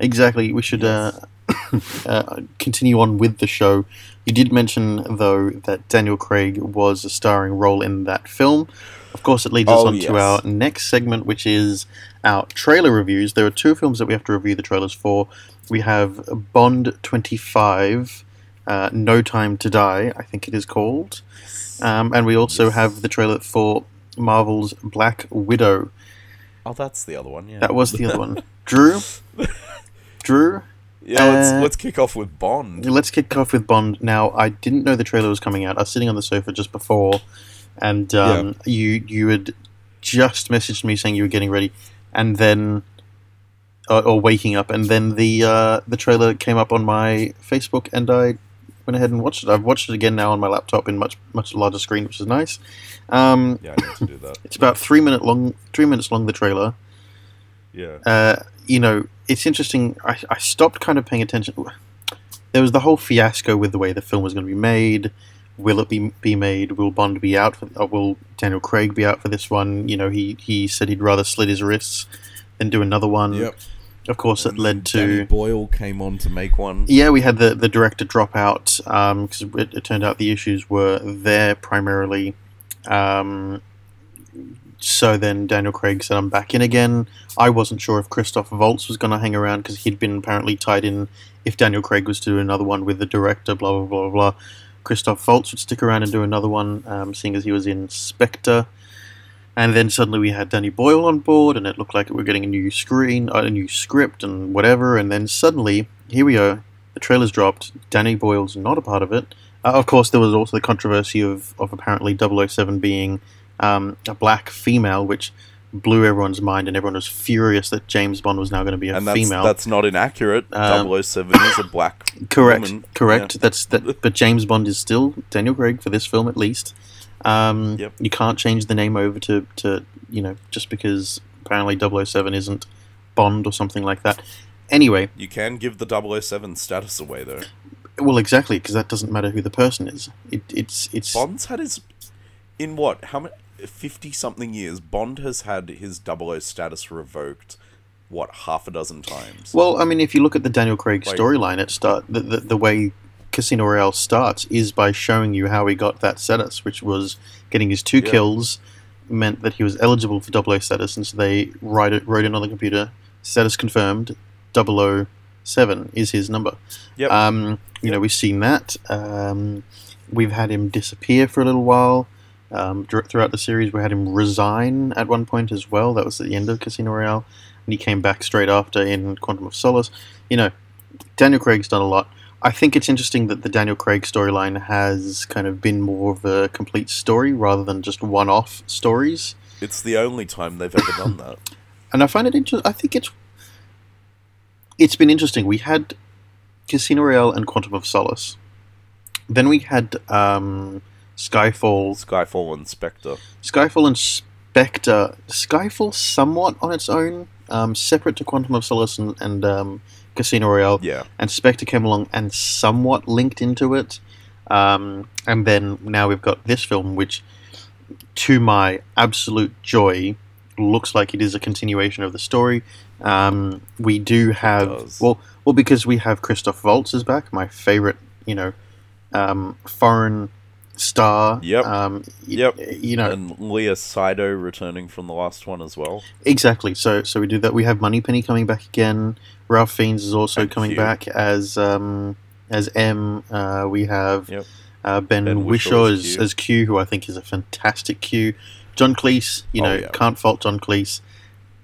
exactly. 0.00 0.54
We 0.54 0.62
should 0.62 0.82
uh, 0.82 1.12
uh, 2.06 2.40
continue 2.58 2.98
on 3.00 3.18
with 3.18 3.36
the 3.36 3.46
show. 3.46 3.84
You 4.24 4.32
did 4.32 4.50
mention 4.50 5.04
though 5.18 5.50
that 5.50 5.86
Daniel 5.90 6.16
Craig 6.16 6.56
was 6.56 7.04
a 7.04 7.10
starring 7.10 7.52
role 7.52 7.82
in 7.82 8.04
that 8.04 8.26
film. 8.26 8.66
Of 9.12 9.22
course, 9.22 9.44
it 9.44 9.52
leads 9.52 9.70
us 9.70 9.80
Oh, 9.80 9.88
on 9.88 9.98
to 9.98 10.16
our 10.16 10.40
next 10.42 10.88
segment, 10.88 11.26
which 11.26 11.46
is 11.46 11.84
our 12.24 12.46
trailer 12.46 12.92
reviews. 12.92 13.34
There 13.34 13.46
are 13.46 13.50
two 13.64 13.74
films 13.74 13.98
that 13.98 14.06
we 14.06 14.14
have 14.14 14.24
to 14.24 14.32
review 14.32 14.54
the 14.54 14.62
trailers 14.62 14.94
for. 14.94 15.28
We 15.68 15.80
have 15.80 16.52
Bond 16.52 16.96
25, 17.02 18.24
uh, 18.66 18.90
No 18.92 19.22
Time 19.22 19.56
to 19.58 19.70
Die, 19.70 20.12
I 20.16 20.22
think 20.22 20.48
it 20.48 20.54
is 20.54 20.66
called. 20.66 21.22
Um, 21.82 22.12
and 22.14 22.24
we 22.26 22.36
also 22.36 22.66
Yes. 22.66 22.74
have 22.74 23.02
the 23.02 23.08
trailer 23.08 23.38
for 23.40 23.84
Marvel's 24.16 24.72
Black 24.82 25.26
Widow. 25.30 25.90
Oh, 26.64 26.72
that's 26.72 27.04
the 27.04 27.16
other 27.16 27.28
one. 27.28 27.48
Yeah, 27.48 27.58
That 27.60 27.74
was 27.74 27.92
the 27.92 28.06
other 28.06 28.18
one. 28.18 28.42
Drew? 28.64 28.98
Drew? 30.22 30.62
Yeah, 31.04 31.24
let's 31.24 31.48
Uh, 31.52 31.60
let's 31.60 31.76
kick 31.76 31.98
off 31.98 32.16
with 32.16 32.38
Bond. 32.38 32.84
Let's 32.90 33.10
kick 33.10 33.36
off 33.36 33.52
with 33.52 33.66
Bond. 33.66 33.98
Now, 34.02 34.30
I 34.32 34.48
didn't 34.48 34.82
know 34.84 34.96
the 34.96 35.04
trailer 35.04 35.28
was 35.28 35.38
coming 35.38 35.64
out. 35.64 35.76
I 35.78 35.82
was 35.82 35.90
sitting 35.90 36.08
on 36.08 36.16
the 36.16 36.22
sofa 36.22 36.50
just 36.50 36.72
before, 36.72 37.20
and 37.80 38.12
um, 38.14 38.56
you 38.64 39.04
you 39.06 39.28
had 39.28 39.54
just 40.00 40.48
messaged 40.48 40.82
me 40.82 40.96
saying 40.96 41.14
you 41.14 41.22
were 41.22 41.28
getting 41.28 41.50
ready, 41.50 41.70
and 42.12 42.36
then 42.36 42.82
or, 43.88 44.02
or 44.04 44.20
waking 44.20 44.56
up, 44.56 44.68
and 44.68 44.86
then 44.86 45.14
the 45.14 45.44
uh, 45.44 45.80
the 45.86 45.96
trailer 45.96 46.34
came 46.34 46.56
up 46.56 46.72
on 46.72 46.84
my 46.84 47.32
Facebook, 47.40 47.88
and 47.92 48.10
I 48.10 48.36
went 48.86 48.96
ahead 48.96 49.10
and 49.10 49.22
watched 49.22 49.42
it. 49.42 49.48
I've 49.48 49.64
watched 49.64 49.88
it 49.88 49.94
again 49.94 50.14
now 50.14 50.32
on 50.32 50.40
my 50.40 50.48
laptop 50.48 50.88
in 50.88 50.96
much 50.96 51.18
much 51.32 51.54
larger 51.54 51.78
screen, 51.78 52.04
which 52.04 52.20
is 52.20 52.26
nice. 52.26 52.58
Um, 53.08 53.58
Yeah, 53.62 53.74
I 53.78 53.86
need 53.86 53.96
to 53.96 54.06
do 54.06 54.16
that. 54.18 54.38
it's 54.44 54.56
about 54.56 54.78
three 54.78 55.00
minute 55.00 55.22
long, 55.24 55.54
three 55.72 55.86
minutes 55.86 56.10
long. 56.10 56.26
The 56.26 56.32
trailer. 56.32 56.74
Yeah. 57.72 57.98
uh, 58.06 58.42
you 58.66 58.80
know, 58.80 59.06
it's 59.28 59.44
interesting. 59.44 59.96
I, 60.02 60.18
I 60.30 60.38
stopped 60.38 60.80
kind 60.80 60.98
of 60.98 61.04
paying 61.04 61.22
attention. 61.22 61.54
There 62.52 62.62
was 62.62 62.72
the 62.72 62.80
whole 62.80 62.96
fiasco 62.96 63.56
with 63.56 63.72
the 63.72 63.78
way 63.78 63.92
the 63.92 64.00
film 64.00 64.22
was 64.22 64.32
going 64.32 64.46
to 64.46 64.52
be 64.52 64.58
made. 64.58 65.10
Will 65.58 65.80
it 65.80 65.88
be 65.88 66.12
be 66.20 66.36
made? 66.36 66.72
Will 66.72 66.90
Bond 66.90 67.20
be 67.20 67.36
out? 67.36 67.56
For, 67.56 67.68
or 67.76 67.86
will 67.86 68.16
Daniel 68.36 68.60
Craig 68.60 68.94
be 68.94 69.04
out 69.04 69.20
for 69.20 69.28
this 69.28 69.50
one? 69.50 69.88
You 69.88 69.96
know, 69.96 70.10
he 70.10 70.36
he 70.40 70.68
said 70.68 70.88
he'd 70.88 71.02
rather 71.02 71.24
slit 71.24 71.48
his 71.48 71.62
wrists 71.62 72.06
than 72.58 72.70
do 72.70 72.82
another 72.82 73.08
one. 73.08 73.34
Yep. 73.34 73.56
Of 74.08 74.16
course, 74.16 74.46
it 74.46 74.58
led 74.58 74.84
Danny 74.84 75.18
to 75.18 75.26
Boyle 75.26 75.66
came 75.66 76.00
on 76.00 76.18
to 76.18 76.30
make 76.30 76.58
one. 76.58 76.86
yeah, 76.88 77.10
we 77.10 77.22
had 77.22 77.38
the 77.38 77.54
the 77.54 77.68
director 77.68 78.04
drop 78.04 78.36
out 78.36 78.78
because 78.84 79.42
it, 79.42 79.74
it 79.74 79.84
turned 79.84 80.04
out 80.04 80.18
the 80.18 80.30
issues 80.30 80.70
were 80.70 80.98
there 81.00 81.54
primarily. 81.54 82.34
Um, 82.86 83.62
so 84.78 85.16
then 85.16 85.46
Daniel 85.46 85.72
Craig 85.72 86.04
said, 86.04 86.16
"I'm 86.16 86.28
back 86.28 86.54
in 86.54 86.62
again." 86.62 87.08
I 87.36 87.50
wasn't 87.50 87.80
sure 87.80 87.98
if 87.98 88.08
Christoph 88.08 88.52
Waltz 88.52 88.88
was 88.88 88.96
going 88.96 89.10
to 89.10 89.18
hang 89.18 89.34
around 89.34 89.62
because 89.62 89.78
he'd 89.80 89.98
been 89.98 90.18
apparently 90.18 90.56
tied 90.56 90.84
in. 90.84 91.08
If 91.44 91.56
Daniel 91.56 91.82
Craig 91.82 92.06
was 92.06 92.20
to 92.20 92.30
do 92.30 92.38
another 92.38 92.64
one 92.64 92.84
with 92.84 92.98
the 92.98 93.06
director, 93.06 93.54
blah 93.54 93.72
blah 93.72 93.86
blah 93.86 94.10
blah, 94.10 94.30
blah 94.30 94.40
Christoph 94.86 95.26
Waltz 95.26 95.50
would 95.50 95.58
stick 95.58 95.82
around 95.82 96.04
and 96.04 96.12
do 96.12 96.22
another 96.22 96.46
one, 96.46 96.84
um, 96.86 97.12
seeing 97.12 97.34
as 97.34 97.44
he 97.44 97.50
was 97.50 97.66
in 97.66 97.88
Spectre. 97.88 98.66
And 99.56 99.74
then 99.74 99.88
suddenly 99.88 100.18
we 100.18 100.30
had 100.30 100.50
Danny 100.50 100.68
Boyle 100.68 101.06
on 101.06 101.20
board, 101.20 101.56
and 101.56 101.66
it 101.66 101.78
looked 101.78 101.94
like 101.94 102.10
we 102.10 102.16
were 102.16 102.24
getting 102.24 102.44
a 102.44 102.48
new 102.48 102.70
screen, 102.70 103.30
uh, 103.30 103.38
a 103.38 103.50
new 103.50 103.68
script, 103.68 104.22
and 104.22 104.52
whatever. 104.52 104.98
And 104.98 105.10
then 105.10 105.26
suddenly, 105.26 105.88
here 106.08 106.26
we 106.26 106.36
are. 106.36 106.62
The 106.94 107.00
trailer's 107.00 107.30
dropped. 107.30 107.72
Danny 107.90 108.14
Boyle's 108.14 108.56
not 108.56 108.76
a 108.76 108.82
part 108.82 109.02
of 109.02 109.12
it. 109.12 109.34
Uh, 109.64 109.72
of 109.72 109.86
course, 109.86 110.10
there 110.10 110.20
was 110.20 110.34
also 110.34 110.56
the 110.56 110.60
controversy 110.60 111.22
of, 111.22 111.54
of 111.58 111.72
apparently 111.72 112.16
007 112.16 112.78
being 112.78 113.20
um, 113.60 113.96
a 114.06 114.14
black 114.14 114.50
female, 114.50 115.06
which 115.06 115.32
blew 115.72 116.04
everyone's 116.04 116.40
mind, 116.40 116.68
and 116.68 116.76
everyone 116.76 116.94
was 116.94 117.06
furious 117.06 117.70
that 117.70 117.86
James 117.86 118.20
Bond 118.20 118.38
was 118.38 118.50
now 118.50 118.62
going 118.62 118.72
to 118.72 118.78
be 118.78 118.90
a 118.90 118.96
and 118.96 119.06
that's 119.06 119.18
female. 119.18 119.42
that's 119.42 119.66
not 119.66 119.84
inaccurate. 119.84 120.46
Um, 120.52 121.02
007 121.02 121.34
is 121.34 121.58
a 121.58 121.64
black 121.72 122.28
correct, 122.30 122.66
woman. 122.66 122.84
correct. 122.94 123.40
That's 123.40 123.64
that. 123.66 124.00
But 124.00 124.14
James 124.14 124.44
Bond 124.44 124.68
is 124.68 124.78
still 124.78 125.14
Daniel 125.30 125.54
Craig 125.54 125.82
for 125.82 125.90
this 125.90 126.06
film, 126.06 126.28
at 126.28 126.36
least. 126.36 126.74
Um, 127.26 127.76
Yep. 127.78 127.92
You 127.98 128.08
can't 128.10 128.38
change 128.38 128.66
the 128.66 128.74
name 128.74 128.96
over 128.96 129.18
to, 129.20 129.46
to 129.56 129.84
you 130.08 130.22
know 130.22 130.36
just 130.50 130.70
because 130.70 131.20
apparently 131.44 131.76
007 131.78 132.32
isn't 132.34 132.66
Bond 133.14 133.46
or 133.46 133.52
something 133.52 133.82
like 133.82 134.02
that. 134.02 134.22
Anyway, 134.70 135.10
You 135.16 135.28
can 135.28 135.56
give 135.58 135.78
the 135.78 135.86
007 136.20 136.56
status 136.56 136.98
away 137.00 137.24
though. 137.24 137.42
well, 137.98 138.18
exactly 138.18 138.58
because 138.58 138.74
that 138.74 138.88
doesn't 138.88 139.12
matter 139.12 139.30
who 139.30 139.40
the 139.42 139.50
person 139.50 139.88
is. 139.88 140.08
It, 140.30 140.42
it's 140.54 140.88
it's 140.92 141.12
Bond's 141.12 141.46
had 141.46 141.58
his 141.58 141.80
in 142.58 142.76
what? 142.76 143.06
How 143.06 143.20
many 143.20 143.34
50 143.58 144.12
something 144.12 144.52
years 144.54 144.80
Bond 144.80 145.18
has 145.20 145.42
had 145.42 145.68
his 145.68 146.00
00 146.04 146.38
status 146.40 146.90
revoked 146.90 147.56
what 148.08 148.32
half 148.46 148.68
a 148.68 148.70
dozen 148.70 149.02
times. 149.02 149.52
Well, 149.52 149.78
I 149.80 149.84
mean, 149.84 149.98
if 150.00 150.14
you 150.14 150.22
look 150.22 150.36
at 150.36 150.44
the 150.44 150.48
Daniel 150.48 150.76
Craig 150.76 151.04
Like- 151.06 151.16
storyline, 151.16 151.58
it 151.58 151.70
start 151.72 152.04
the, 152.08 152.20
the 152.20 152.36
the 152.38 152.56
way 152.56 152.92
Casino 153.36 153.64
Royale 153.66 153.92
starts 153.92 154.46
is 154.46 154.72
by 154.72 154.90
showing 154.92 155.34
you 155.34 155.46
how 155.48 155.66
he 155.66 155.74
got 155.74 156.00
that 156.00 156.18
status, 156.18 156.64
which 156.64 156.82
was 156.82 157.16
getting 157.50 157.68
his 157.70 157.82
two 157.82 157.98
Yeah. 157.98 158.10
kills 158.10 158.58
meant 159.10 159.42
that 159.42 159.52
he 159.54 159.62
was 159.62 159.78
eligible 159.80 160.20
for 160.20 160.32
00 160.32 160.58
status, 160.58 160.96
and 160.96 161.06
so 161.06 161.16
they 161.18 161.50
write 161.60 161.92
it 161.92 162.08
wrote 162.08 162.24
it 162.24 162.34
on 162.34 162.40
the 162.42 162.48
computer. 162.48 162.90
Status 163.22 163.56
confirmed. 163.56 164.16
007 165.44 165.90
is 165.94 166.10
his 166.12 166.30
number. 166.30 166.56
Yep. 166.96 167.10
Um, 167.10 167.58
you 167.82 167.90
know, 167.90 168.00
we've 168.00 168.10
seen 168.12 168.40
that. 168.40 168.76
Um, 168.88 169.62
we've 170.10 170.32
had 170.32 170.50
him 170.50 170.68
disappear 170.70 171.28
for 171.28 171.42
a 171.42 171.44
little 171.44 171.62
while. 171.64 172.08
Um, 172.50 172.86
throughout 172.86 173.32
the 173.32 173.38
series, 173.38 173.72
we 173.72 173.82
had 173.82 173.92
him 173.92 174.08
resign 174.14 174.92
at 174.96 175.08
one 175.08 175.26
point 175.26 175.52
as 175.52 175.70
well. 175.70 175.92
That 175.94 176.04
was 176.06 176.20
at 176.20 176.26
the 176.28 176.34
end 176.36 176.48
of 176.48 176.60
Casino 176.60 176.92
Royale, 176.92 177.24
and 177.66 177.72
he 177.72 177.76
came 177.76 178.00
back 178.00 178.22
straight 178.22 178.48
after 178.48 178.80
in 178.82 179.16
Quantum 179.16 179.46
of 179.46 179.54
Solace. 179.54 179.90
You 180.30 180.36
know, 180.38 180.50
Daniel 181.16 181.40
Craig's 181.40 181.68
done 181.68 181.82
a 181.82 181.86
lot. 181.88 182.08
I 182.46 182.52
think 182.52 182.76
it's 182.76 182.88
interesting 182.88 183.26
that 183.26 183.42
the 183.42 183.48
Daniel 183.48 183.74
Craig 183.74 184.02
storyline 184.02 184.66
has 184.66 185.24
kind 185.24 185.48
of 185.48 185.60
been 185.60 185.80
more 185.80 186.12
of 186.12 186.24
a 186.24 186.48
complete 186.50 186.88
story 186.88 187.32
rather 187.32 187.64
than 187.64 187.82
just 187.82 188.02
one-off 188.04 188.62
stories. 188.68 189.34
it's 189.60 189.82
the 189.82 189.96
only 189.96 190.26
time 190.26 190.58
they've 190.58 190.72
ever 190.72 190.92
done 190.96 191.16
that. 191.24 191.38
and 191.92 192.04
I 192.04 192.06
find 192.06 192.24
it 192.28 192.36
interesting. 192.36 192.64
I 192.64 192.72
think 192.72 192.94
it's 192.94 193.10
it's 194.78 194.94
been 194.94 195.10
interesting. 195.10 195.44
We 195.44 195.58
had 195.58 195.94
Casino 196.68 197.02
Royale 197.02 197.32
and 197.32 197.48
Quantum 197.48 197.74
of 197.74 197.84
Solace. 197.84 198.36
Then 199.28 199.48
we 199.48 199.58
had 199.58 199.96
um, 200.08 200.82
Skyfall, 201.16 201.96
Skyfall 202.06 202.54
and 202.54 202.68
Spectre. 202.68 203.16
Skyfall 203.42 203.88
and 203.88 203.98
Spectre. 203.98 205.16
Skyfall 205.26 205.92
somewhat 205.92 206.54
on 206.62 206.70
its 206.70 206.88
own, 206.88 207.26
um, 207.48 207.74
separate 207.74 208.14
to 208.16 208.24
Quantum 208.24 208.54
of 208.54 208.64
Solace 208.64 208.98
and, 208.98 209.20
and 209.20 209.44
um, 209.44 209.82
Casino 210.16 210.48
Royale. 210.48 210.78
Yeah. 210.82 211.04
And 211.18 211.30
Spectre 211.30 211.64
came 211.64 211.84
along 211.84 212.08
and 212.12 212.32
somewhat 212.32 213.06
linked 213.06 213.40
into 213.40 213.74
it. 213.74 214.00
Um, 214.48 215.08
and 215.26 215.46
then 215.46 215.78
now 215.82 216.08
we've 216.08 216.22
got 216.22 216.44
this 216.44 216.64
film, 216.64 216.96
which, 216.96 217.22
to 218.16 218.40
my 218.40 218.80
absolute 218.96 219.52
joy, 219.62 220.16
looks 220.58 220.94
like 220.94 221.14
it 221.14 221.20
is 221.20 221.34
a 221.34 221.40
continuation 221.40 222.02
of 222.02 222.12
the 222.12 222.18
story. 222.18 222.62
Um, 223.00 223.62
we 223.78 223.98
do 223.98 224.30
have 224.30 225.00
well, 225.00 225.18
well 225.44 225.52
because 225.52 225.86
we 225.86 225.98
have 225.98 226.22
Christoph 226.22 226.64
Waltz 226.64 226.94
is 226.94 227.04
back, 227.04 227.32
my 227.32 227.46
favorite, 227.46 227.96
you 228.24 228.34
know, 228.34 228.52
um, 229.12 229.56
foreign 229.66 230.30
star. 230.76 231.40
Yep. 231.42 231.64
Um, 231.66 232.02
y- 232.26 232.34
Yep. 232.36 232.54
You 232.80 232.96
know, 232.96 233.10
And 233.10 233.30
Léa 233.38 233.72
Seydoux 233.76 234.40
returning 234.40 234.88
from 234.88 235.06
the 235.06 235.14
last 235.14 235.46
one 235.46 235.60
as 235.62 235.76
well. 235.76 236.02
Exactly. 236.24 236.74
So 236.74 237.02
so 237.02 237.20
we 237.20 237.26
do 237.26 237.38
that. 237.38 237.54
We 237.54 237.64
have 237.64 237.80
Moneypenny 237.80 238.22
coming 238.22 238.46
back 238.46 238.64
again. 238.66 239.18
Ralph 239.48 239.70
Fiennes 239.70 240.04
is 240.04 240.14
also 240.14 240.46
coming 240.46 240.74
back 240.74 241.06
as 241.08 241.56
um, 241.56 242.16
as 242.50 242.68
M. 242.74 243.22
Uh, 243.30 243.66
we 243.68 243.86
have 243.86 244.28
Yep. 244.28 244.44
Uh, 244.84 245.00
ben, 245.00 245.24
Ben 245.24 245.44
Whishaw 245.44 245.92
as, 245.92 246.00
as 246.00 246.14
Q. 246.14 246.22
as 246.22 246.34
Q, 246.34 246.66
who 246.66 246.78
I 246.78 246.84
think 246.84 247.08
is 247.08 247.16
a 247.16 247.22
fantastic 247.22 248.00
Q. 248.00 248.34
John 248.76 248.94
Cleese, 248.94 249.42
you 249.52 249.62
Oh, 249.62 249.64
know, 249.66 249.74
yeah. 249.74 249.88
can't 249.92 250.16
fault 250.18 250.40
John 250.42 250.60
Cleese, 250.60 251.00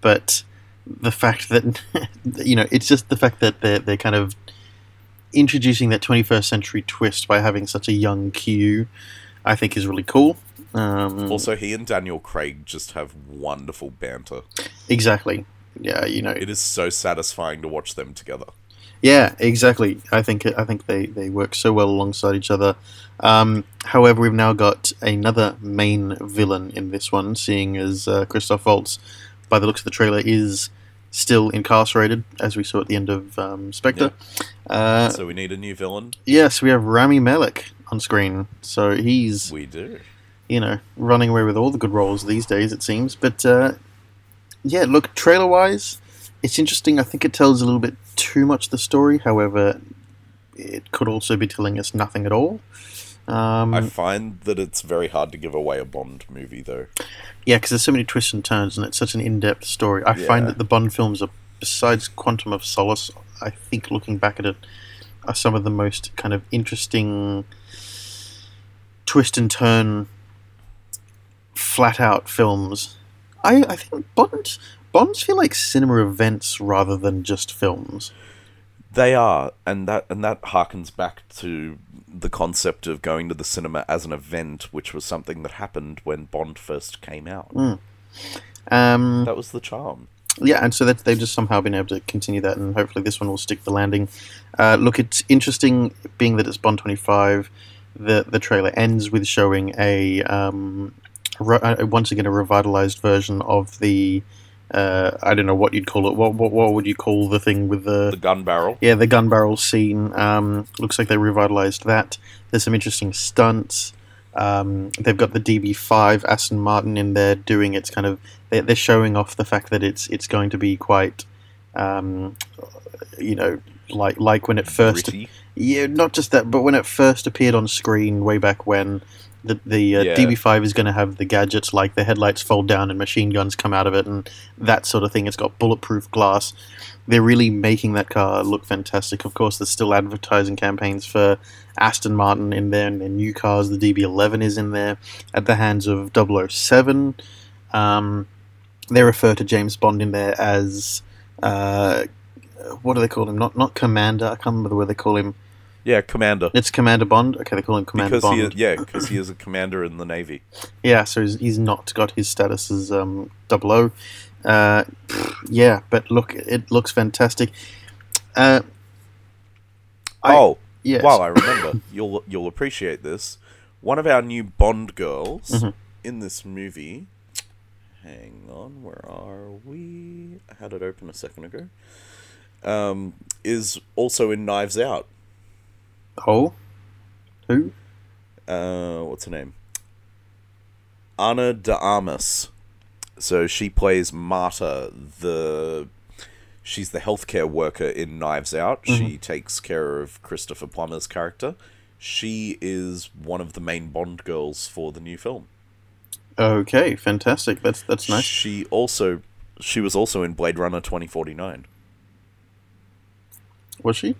but 0.01 0.42
the 0.87 1.12
fact 1.12 1.48
that 1.51 1.81
you 2.44 2.57
know, 2.57 2.66
it's 2.72 2.88
just 2.88 3.09
the 3.11 3.16
fact 3.16 3.38
that 3.40 3.61
they're 3.61 3.79
they're 3.79 3.96
kind 3.96 4.16
of 4.16 4.35
introducing 5.33 5.88
that 5.90 6.01
21st 6.03 6.45
century 6.45 6.83
twist 6.83 7.27
by 7.29 7.40
having 7.40 7.66
such 7.66 7.88
a 7.88 7.92
young 7.92 8.31
Q, 8.31 8.87
I 9.45 9.57
think 9.57 9.77
is 9.77 9.87
really 9.87 10.03
cool. 10.03 10.37
Um, 10.75 11.31
Also, 11.31 11.55
he 11.57 11.73
and 11.75 11.87
Daniel 11.87 12.18
Craig 12.18 12.64
just 12.66 12.92
have 12.92 13.14
wonderful 13.29 13.90
banter. 13.90 14.42
exactly. 14.88 15.45
Yeah, 15.81 16.05
you 16.05 16.21
know, 16.23 16.31
It 16.33 16.51
is 16.51 16.59
so 16.59 16.90
satisfying 16.90 17.62
to 17.62 17.68
watch 17.68 17.95
them 17.95 18.12
together. 18.14 18.47
Yeah, 19.01 19.35
exactly. 19.38 20.01
I 20.12 20.23
think 20.23 20.47
I 20.47 20.64
think 20.64 20.87
they, 20.87 21.07
they 21.07 21.29
work 21.29 21.55
so 21.57 21.73
well 21.73 21.88
alongside 21.88 22.37
each 22.37 22.53
other. 22.53 22.77
Um, 23.21 23.64
however, 23.85 24.21
we've 24.21 24.33
now 24.33 24.53
got 24.53 24.92
another 25.03 25.57
main 25.61 26.16
villain 26.21 26.71
in 26.77 26.90
this 26.92 27.11
one, 27.11 27.35
seeing 27.35 27.77
as 27.77 28.07
uh, 28.07 28.27
Christoph 28.27 28.64
Waltz, 28.64 28.99
by 29.49 29.59
the 29.59 29.66
looks 29.66 29.81
of 29.81 29.85
the 29.87 29.90
trailer, 29.90 30.23
is 30.25 30.71
still 31.12 31.51
incarcerated, 31.51 32.25
as 32.40 32.57
we 32.57 32.64
saw 32.64 32.81
at 32.81 32.88
the 32.88 32.96
end 32.96 33.09
of 33.09 33.38
um, 33.38 33.72
Spectre. 33.72 34.12
Uh, 34.68 35.11
so 35.11 35.27
we 35.27 35.35
need 35.35 35.53
a 35.53 35.57
new 35.57 35.75
villain. 35.75 36.12
yes, 36.27 36.61
we 36.62 36.70
have 36.70 36.83
Rami 36.85 37.20
Malek 37.20 37.70
on 37.92 38.01
screen, 38.01 38.48
so 38.62 38.96
he's 38.96 39.53
We 39.53 39.66
do. 39.66 40.01
you 40.48 40.59
know 40.59 40.79
running 40.96 41.29
away 41.31 41.42
with 41.44 41.57
all 41.57 41.70
the 41.70 41.79
good 41.79 41.92
roles 41.92 42.25
these 42.27 42.46
days, 42.46 42.72
it 42.72 42.83
seems. 42.83 43.14
But 43.14 43.44
uh, 43.46 43.72
yeah, 44.64 44.85
look, 44.88 45.14
trailer 45.14 45.46
wise, 45.46 46.01
it's 46.42 46.59
interesting. 46.59 46.98
I 46.98 47.03
think 47.03 47.25
it 47.25 47.33
tells 47.33 47.61
a 47.62 47.64
little 47.66 47.81
bit 47.81 47.94
too 48.16 48.46
much 48.46 48.70
the 48.70 48.79
story. 48.79 49.18
However, 49.18 49.81
it 50.57 50.90
could 50.92 51.09
also 51.09 51.37
be 51.37 51.46
telling 51.46 51.79
us 51.79 51.94
nothing 51.94 52.25
at 52.27 52.33
all. 52.33 52.61
Um, 53.33 53.73
I 53.73 53.81
find 53.81 54.40
that 54.40 54.59
it's 54.59 54.83
very 54.83 55.09
hard 55.09 55.33
to 55.33 55.38
give 55.38 55.55
away 55.55 55.79
a 55.79 55.87
Bond 55.87 56.27
movie, 56.29 56.61
though. 56.61 56.87
yeah, 57.47 57.57
because 57.57 57.71
there's 57.71 57.83
so 57.83 57.92
many 57.92 58.05
twists 58.05 58.35
and 58.35 58.45
turns, 58.45 58.77
and 58.77 58.87
it's 58.87 58.99
such 58.99 59.14
an 59.14 59.23
in-depth 59.23 59.64
story. 59.64 60.03
I 60.05 60.14
find 60.14 60.47
that 60.47 60.59
the 60.59 60.64
Bond 60.64 60.92
films 60.92 61.23
are, 61.23 61.31
besides 61.59 62.09
Quantum 62.09 62.53
of 62.53 62.62
Solace, 62.62 63.11
I 63.40 63.49
think 63.49 63.90
looking 63.90 64.18
back 64.18 64.38
at 64.38 64.45
it, 64.45 64.57
are 65.25 65.35
some 65.35 65.55
of 65.55 65.64
the 65.64 65.71
most 65.71 66.14
kind 66.16 66.35
of 66.35 66.42
interesting 66.51 67.45
twist 69.07 69.38
and 69.38 69.51
turn, 69.51 70.09
flat-out 71.55 72.29
films. 72.29 72.97
I, 73.42 73.64
I 73.66 73.77
think 73.77 74.05
Bond 74.14 74.59
Bonds 74.92 75.23
feel 75.23 75.38
like 75.38 75.55
cinema 75.55 76.07
events 76.07 76.61
rather 76.61 76.99
than 76.99 77.25
just 77.25 77.51
films. 77.51 78.12
They 78.92 79.14
are, 79.14 79.53
and 79.64 79.88
that 79.88 80.05
and 80.11 80.23
that 80.23 80.42
harkens 80.42 80.95
back 80.95 81.23
to 81.37 81.79
the 82.12 82.31
concept 82.31 82.87
of 82.87 83.01
going 83.03 83.29
to 83.29 83.35
the 83.35 83.44
cinema 83.44 83.85
as 83.88 84.05
an 84.05 84.12
event, 84.12 84.64
which 84.72 84.92
was 84.94 85.05
something 85.05 85.42
that 85.42 85.53
happened 85.53 86.01
when 86.05 86.25
Bond 86.27 86.59
first 86.59 87.01
came 87.01 87.27
out. 87.27 87.51
Um, 88.70 89.25
That 89.25 89.37
was 89.37 89.53
the 89.53 89.61
charm. 89.61 90.09
yeah, 90.40 90.61
and 90.64 90.72
so 90.75 90.85
that 90.85 90.98
they've 90.98 91.18
just 91.18 91.33
somehow 91.35 91.61
been 91.61 91.75
able 91.75 91.88
to 91.88 92.01
continue 92.01 92.40
that, 92.42 92.57
and 92.57 92.75
hopefully 92.75 93.03
this 93.03 93.20
one 93.20 93.29
will 93.29 93.38
stick 93.38 93.64
the 93.64 93.70
landing. 93.70 94.09
Uh, 94.59 94.77
look, 94.81 94.98
it's 94.98 95.22
interesting, 95.29 95.94
being 96.18 96.37
that 96.37 96.46
it's 96.46 96.57
Bond 96.57 96.79
twenty 96.79 96.96
five. 96.96 97.51
The 97.96 98.25
the 98.27 98.38
trailer 98.38 98.70
ends 98.75 99.11
with 99.11 99.27
showing 99.27 99.75
a 99.79 100.22
um, 100.22 100.94
re- 101.40 101.59
uh, 101.61 101.87
once 101.87 102.11
again 102.12 102.25
a 102.27 102.31
revitalized 102.31 103.01
version 103.01 103.42
of 103.42 103.79
the 103.81 104.22
uh, 104.72 105.16
I 105.22 105.35
don't 105.35 105.46
know 105.46 105.54
what 105.54 105.74
you'd 105.74 105.87
call 105.87 106.08
it. 106.08 106.14
What 106.16 106.35
what 106.35 106.50
what 106.52 106.72
would 106.72 106.87
you 106.87 106.94
call 106.94 107.28
the 107.28 107.38
thing 107.40 107.68
with 107.68 107.85
The 107.85 108.16
gun 108.20 108.42
barrel. 108.42 108.78
yeah, 108.80 108.94
the 108.94 109.06
gun 109.06 109.28
barrel 109.28 109.56
scene. 109.56 110.12
Um, 110.14 110.66
looks 110.78 110.98
like 110.98 111.08
they 111.08 111.16
revitalized 111.18 111.85
that. 111.85 112.18
There's 112.50 112.64
some 112.64 112.74
interesting 112.74 113.12
stunts. 113.12 113.92
Um, 114.35 114.90
they've 114.98 115.16
got 115.16 115.35
the 115.35 115.40
DB5 115.40 116.24
Aston 116.24 116.58
Martin 116.58 116.96
in 116.96 117.12
there 117.14 117.35
doing 117.35 117.74
its 117.74 117.90
kind 117.90 118.06
of. 118.06 118.18
They're, 118.48 118.62
they're 118.62 118.76
showing 118.76 119.16
off 119.16 119.37
the 119.37 119.44
fact 119.44 119.70
that 119.70 119.82
it's 119.82 120.08
it's 120.08 120.26
going 120.26 120.48
to 120.50 120.58
be 120.58 120.76
quite, 120.76 121.26
um, 121.74 122.37
you 123.18 123.35
know, 123.35 123.61
like 123.90 124.18
like 124.18 124.48
when 124.48 124.58
it 124.58 124.66
first. 124.66 125.04
Gritty. 125.06 125.28
Yeah, 125.54 125.87
not 125.87 126.14
just 126.14 126.30
that, 126.30 126.50
but 126.50 126.62
when 126.62 126.74
it 126.74 126.87
first 126.87 127.26
appeared 127.26 127.54
on 127.54 127.68
screen 127.68 128.24
way 128.24 128.38
back 128.38 128.66
when. 128.66 129.02
The, 129.44 129.59
the 129.66 129.96
uh, 129.96 130.02
Yeah. 130.02 130.14
DB5 130.16 130.64
is 130.64 130.72
going 130.72 130.87
to 130.87 130.92
have 130.92 131.16
the 131.16 131.24
gadgets 131.24 131.72
like 131.74 131.94
the 131.94 132.05
headlights 132.05 132.42
fold 132.42 132.68
down 132.68 132.90
and 132.90 132.98
machine 132.98 133.31
guns 133.31 133.57
come 133.57 133.72
out 133.72 133.87
of 133.87 133.94
it 133.94 134.07
and 134.07 134.28
that 134.59 134.87
sort 134.87 135.02
of 135.05 135.12
thing. 135.12 135.26
It's 135.26 135.37
got 135.37 135.59
bulletproof 135.59 136.11
glass 136.11 136.52
they're 137.07 137.22
really 137.22 137.50
making 137.50 137.94
that 137.94 138.09
car 138.09 138.44
look 138.44 138.64
fantastic. 138.64 139.24
Of 139.24 139.35
course, 139.35 139.59
there's 139.59 139.68
still 139.70 139.94
advertising 139.94 140.57
campaigns 140.57 141.05
for 141.05 141.38
Aston 141.78 142.14
Martin 142.14 142.52
in 142.52 142.70
there, 142.70 142.87
and 142.87 143.00
their 143.00 143.09
new 143.09 143.35
cars. 143.35 143.70
The 143.70 143.78
DB11 143.78 144.42
is 144.42 144.57
in 144.57 144.70
there 144.70 144.98
at 145.35 145.46
the 145.46 145.57
hands 145.57 145.87
of 145.87 146.12
007. 146.14 147.14
Um, 147.72 148.28
they 148.88 149.02
refer 149.02 149.35
to 149.35 149.44
James 149.44 149.76
Bond 149.76 150.00
in 150.02 150.12
there 150.12 150.40
as 150.40 151.02
uh, 151.42 152.05
what 152.83 152.94
do 152.94 153.00
they 153.00 153.09
call 153.09 153.28
him? 153.28 153.38
Not 153.38 153.57
not 153.57 153.74
Commander. 153.74 154.26
I 154.26 154.37
can't 154.37 154.46
remember 154.46 154.68
the 154.68 154.76
way 154.76 154.87
they 154.87 154.94
call 154.94 155.16
him. 155.16 155.35
Yeah, 155.85 156.01
commander. 156.01 156.51
It's 156.55 156.71
Commander 156.71 157.05
Bond. 157.05 157.37
Okay, 157.38 157.57
they 157.57 157.62
call 157.62 157.77
him 157.77 157.85
Commander 157.85 158.16
because 158.16 158.31
he 158.35 158.40
Bond. 158.42 158.53
is, 158.55 158.59
yeah, 158.59 158.77
because 158.77 159.09
he 159.09 159.16
is 159.16 159.29
a 159.29 159.35
commander 159.35 159.83
in 159.85 159.97
the 159.97 160.05
navy. 160.05 160.42
Yeah, 160.83 161.03
so 161.05 161.23
he's, 161.23 161.35
he's 161.40 161.59
not 161.59 161.92
got 161.95 162.12
his 162.12 162.29
status 162.29 162.71
as 162.71 162.92
um, 162.92 163.31
00. 163.51 163.90
Uh, 164.45 164.85
yeah, 165.49 165.81
but 165.90 166.11
look, 166.11 166.35
it 166.35 166.71
looks 166.71 166.90
fantastic. 166.92 167.51
Uh, 168.37 168.61
I- 170.23 170.37
oh, 170.37 170.59
yes. 170.83 171.03
wow! 171.03 171.18
I 171.21 171.29
remember. 171.29 171.81
you'll 171.92 172.23
you'll 172.29 172.47
appreciate 172.47 173.03
this. 173.03 173.38
One 173.81 173.99
of 173.99 174.07
our 174.07 174.23
new 174.23 174.45
Bond 174.45 174.95
girls 174.95 175.51
Mhm. 175.51 175.75
in 176.05 176.21
this 176.21 176.45
movie. 176.45 177.07
Hang 178.05 178.49
on, 178.51 178.83
where 178.83 179.05
are 179.09 179.51
we? 179.64 180.38
I 180.51 180.55
had 180.62 180.73
it 180.73 180.83
open 180.83 181.09
a 181.11 181.14
second 181.14 181.45
ago. 181.45 181.68
Um, 182.64 183.14
is 183.45 183.81
also 183.97 184.31
in 184.31 184.45
Knives 184.45 184.79
Out. 184.79 185.07
Oh, 186.27 186.53
who? 187.48 187.72
uh, 188.46 189.01
what's 189.03 189.25
her 189.25 189.31
name? 189.31 189.55
Ana 191.18 191.53
de 191.53 191.77
Armas. 191.77 192.51
So 193.18 193.46
she 193.46 193.70
plays 193.70 194.12
Marta, 194.12 194.92
the 195.20 195.88
she's 196.62 196.90
the 196.90 196.98
healthcare 197.01 197.48
worker 197.48 197.87
in 197.87 198.18
Knives 198.18 198.55
Out. 198.55 198.81
She 198.85 199.16
takes 199.18 199.61
care 199.61 200.01
of 200.01 200.20
Christopher 200.22 200.66
Plummer's 200.66 201.07
character. 201.07 201.55
She 201.98 202.59
is 202.61 203.11
one 203.22 203.40
of 203.40 203.53
the 203.53 203.61
main 203.61 203.88
Bond 203.90 204.25
girls 204.25 204.66
for 204.66 204.90
the 204.90 205.01
new 205.01 205.16
film. 205.16 205.46
Okay, 206.38 206.96
fantastic. 206.96 207.62
That's 207.62 207.83
that's 207.83 208.09
nice. 208.09 208.25
She 208.25 208.64
also 208.66 209.22
she 209.61 209.81
was 209.81 209.94
also 209.94 210.22
in 210.22 210.33
Blade 210.33 210.59
Runner 210.59 210.81
2049. 210.81 211.66
Was 213.83 213.96
she? 213.96 214.16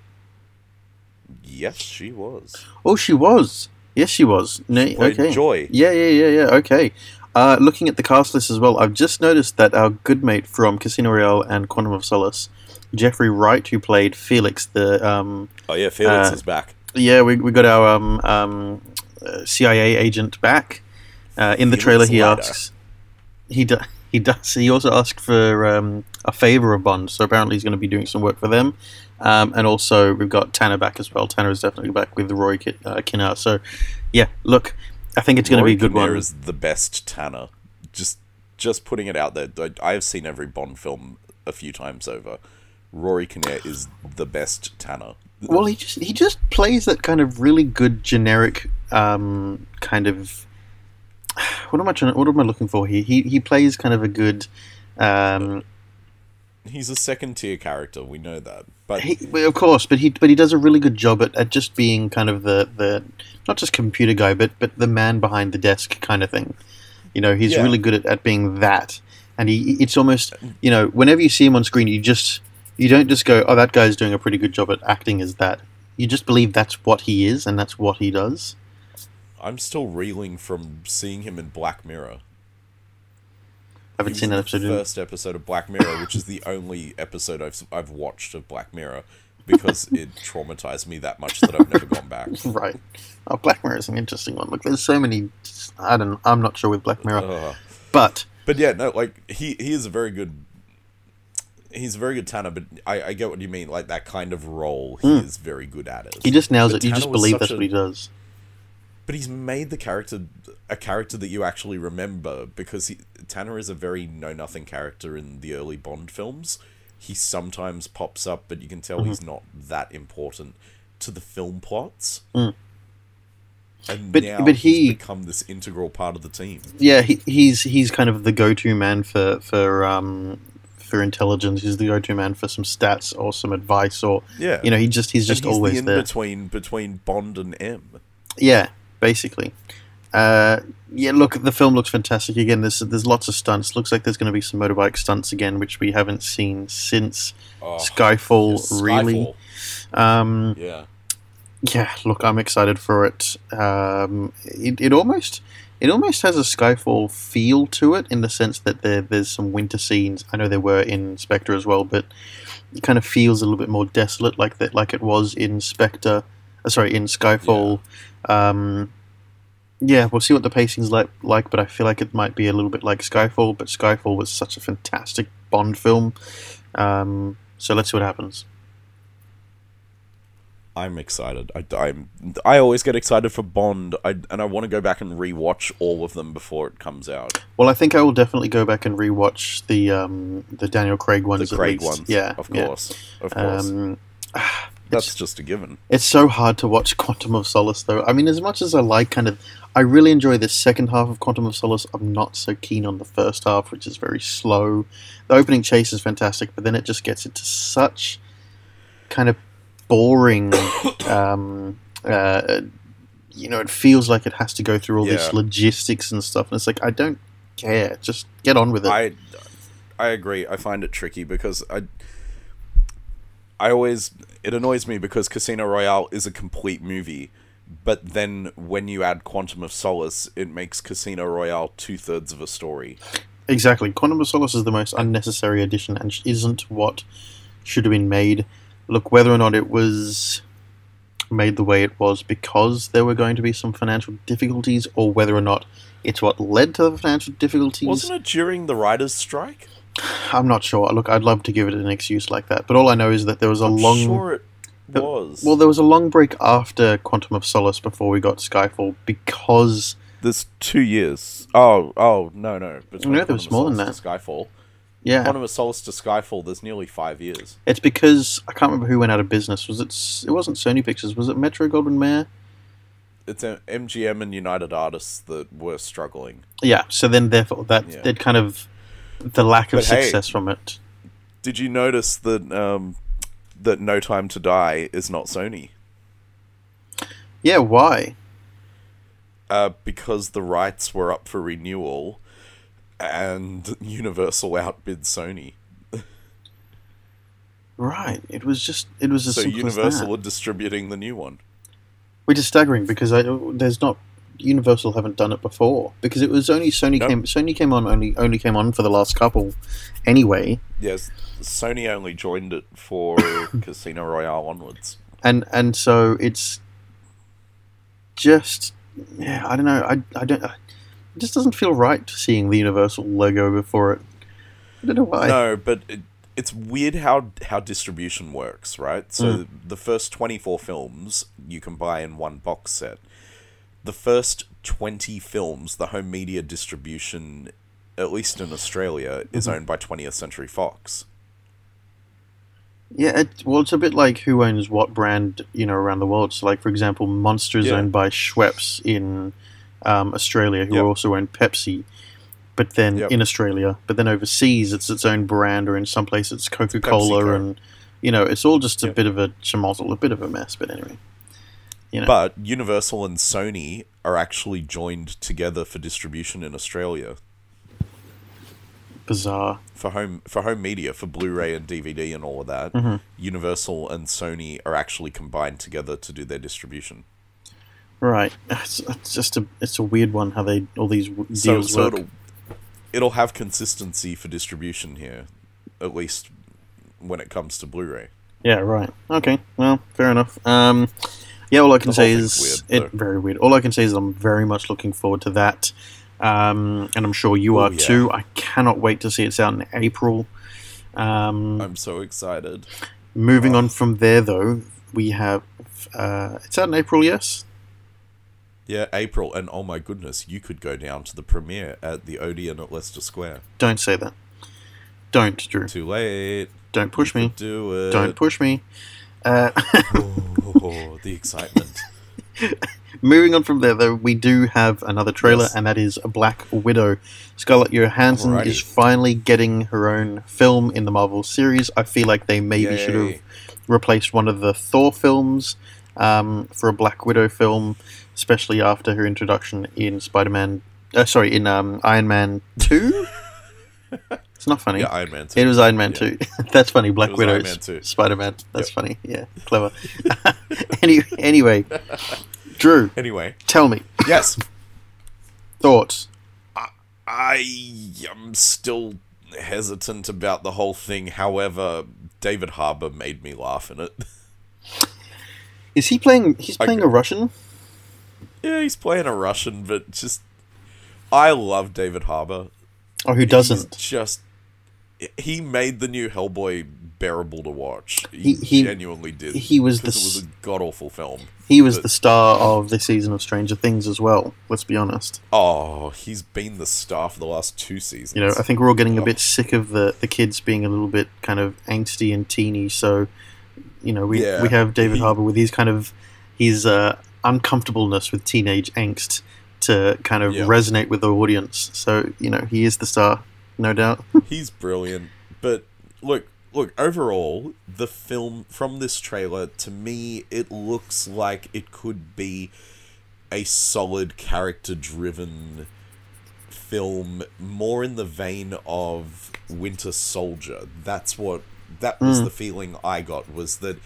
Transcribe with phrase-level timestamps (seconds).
[1.52, 2.64] Yes, she was.
[2.84, 3.68] Oh, she was.
[3.94, 4.62] Yes, she was.
[4.68, 5.30] No, okay.
[5.30, 5.68] Joy.
[5.70, 6.46] Yeah, yeah, yeah, yeah.
[6.56, 6.92] Okay.
[7.34, 10.46] Uh, looking at the cast list as well, I've just noticed that our good mate
[10.46, 12.48] from Casino Royale and Quantum of Solace,
[12.94, 16.74] Jeffrey Wright, who played Felix, the um, Oh yeah, Felix Uh, is back.
[16.94, 18.82] yeah, we, we got our um, um,
[19.24, 20.82] uh, CIA agent back.
[21.36, 22.40] Uh, in the Felix trailer, he Leiter.
[22.42, 22.72] asks.
[23.48, 23.76] He do,
[24.12, 24.55] he does.
[24.55, 27.88] He also asked for um, a favor of Bond, so apparently he's going to be
[27.88, 28.77] doing some work for them.
[29.20, 31.27] Um, and also, we've got Tanner back as well.
[31.27, 33.35] Tanner is definitely back with Roy Ki- uh, Kinnear.
[33.37, 33.59] So,
[34.12, 34.75] yeah, look,
[35.16, 36.18] I think it's going to be a good Kinnear one.
[36.18, 37.48] is the best Tanner.
[37.92, 38.18] Just
[38.59, 39.48] just putting it out there.
[39.59, 42.38] I- I've seen every Bond film a few times over.
[42.92, 45.14] Rory Kinnear is the best Tanner.
[45.40, 50.46] Well, he just he just plays that kind of really good generic um, kind of.
[51.71, 52.14] What am I trying?
[52.14, 53.03] What am I looking for here?
[53.03, 54.47] He he plays kind of a good.
[54.99, 55.64] Um,
[56.64, 58.05] He's a second tier character.
[58.05, 60.79] We know that, but he, well, of course, but he but he does a really
[60.79, 63.03] good job at, at just being kind of the, the
[63.49, 66.55] not just computer guy, but but the man behind the desk kind of thing.
[67.14, 67.62] You know, he's Yeah.
[67.62, 69.01] really good at, at being that,
[69.37, 72.40] and he it's almost you know whenever you see him on screen, you just
[72.77, 75.35] you don't just go, oh, that guy's doing a pretty good job at acting as
[75.37, 75.59] that.
[75.97, 78.55] You just believe that's what he is and that's what he does.
[79.42, 82.18] I'm still reeling from seeing him in Black Mirror.
[83.98, 84.68] I haven't seen that in the.
[84.68, 88.72] First episode of Black Mirror, which is the only episode I've I've watched of Black
[88.72, 89.05] Mirror
[89.46, 92.28] because it traumatized me that much that I've never gone back.
[92.44, 92.76] Right.
[93.28, 94.48] Oh, Black Mirror is an interesting one.
[94.48, 95.31] Look, there's so many.
[95.78, 96.20] I don't.
[96.24, 97.57] I'm not sure with Black Mirror, Ugh.
[97.92, 100.44] but But yeah, no, like he he is a very good.
[101.70, 103.68] He's a very good Tanner, but I, I get what you mean.
[103.68, 105.24] Like that kind of role, he hmm.
[105.24, 106.18] is very good at it.
[106.22, 106.88] He just nails But it.
[106.88, 108.11] You Tanner just believe that's a- what he does.
[109.04, 110.22] But he's made the character
[110.70, 115.16] a character that you actually remember because he, Tanner is a very know nothing character
[115.16, 116.58] in the early Bond films.
[116.98, 119.08] He sometimes pops up, but you can tell Mm-hmm.
[119.08, 120.54] he's not that important
[121.00, 122.22] to the film plots.
[122.34, 122.54] Mm.
[123.88, 126.60] And But- now but he's he- become this integral part of the team.
[126.78, 130.38] Yeah, he, he's he's kind of the go-to man for for um
[130.76, 131.62] for intelligence.
[131.62, 134.86] He's the go-to man for some stats or some advice or Yeah, you know he
[134.86, 136.02] just he's just he's always the in there.
[136.02, 138.00] between between Bond and M.
[138.38, 138.68] Yeah,
[139.02, 139.52] basically.
[140.14, 140.60] Uh,
[140.94, 142.36] yeah, look, the film looks fantastic.
[142.36, 143.74] Again, there's there's lots of stunts.
[143.76, 147.34] Looks like there's going to be some motorbike stunts again, which we haven't seen since
[147.62, 148.52] Oh, Skyfall.
[148.52, 149.34] yes, Really,
[149.94, 149.98] Skyfall.
[149.98, 150.84] um, Yeah.
[151.62, 151.90] yeah.
[152.04, 153.36] Look, I'm excited for it.
[153.52, 155.40] Um, it, it almost
[155.80, 159.50] it almost has a Skyfall feel to it in the sense that there there's some
[159.50, 160.24] winter scenes.
[160.32, 162.04] I know there were in Spectre as well, but
[162.74, 165.60] it kind of feels a little bit more desolate, like that, like it was in
[165.62, 166.22] Spectre.
[166.64, 167.80] Uh, sorry, in Skyfall.
[168.28, 168.92] Um,
[169.80, 172.46] yeah, we'll see what the pacing's like, like, but I feel like it might be
[172.46, 173.56] a little bit like Skyfall.
[173.58, 176.14] But Skyfall was such a fantastic Bond film,
[176.76, 178.44] um, so let's see what happens.
[180.74, 181.52] I'm excited.
[181.54, 182.08] I, I'm,
[182.44, 185.70] I always get excited for Bond, I, and I want to go back and rewatch
[185.78, 187.44] all of them before it comes out.
[187.58, 191.26] Well, I think I will definitely go back and rewatch the um, the Daniel Craig
[191.26, 191.50] ones.
[191.50, 192.66] The Craig ones, yeah, of yeah.
[192.66, 193.68] course, of course.
[193.68, 193.98] Um,
[194.92, 195.78] That's just a given.
[195.88, 198.02] It's so hard to watch Quantum of Solace, though.
[198.05, 199.40] I mean, as much as I like kind of,
[199.74, 201.87] I really enjoy the second half of Quantum of Solace.
[201.94, 204.85] I'm not so keen on the first half, which is very slow.
[205.28, 208.20] The opening chase is fantastic, but then it just gets into such
[209.09, 209.37] kind of
[209.88, 210.52] boring.
[211.09, 212.61] um, uh,
[213.35, 215.14] you know, it feels like it has to go through all Yeah.
[215.14, 217.18] this logistics and stuff, and it's like I don't
[217.57, 217.96] care.
[218.02, 218.90] Just get on with it.
[218.90, 219.12] I,
[219.98, 220.46] I agree.
[220.46, 221.85] I find it tricky because I,
[223.62, 224.11] I always
[224.42, 227.31] it annoys me because Casino Royale is a complete movie,
[227.85, 232.40] but then when you add Quantum of Solace, it makes Casino Royale two thirds of
[232.40, 232.98] a story.
[233.46, 233.92] Exactly.
[233.92, 237.05] Quantum of Solace is the most unnecessary addition and isn't what
[237.62, 238.46] should have been made.
[238.88, 240.42] Look, whether or not it was
[241.31, 245.12] made the way it was because there were going to be some financial difficulties, or
[245.12, 245.66] whether or not
[246.03, 249.68] it's what led to the financial difficulties, Wasn't it during the writers' strike?
[250.33, 250.88] I'm not sure.
[250.92, 253.26] Look, I'd love to give it an excuse like that, but all I know is
[253.26, 253.98] that there was a I'm long.
[253.98, 254.42] sure it
[254.88, 255.42] was.
[255.44, 259.96] Well, there was a long break after Quantum of Solace before we got Skyfall because
[260.22, 261.46] There's two years.
[261.55, 262.81] Oh, oh no, no.
[262.90, 263.88] Between No, there was more than that.
[263.88, 264.48] Skyfall.
[265.02, 266.44] yeah, Quantum of Solace to Skyfall.
[266.44, 267.59] There's nearly five years.
[267.66, 269.68] it's because I can't remember who went out of business.
[269.68, 270.26] Was it?
[270.26, 271.14] It wasn't Sony Pictures.
[271.16, 272.26] Was it Metro Goldwyn Mayer?
[273.26, 276.42] It's uh, MGM and United Artists that were struggling.
[276.62, 278.00] Yeah, so then therefore that Yeah.
[278.02, 278.66] that kind of
[279.20, 280.79] the lack of But hey- success from it.
[281.42, 282.96] Did you notice that um,
[283.61, 285.70] that No Time to Die is not Sony?
[287.42, 288.14] Yeah, why?
[289.51, 292.20] Uh, because the rights were up for renewal,
[293.01, 295.55] and Universal outbid Sony.
[297.77, 298.20] Right.
[298.29, 300.11] It was just it was as So Universal as that.
[300.11, 301.38] are distributing the new one.
[302.27, 303.22] Which is staggering because I
[303.53, 303.96] there's not
[304.42, 307.09] Universal haven't done it before because it was only Sony Nope.
[307.09, 309.55] came Sony came on only only came on for the last couple
[310.07, 313.16] anyway Yes, Sony only joined it for
[313.62, 314.98] Casino Royale onwards.
[315.24, 316.61] and and so it's
[318.16, 318.72] just
[319.18, 320.50] yeah I don't know I I don't it
[321.18, 324.00] just doesn't feel right seeing the Universal logo before it
[324.83, 326.00] I don't know why No, but it,
[326.37, 329.12] it's weird how how distribution works, right?
[329.12, 329.46] So Mm.
[329.66, 332.99] the first 24 films you can buy in one box set.
[333.85, 337.51] The first 20 films, the home media distribution,
[337.99, 339.55] at least in Australia, is Mhm.
[339.55, 341.05] owned by 20th Century Fox.
[342.95, 346.07] Yeah, it, well, it's a bit like who owns what brand, you know, around the
[346.07, 346.33] world.
[346.33, 347.76] So, like for example, Monster is Yeah.
[347.76, 349.33] owned by Schweppes in
[349.85, 350.85] um, Australia, who Yep.
[350.85, 351.83] also own Pepsi.
[352.55, 353.11] But then Yep.
[353.11, 356.78] in Australia, but then overseas, it's its own brand, or in some places, it's Coca
[356.80, 357.61] Cola, and
[358.01, 358.95] you know, it's all just a Yep.
[358.95, 360.55] bit of a schmozzle, a bit of a mess.
[360.55, 360.99] But anyway,
[361.93, 367.16] you know, But Universal and Sony are actually joined together for distribution in Australia
[369.07, 369.61] bizarre.
[369.74, 372.72] for home for home media for Blu-ray and DVD and all of that.
[372.72, 373.01] Mhm.
[373.18, 377.05] Universal and Sony are actually combined together to do their distribution.
[378.01, 378.32] Right.
[378.51, 381.72] It's, it's just a it's a weird one how they all these w- So, deals
[381.72, 381.95] so work.
[381.95, 382.09] it'll
[382.93, 385.26] it'll have consistency for distribution here,
[385.80, 386.30] at least
[386.99, 388.09] when it comes to Blu-ray.
[388.45, 388.90] Yeah, right.
[389.09, 390.36] Okay, well, fair enough.
[390.47, 390.88] Um,
[391.53, 393.36] yeah, all I can say is thing's it very weird.
[393.36, 395.70] All I can say is I'm very much looking forward to that,
[396.18, 397.78] um, and I'm sure you Oh, are yeah.
[397.78, 398.11] too.
[398.11, 400.26] I cannot wait to see it's out in April.
[400.94, 402.66] Um, I'm so excited.
[403.14, 403.59] moving oh.
[403.59, 404.62] on from there, though,
[404.94, 405.42] we have
[405.92, 407.05] uh, it's out in April.
[407.05, 407.44] Yes.
[408.66, 412.18] Yeah, April, and oh my goodness, you could go down to the premiere at the
[412.18, 413.42] Odeon at Leicester Square.
[413.59, 414.14] Don't say that.
[415.11, 415.68] Don't, Drew.
[415.68, 416.48] Too late.
[416.72, 417.30] Don't push me.
[417.36, 417.90] Do it.
[417.90, 418.62] Don't push me.
[419.25, 419.51] Uh,
[420.62, 421.79] oh, the excitement.
[423.03, 425.55] Moving on from there, though, we do have another trailer, Yes.
[425.57, 426.99] and that is Black Widow.
[427.37, 428.47] Scarlett Johansson Alrighty.
[428.47, 431.70] is finally getting her own film in the Marvel series.
[431.77, 433.20] I feel like they maybe should have
[433.66, 435.57] replaced one of the Thor films
[435.97, 437.77] um, for a Black Widow film,
[438.14, 440.62] especially after her introduction in Spider Man.
[440.95, 443.07] Uh, sorry, in um, Iron Man 2?
[444.43, 444.80] it's not funny.
[444.80, 445.38] Yeah, Iron Man 2.
[445.38, 446.16] It was Iron Man Yeah.
[446.16, 446.18] 2.
[446.53, 446.90] That's funny.
[446.90, 447.80] Black Widow, Iron Man 2.
[447.84, 448.34] Spider Man.
[448.53, 448.74] That's Yep.
[448.74, 448.99] funny.
[449.05, 449.70] Yeah, clever.
[450.82, 451.64] Any, anyway,
[452.59, 454.36] Drew, Anyway, tell me yes,
[455.61, 456.09] thoughts.
[456.57, 456.70] I
[457.07, 457.36] I
[458.11, 458.95] am still
[459.38, 461.07] hesitant about the whole thing.
[461.07, 461.84] However,
[462.20, 463.93] David Harbour made me laugh in it.
[465.76, 466.34] Is he playing?
[466.40, 467.30] He's playing a Russian.
[468.43, 470.20] yeah, he's playing a Russian, but just
[471.12, 472.49] I love David Harbour.
[473.07, 473.76] Oh, who doesn't?
[473.76, 474.20] just
[475.16, 476.66] he made the new Hellboy
[476.98, 478.05] bearable to watch.
[478.12, 479.34] He- He, he- genuinely did.
[479.34, 481.22] he was the it was a god awful film.
[481.48, 484.32] He was but- the star of this season of Stranger Things as well.
[484.48, 485.20] Let's be honest.
[485.32, 488.14] Oh, he's been the star for the last two seasons.
[488.14, 489.05] You know, I think we're all getting a Oh.
[489.05, 492.68] bit sick of the the kids being a little bit kind of angsty and teeny.
[492.68, 493.09] So,
[493.82, 494.40] you know, we Yeah.
[494.42, 495.92] we have David He- Harbour with his kind of
[496.38, 499.22] his uh, uncomfortableness with teenage angst
[499.61, 500.44] to kind of Yeah.
[500.44, 501.70] resonate with the audience.
[501.72, 503.22] So, you know, he is the star,
[503.59, 504.05] no doubt.
[504.26, 505.11] He's brilliant.
[505.40, 505.64] But
[506.03, 512.14] look, look, overall, the film from this trailer, to me, it looks like it could
[512.16, 512.50] be
[513.30, 515.66] a solid character driven
[516.50, 520.68] film, more in the vein of Winter Soldier.
[520.84, 521.42] That's what
[521.80, 522.24] that was Mm.
[522.24, 523.78] the feeling I got was that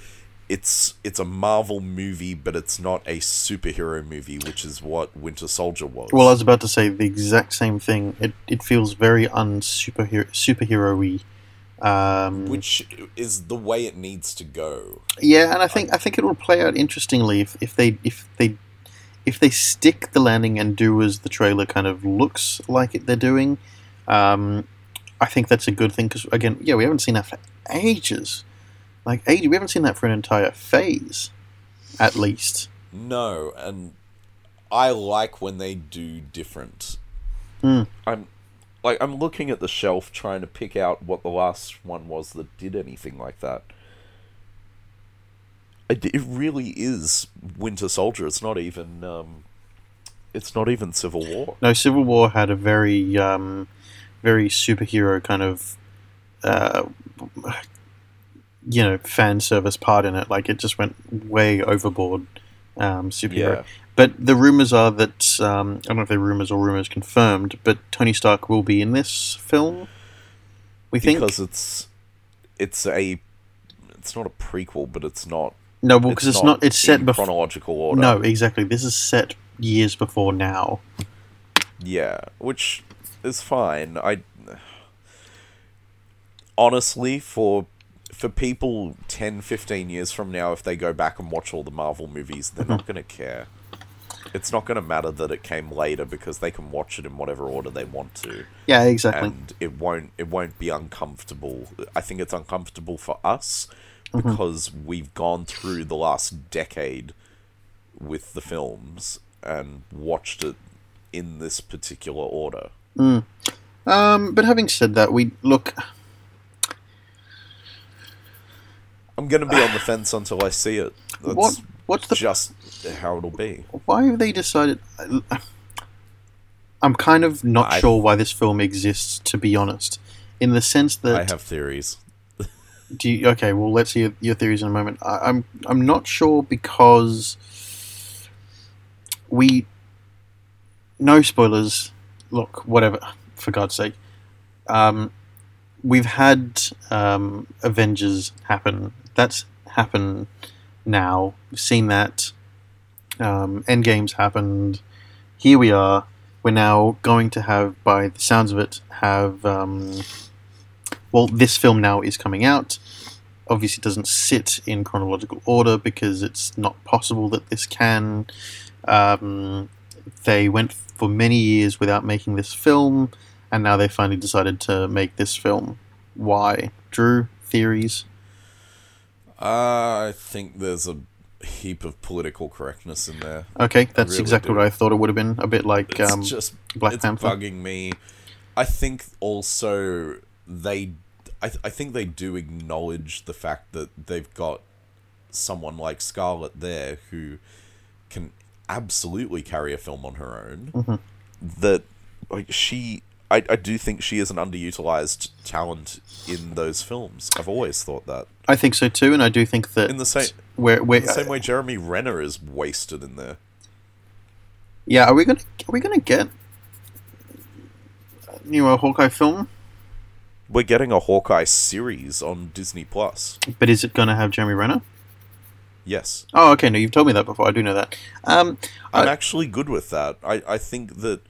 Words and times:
it's 0.49 0.95
it's 1.03 1.19
a 1.19 1.25
Marvel 1.25 1.81
movie, 1.81 2.35
but 2.35 2.55
it's 2.55 2.79
not 2.79 3.03
a 3.07 3.19
superhero 3.19 4.07
movie, 4.07 4.39
which 4.39 4.65
is 4.65 4.81
what 4.81 5.17
Winter 5.17 5.49
Soldier 5.49 5.87
was. 5.87 6.11
Well, 6.13 6.29
I 6.29 6.33
was 6.33 6.43
about 6.43 6.61
to 6.61 6.69
say 6.69 6.89
the 6.89 7.05
exact 7.05 7.53
same 7.53 7.79
thing. 7.79 8.17
It 8.21 8.33
it 8.47 8.63
feels 8.63 8.95
very 8.95 9.27
unsuperhero 9.27 10.31
superhero-y. 10.31 11.21
Um, 11.79 12.47
which 12.47 12.89
is 13.17 13.45
the 13.45 13.55
way 13.55 13.85
it 13.87 13.97
needs 13.97 14.35
to 14.37 14.45
go. 14.45 15.03
Yeah, 15.21 15.53
and 15.53 15.63
I 15.63 15.69
think 15.69 15.93
I 15.93 15.99
think 15.99 16.17
it 16.17 16.25
will 16.25 16.35
play 16.35 16.63
out 16.63 16.77
interestingly 16.77 17.41
if, 17.41 17.57
if 17.61 17.75
they 17.75 17.99
if 18.03 18.29
they 18.39 18.57
if 19.27 19.41
they 19.41 19.51
stick 19.51 20.13
the 20.13 20.21
landing 20.21 20.59
and 20.59 20.77
do 20.77 21.03
as 21.03 21.19
the 21.19 21.29
trailer 21.29 21.67
kind 21.67 21.87
of 21.87 22.05
looks 22.05 22.61
like 22.69 22.95
it 22.95 23.07
they're 23.07 23.17
doing. 23.17 23.59
Um, 24.09 24.69
I 25.21 25.27
think 25.27 25.49
that's 25.49 25.67
a 25.67 25.73
good 25.73 25.93
thing 25.93 26.09
because 26.09 26.25
again, 26.33 26.59
yeah, 26.61 26.77
we 26.77 26.85
haven't 26.85 27.01
seen 27.01 27.15
that 27.15 27.27
for 27.27 27.39
ages. 27.71 28.45
Like 29.07 29.23
ages, 29.29 29.49
we 29.49 29.55
haven't 29.55 29.69
seen 29.69 29.85
that 29.85 29.97
for 29.97 30.07
an 30.07 30.13
entire 30.13 30.51
phase, 30.51 31.31
at 31.99 32.17
least. 32.17 32.69
No, 32.93 33.53
and 33.57 33.95
I 34.71 34.91
like 34.91 35.41
when 35.41 35.59
they 35.59 35.77
do 35.77 36.21
different. 36.21 36.99
Hmm. 37.63 37.85
I'm 38.05 38.27
like 38.83 38.99
I'm 39.01 39.15
looking 39.15 39.49
at 39.49 39.61
the 39.61 39.69
shelf 39.69 40.11
trying 40.11 40.41
to 40.41 40.47
pick 40.49 40.75
out 40.75 41.05
what 41.05 41.23
the 41.23 41.29
last 41.29 41.85
one 41.85 42.09
was 42.09 42.33
that 42.33 42.55
did 42.59 42.75
anything 42.75 43.17
like 43.17 43.39
that. 43.41 43.63
It, 45.89 46.05
it 46.05 46.23
really 46.27 46.71
is 46.71 47.29
Winter 47.57 47.89
Soldier. 47.89 48.27
It's 48.27 48.43
not 48.43 48.59
even 48.59 49.05
um, 49.05 49.45
it's 50.35 50.53
not 50.57 50.69
even 50.69 50.93
Civil 50.93 51.25
War. 51.25 51.57
No, 51.63 51.73
Civil 51.73 52.03
War 52.03 52.31
had 52.31 52.51
a 52.51 52.57
very 52.57 53.17
um, 53.17 53.69
very 54.25 54.49
superhero 54.49 55.23
kind 55.23 55.43
of 55.43 55.77
uh, 56.43 56.87
you 58.69 58.83
know 58.83 58.99
fan 58.99 59.41
service 59.41 59.77
part 59.77 60.05
in 60.05 60.15
it. 60.15 60.31
Like 60.31 60.49
it 60.49 60.59
just 60.59 60.79
went 60.79 60.97
way 61.27 61.63
overboard. 61.63 62.27
Um, 62.77 63.11
superhero. 63.11 63.57
Yeah. 63.57 63.63
But 63.95 64.13
the 64.19 64.37
rumors 64.37 64.73
are 64.75 64.91
that 64.91 65.41
um, 65.41 65.79
I 65.85 65.89
don't 65.89 65.97
know 65.97 66.03
if 66.03 66.09
they're 66.09 66.19
rumors 66.19 66.51
or 66.51 66.63
rumors 66.63 66.89
confirmed, 66.89 67.59
but 67.65 67.79
Tony 67.91 68.13
Stark 68.13 68.51
will 68.51 68.63
be 68.63 68.83
in 68.83 68.93
this 68.93 69.39
film. 69.41 69.89
We 70.91 71.01
think 71.01 71.21
because 71.21 71.41
it's 71.41 71.89
it's 72.59 72.87
a 72.87 73.19
it's 73.91 74.15
not 74.15 74.27
a 74.27 74.31
prequel, 74.31 74.93
but 74.93 75.05
it's 75.05 75.27
not. 75.27 75.55
no, 75.83 75.97
well, 75.99 76.11
because 76.11 76.29
it's, 76.29 76.43
not. 76.43 76.63
It's 76.63 76.79
set 76.79 77.01
in 77.01 77.07
before. 77.07 77.25
chronological 77.25 77.75
order. 77.75 78.01
No, 78.01 78.21
exactly. 78.21 78.65
This 78.65 78.85
is 78.85 78.95
set 78.95 79.35
years 79.59 79.97
before 79.97 80.33
now. 80.33 80.81
Yeah, 81.83 82.21
which 82.39 82.85
is 83.25 83.41
fine. 83.41 83.97
I 83.99 84.21
honestly 86.59 87.19
for 87.19 87.67
for 88.17 88.29
people 88.29 88.97
10 89.09 89.41
15 89.43 89.91
years 89.91 90.11
from 90.13 90.33
now 90.33 90.53
if 90.53 90.63
they 90.63 90.77
go 90.77 90.93
back 90.93 91.19
and 91.19 91.31
watch 91.31 91.53
all 91.53 91.63
the 91.63 91.71
Marvel 91.71 92.07
movies, 92.09 92.51
they're 92.51 92.65
not 92.67 92.87
going 92.87 92.97
to 92.97 93.03
care. 93.03 93.47
It's 94.35 94.51
not 94.51 94.65
going 94.65 94.77
to 94.77 94.83
matter 94.83 95.11
that 95.13 95.31
it 95.31 95.43
came 95.43 95.71
later 95.71 96.05
because 96.05 96.39
they 96.39 96.51
can 96.51 96.71
watch 96.71 96.99
it 96.99 97.07
in 97.07 97.17
whatever 97.17 97.45
order 97.45 97.71
they 97.71 97.85
want 97.85 98.15
to 98.17 98.45
Yeah, 98.67 98.83
exactly. 98.85 99.29
and 99.29 99.53
it 99.61 99.79
won't 99.79 100.11
it 100.19 100.29
won't 100.29 100.59
be 100.59 100.69
uncomfortable. 100.69 101.69
I 101.95 102.01
think 102.01 102.21
it's 102.21 102.33
uncomfortable 102.33 102.99
for 102.99 103.19
us 103.25 103.69
Mm-hmm. 104.13 104.31
because 104.31 104.73
we've 104.73 105.13
gone 105.15 105.45
through 105.45 105.85
the 105.85 105.97
last 105.97 106.49
decade 106.51 107.13
with 107.99 108.35
the 108.35 108.41
films 108.41 109.19
and 109.43 109.83
watched 109.93 110.45
it 110.45 110.55
in 111.13 111.41
this 111.41 111.61
particular 111.61 112.23
order. 112.23 112.69
Um, 112.97 113.25
but 114.35 114.45
having 114.45 114.69
said 114.69 114.95
that, 114.95 115.13
we 115.13 115.33
look. 115.43 115.75
I'm 119.19 119.29
going 119.29 119.41
to 119.41 119.47
be 119.47 119.57
on 119.57 119.73
the 119.73 119.79
fence 119.79 120.13
until 120.13 120.45
I 120.45 120.51
see 120.51 120.77
it. 120.79 120.93
That's 121.23 121.35
What 121.35 121.61
what's 121.87 122.07
the 122.09 122.15
just 122.17 122.53
how 123.01 123.17
it'll 123.19 123.31
be. 123.31 123.65
why 123.87 124.05
have 124.05 124.19
they 124.19 124.33
decided? 124.33 124.79
I'm 126.83 126.95
kind 126.95 127.25
of 127.25 127.43
not 127.45 127.73
I- 127.73 127.81
sure 127.81 128.01
why 128.03 128.15
this 128.17 128.31
film 128.33 128.61
exists, 128.61 129.19
to 129.21 129.39
be 129.39 129.57
honest. 129.57 129.99
In 130.39 130.51
the 130.53 130.61
sense 130.61 130.97
that 130.97 131.17
I 131.17 131.25
have 131.25 131.41
theories. 131.41 131.97
Do 132.97 133.11
you, 133.11 133.27
okay, 133.29 133.55
well, 133.55 133.73
let's 133.73 133.93
hear 133.93 134.13
your 134.21 134.35
theories 134.35 134.61
in 134.61 134.69
a 134.69 134.71
moment. 134.71 134.99
I, 135.03 135.19
I'm 135.23 135.45
I'm 135.65 135.87
not 135.87 136.07
sure 136.07 136.43
because 136.43 137.39
we 139.31 139.67
no 140.99 141.23
spoilers. 141.23 141.91
Look, 142.31 142.67
whatever. 142.67 142.99
For 143.37 143.51
God's 143.51 143.75
sake, 143.75 143.95
um, 144.67 145.11
we've 145.85 146.07
had 146.07 146.61
um, 146.91 147.47
Avengers 147.63 148.33
happen. 148.45 148.93
That's 149.17 149.47
happened 149.69 150.29
now. 150.85 151.35
We've 151.51 151.59
seen 151.59 151.89
that. 151.89 152.33
Um, 153.19 153.65
Endgame's 153.65 154.13
happened. 154.13 154.83
Here 155.39 155.59
we 155.59 155.73
are. 155.73 156.07
We're 156.43 156.51
now 156.53 156.99
going 157.03 157.31
to 157.31 157.43
have, 157.43 157.83
by 157.83 158.09
the 158.09 158.21
sounds 158.21 158.53
of 158.53 158.59
it, 158.59 158.81
have. 159.01 159.45
Um, 159.45 160.03
well, 161.11 161.27
this 161.27 161.57
film 161.57 161.81
now 161.81 162.03
is 162.03 162.17
coming 162.17 162.45
out. 162.45 162.79
Obviously, 163.49 163.81
it 163.81 163.85
doesn't 163.85 164.07
sit 164.07 164.61
in 164.67 164.85
chronological 164.85 165.41
order 165.47 165.79
because 165.79 166.23
it's 166.23 166.57
not 166.59 166.83
possible 166.85 167.29
that 167.31 167.49
this 167.49 167.65
can. 167.67 168.27
Um, 168.87 169.71
they 170.25 170.49
went 170.49 170.73
for 170.73 171.09
many 171.09 171.37
years 171.37 171.81
without 171.81 172.05
making 172.05 172.37
this 172.37 172.53
film, 172.53 173.11
and 173.51 173.63
now 173.63 173.77
they 173.77 173.89
finally 173.89 174.17
decided 174.17 174.61
to 174.61 174.89
make 174.89 175.17
this 175.17 175.35
film. 175.37 175.79
Why? 176.15 176.71
Drew, 176.91 177.29
theories? 177.45 178.05
Uh, 179.41 180.09
I 180.09 180.13
think 180.17 180.59
there's 180.59 180.87
a 180.89 180.97
heap 181.45 181.85
of 181.85 182.01
political 182.03 182.49
correctness 182.49 183.09
in 183.09 183.21
there. 183.21 183.47
Okay, 183.61 183.85
that's 183.95 184.13
really 184.13 184.23
exactly 184.23 184.49
do. 184.51 184.57
what 184.57 184.67
I 184.67 184.71
thought 184.71 184.93
it 184.93 184.97
would 184.97 185.09
have 185.11 185.15
been. 185.15 185.37
A 185.39 185.47
bit 185.47 185.65
like 185.67 185.99
It's 186.01 186.11
um, 186.13 186.23
just 186.23 186.55
Black 186.75 186.95
it's 186.95 187.05
Panther. 187.05 187.27
bugging 187.29 187.55
me. 187.55 187.93
I 188.57 188.65
think 188.65 189.05
also 189.21 190.17
they, 190.47 190.93
I, 191.43 191.49
th- 191.49 191.61
I 191.63 191.69
think 191.71 191.93
they 191.93 192.07
do 192.07 192.37
acknowledge 192.37 193.27
the 193.27 193.35
fact 193.35 193.73
that 193.73 193.91
they've 194.07 194.33
got 194.35 194.63
someone 195.31 195.77
like 195.77 196.01
Scarlett 196.01 196.59
there 196.59 196.99
who 197.11 197.37
can 198.09 198.33
absolutely 198.69 199.43
carry 199.43 199.75
a 199.75 199.79
film 199.79 200.07
on 200.07 200.15
her 200.15 200.49
own. 200.51 200.71
Mhm. 200.73 200.99
That 201.61 201.83
like 202.31 202.51
she, 202.51 203.03
I, 203.31 203.43
I 203.51 203.57
do 203.57 203.77
think 203.77 204.03
she 204.03 204.19
is 204.19 204.31
an 204.31 204.37
underutilized 204.37 205.31
talent 205.45 206.01
in 206.29 206.55
those 206.55 206.83
films. 206.83 207.31
I've 207.37 207.49
always 207.49 207.83
thought 207.83 208.07
that. 208.07 208.27
I 208.47 208.55
think 208.57 208.75
so 208.75 208.89
too, 208.89 209.13
and 209.13 209.23
I 209.23 209.29
do 209.29 209.45
think 209.45 209.73
that 209.75 209.91
In 209.91 209.97
the 209.97 210.07
same- 210.07 210.29
where, 210.55 210.83
where 210.83 211.01
The 211.01 211.09
same 211.09 211.27
way 211.27 211.41
Jeremy 211.41 211.77
Renner 211.77 212.21
is 212.21 212.41
wasted 212.41 213.03
in 213.03 213.17
there. 213.17 213.37
yeah, 214.87 215.07
are 215.07 215.15
we 215.15 215.25
gonna 215.25 215.41
are 215.69 215.73
we 215.73 215.81
gonna 215.81 215.99
get 215.99 216.29
a 218.29 218.47
new 218.49 218.67
uh, 218.67 218.77
Hawkeye 218.77 219.09
film? 219.09 219.49
We're 220.49 220.63
getting 220.63 220.93
a 220.93 221.01
Hawkeye 221.01 221.45
series 221.45 222.23
on 222.23 222.53
Disney 222.55 222.85
Plus. 222.85 223.39
But 223.59 223.69
is 223.69 223.83
it 223.83 223.93
gonna 223.95 224.15
have 224.15 224.31
Jeremy 224.31 224.55
Renner? 224.55 224.83
Yes. 225.85 226.27
Oh, 226.35 226.53
okay. 226.53 226.69
No, 226.71 226.79
you've 226.79 226.91
told 226.93 227.07
me 227.07 227.13
that 227.13 227.27
before. 227.27 227.47
I 227.49 227.51
do 227.53 227.63
know 227.63 227.75
that. 227.75 227.97
Um, 228.25 228.59
I'm 228.93 229.09
I- 229.09 229.11
actually 229.13 229.47
good 229.47 229.69
with 229.69 229.91
that. 229.91 230.17
I, 230.25 230.43
I 230.47 230.59
think 230.59 230.97
that 231.01 231.21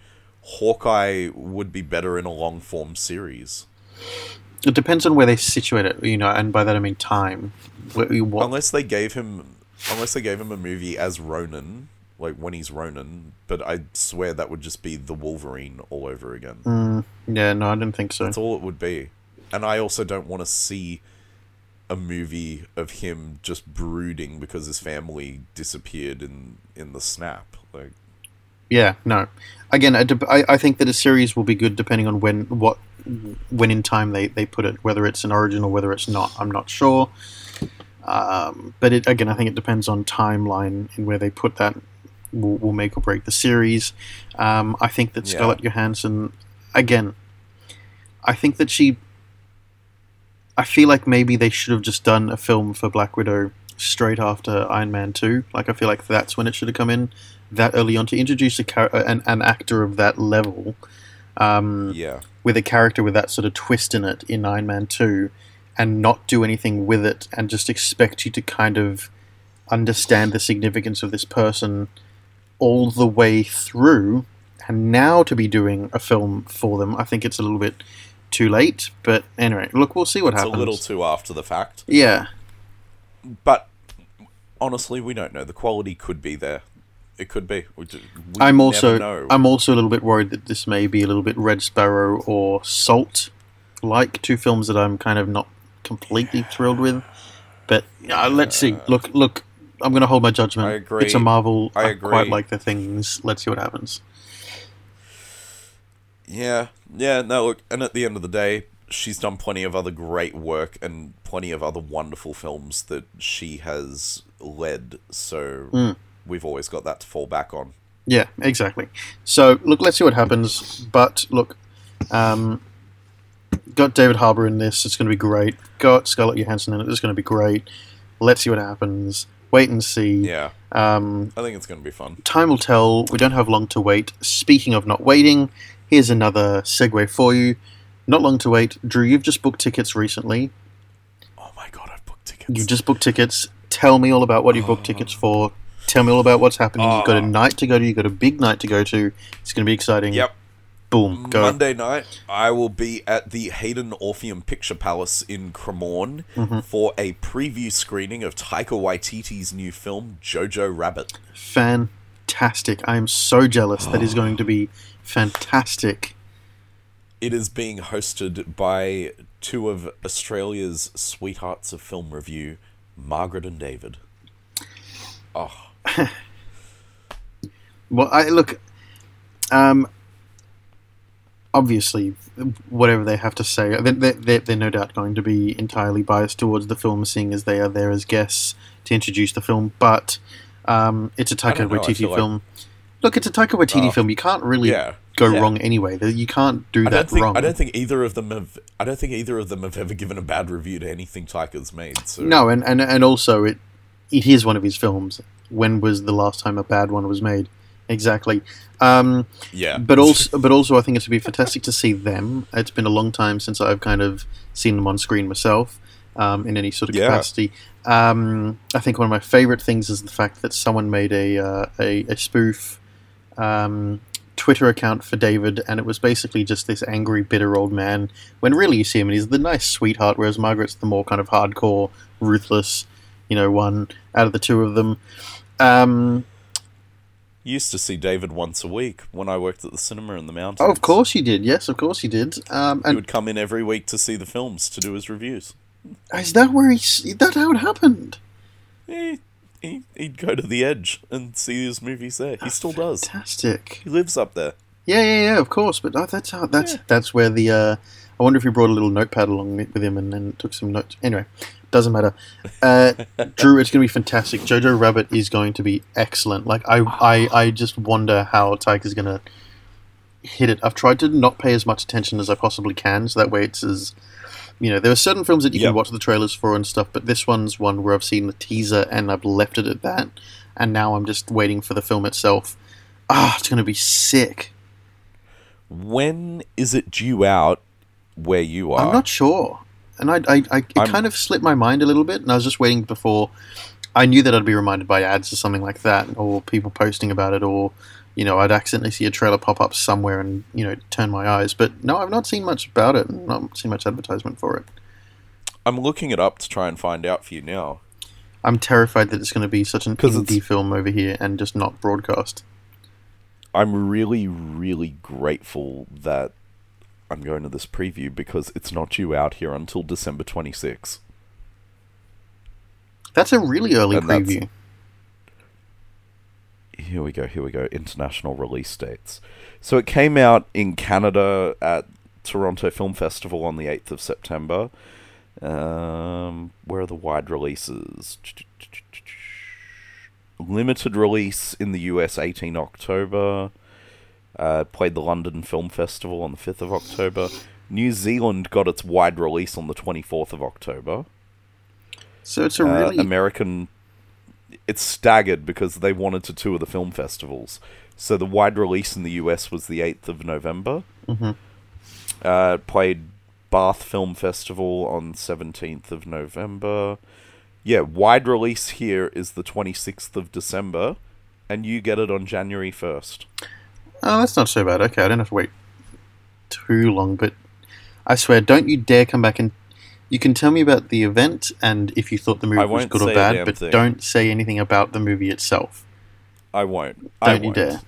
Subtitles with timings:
[0.49, 3.67] Hawkeye would be better in a long form series.
[4.67, 7.53] it depends on where they situate it, you know, and by that I mean time.
[8.11, 9.57] You- what, Unless they gave him
[9.93, 11.89] unless they gave him a movie as Ronin,
[12.19, 16.35] like when he's Ronin, but I swear that would just be the Wolverine all over
[16.35, 16.57] again.
[16.65, 18.25] Mm, yeah, no, I didn't think so.
[18.25, 19.11] That's all it would be.
[19.53, 21.01] And I also don't want to see
[21.89, 27.57] a movie of him just brooding because his family disappeared in in the snap.
[27.73, 27.93] Like
[28.71, 29.29] Yeah, no.
[29.73, 32.79] Again, I, I, think that a series will be good depending on when what
[33.51, 36.33] when in time they, they put it, whether it's an origin or whether it's not.
[36.39, 37.11] I'm not sure.
[38.05, 41.77] Um, but it, again, I think it depends on timeline and where they put that
[42.33, 43.93] will, will make or break the series.
[44.37, 45.35] Um, I think that Yeah.
[45.35, 46.33] Scarlett Johansson,
[46.75, 47.15] again,
[48.25, 48.97] I think that she.
[50.59, 54.19] I feel like maybe they should have just done a film for Black Widow straight
[54.19, 55.45] after Iron Man 2.
[55.53, 57.11] Like, I feel like that's when it should have come in
[57.51, 60.75] that early on to introduce a char- an, an actor of that level
[61.37, 62.21] um, yeah.
[62.43, 65.31] with a character with that sort of twist in it in Iron Man 2
[65.79, 69.11] and not do anything with it and just expect you to kind of
[69.71, 71.89] understand the significance of this person
[72.59, 74.25] all the way through
[74.69, 77.83] and now to be doing a film for them I think it's a little bit
[78.31, 80.49] too late but anyway look we'll see what happens.
[80.49, 81.85] It's happens a little too after the fact.
[81.87, 82.27] yeah
[83.45, 83.69] But
[84.61, 85.45] honestly, we don't know.
[85.45, 86.63] The quality could be there.
[87.19, 87.65] It could be.
[87.77, 89.27] We, ju- we I'm also know.
[89.31, 92.23] I'm also a little bit worried that this may be a little bit Red Sparrow
[92.27, 93.31] or Salt,
[93.83, 95.49] like two films that I'm kind of not
[95.83, 97.03] completely thrilled with.
[97.67, 98.77] But uh, let's see.
[98.87, 99.45] Look, look.
[99.83, 100.69] I'm going to hold my judgment.
[100.69, 101.05] I agree.
[101.05, 101.71] It's a Marvel.
[101.77, 102.31] I quite agree.
[102.31, 103.21] like the things.
[103.25, 104.01] Let's see what happens.
[106.27, 109.77] Yeah, yeah, no, look, and at the end of the day, she's done plenty of
[109.77, 115.97] other great work and plenty of other wonderful films that she has led, so Mm.
[116.27, 117.73] We've always got that to fall back on.
[118.07, 118.89] Yeah, exactly.
[119.25, 120.81] So look, let's see what happens.
[120.93, 121.57] But look,
[122.11, 122.63] um,
[123.75, 124.85] got David Harbour in this.
[124.85, 125.57] It's going to be great.
[125.79, 126.89] Got Scarlett Johansson in it.
[126.89, 127.69] It's going to be great.
[128.21, 129.27] Let's see what happens.
[129.51, 130.15] Wait and see.
[130.27, 132.17] Yeah, Um, I think it's going to be fun.
[132.25, 133.05] time will tell.
[133.11, 134.13] We don't have long to wait.
[134.21, 135.51] Speaking of not waiting,
[135.89, 137.57] here's another segue for you.
[138.07, 138.77] Not long to wait.
[138.87, 140.51] Drew, you've just booked tickets recently.
[141.39, 142.51] Oh my god, I've booked tickets.
[142.59, 143.49] You've just booked tickets.
[143.71, 145.53] Tell me all about what you booked tickets for.
[145.87, 146.91] Tell me all about what's happening.
[146.91, 147.27] You've got a Oh.
[147.27, 147.85] night to go to.
[147.85, 149.13] You've got a big night to go to.
[149.41, 150.13] It's going to be exciting.
[150.15, 150.35] Yep.
[150.91, 151.29] Boom.
[151.31, 151.43] Go.
[151.43, 156.61] Monday night, I will be at the Hayden Orpheum Picture Palace in Cremorne Mm-hmm.
[156.61, 161.15] for a preview screening of Taika Waititi's new film, Jojo Rabbit.
[161.35, 162.81] Fantastic.
[162.89, 163.87] I am so jealous.
[163.87, 164.69] That is going to be
[165.03, 166.15] fantastic.
[167.21, 172.59] It is being hosted by two of Australia's sweethearts of film review,
[172.97, 173.97] Margaret and David.
[175.35, 175.66] Oh,
[177.89, 178.59] Well, I look.
[179.53, 179.87] Um,
[181.55, 182.15] obviously,
[182.69, 186.03] whatever they have to say, they- they- they're, they're no doubt going to be entirely
[186.03, 189.73] biased towards the film, seeing as they are there as guests to introduce the film.
[189.79, 190.19] But
[190.65, 192.43] um, it's a Taika don't know, I Waititi feel like- film.
[193.03, 193.91] Look, it's a Taika Waititi Oh.
[193.93, 194.11] film.
[194.11, 194.95] You can't really yeah.
[195.17, 195.39] go yeah.
[195.39, 195.97] wrong anyway.
[196.03, 197.37] You can't do I that don't think wrong.
[197.37, 198.59] I don't think either of them have.
[198.81, 201.73] I don't think either of them have ever given a bad review to anything Taika's
[201.73, 201.99] made.
[202.09, 203.59] So No, and, and and also it
[204.11, 205.21] it is one of his films.
[205.51, 207.49] When was the last time a bad one was made?
[207.89, 208.43] Exactly.
[208.81, 212.47] Um, yeah, but also, but also, I think it's to be fantastic to see them.
[212.53, 214.25] It's been a long time since I've kind of
[214.55, 215.79] seen them on screen myself
[216.17, 217.07] um, in any sort of Yeah.
[217.07, 217.53] capacity.
[217.85, 221.39] Um, I think one of my favorite things is the fact that someone made a
[221.39, 222.81] uh, a, a spoof
[223.39, 224.01] um,
[224.35, 228.11] Twitter account for David, and it was basically just this angry, bitter old man.
[228.41, 231.21] When really you see him, and he's the nice sweetheart, whereas Margaret's the more kind
[231.21, 231.91] of hardcore,
[232.21, 232.87] ruthless,
[233.29, 234.99] you know, one out of the two of them.
[235.59, 236.25] Um,
[237.45, 240.33] Used to see David once a week when I worked at the cinema in the
[240.33, 240.61] mountains.
[240.61, 241.45] oh, of course he did.
[241.45, 242.39] Yes, of course he did.
[242.51, 245.55] Um, He would come in every week to see the films to do his reviews.
[246.13, 246.77] is that where he?
[246.77, 248.19] s- That how it happened?
[248.89, 249.21] He,
[249.63, 252.37] he, he'd go to the edge and see his movies there.
[252.43, 253.05] He still does.
[253.05, 253.81] Fantastic.
[253.85, 254.55] He lives up there.
[254.85, 255.39] Yeah, yeah, yeah.
[255.39, 256.47] Of course, but oh, that's how.
[256.47, 256.81] That's Yeah.
[256.89, 257.51] that's where the.
[257.51, 257.77] Uh,
[258.19, 260.73] I wonder if he brought a little notepad along with him and then took some
[260.73, 260.97] notes.
[261.03, 261.27] Anyway,
[261.71, 262.15] doesn't matter.
[262.63, 262.93] Uh,
[263.37, 264.41] Drew, it's going to be fantastic.
[264.43, 266.47] Jojo Rabbit is going to be excellent.
[266.47, 269.21] Like I, I, I just wonder how Taika's going to
[270.23, 270.59] hit it.
[270.63, 273.45] I've tried to not pay as much attention as I possibly can, so that way
[273.45, 273.95] it's as.
[274.59, 275.69] You know, there are certain films that you Yep.
[275.69, 278.33] can watch the trailers for and stuff, but this one's one where I've seen the
[278.33, 280.09] teaser and I've left it at that,
[280.57, 282.57] and now I'm just waiting for the film itself.
[283.11, 284.55] Ah, it's going to be sick.
[285.69, 287.61] When is it due out
[288.15, 288.87] where you are?
[288.87, 289.61] I'm not sure,
[289.99, 292.31] and I, I, I it I'm- kind of slipped my mind a little bit, and
[292.31, 293.31] I was just waiting before.
[293.95, 297.11] I knew that I'd be reminded by ads or something like that, or people posting
[297.11, 297.73] about it, or
[298.15, 301.27] you know, I'd accidentally see a trailer pop up somewhere and you know turn my
[301.29, 301.55] eyes.
[301.55, 304.65] But no, I've not seen much about it, and not seen much advertisement for it.
[305.65, 307.81] I'm looking it up to try and find out for you now.
[308.45, 311.57] I'm terrified that it's going to be such an indie film over here and just
[311.57, 312.45] not broadcast.
[313.53, 316.33] I'm really, really grateful that
[317.11, 321.01] I'm going to this preview because it's not due out here until December 26.
[323.15, 324.49] That's a really early And preview.
[326.77, 327.69] Here we go, here we go.
[327.73, 329.21] International release dates.
[329.61, 331.87] So it came out in Canada at
[332.23, 334.71] Toronto Film Festival on the 8th of September.
[335.41, 338.19] Um, where are the wide releases?
[340.39, 343.51] Limited release in the US 18 October.
[344.39, 347.29] Uh, played the London Film Festival on the 5th of October.
[347.71, 351.05] New Zealand got its wide release on the 24th of October.
[352.23, 353.69] So it's a Uh, really American.
[354.69, 357.61] It's staggered because they wanted to tour the film festivals.
[357.97, 360.83] So the wide release in the US was the 8th of November.
[361.09, 361.35] Mhm.
[362.23, 363.05] Uh, played
[363.51, 366.99] Bath Film Festival on 17th of November.
[367.65, 370.97] Yeah, wide release here is the 26th of December,
[371.49, 373.27] and you get it on January 1st.
[374.03, 374.81] Oh, that's not so bad.
[374.81, 375.51] Okay, I don't have to wait
[376.49, 377.33] too long, but
[378.07, 379.53] I swear, don't you dare come back and.
[380.09, 382.87] You can tell me about the event and if you thought the movie I was
[382.87, 383.73] good or bad, but thing.
[383.73, 385.85] don't say anything about the movie itself.
[386.55, 387.11] I won't.
[387.21, 387.57] I Don't you won't.
[387.57, 387.81] dare.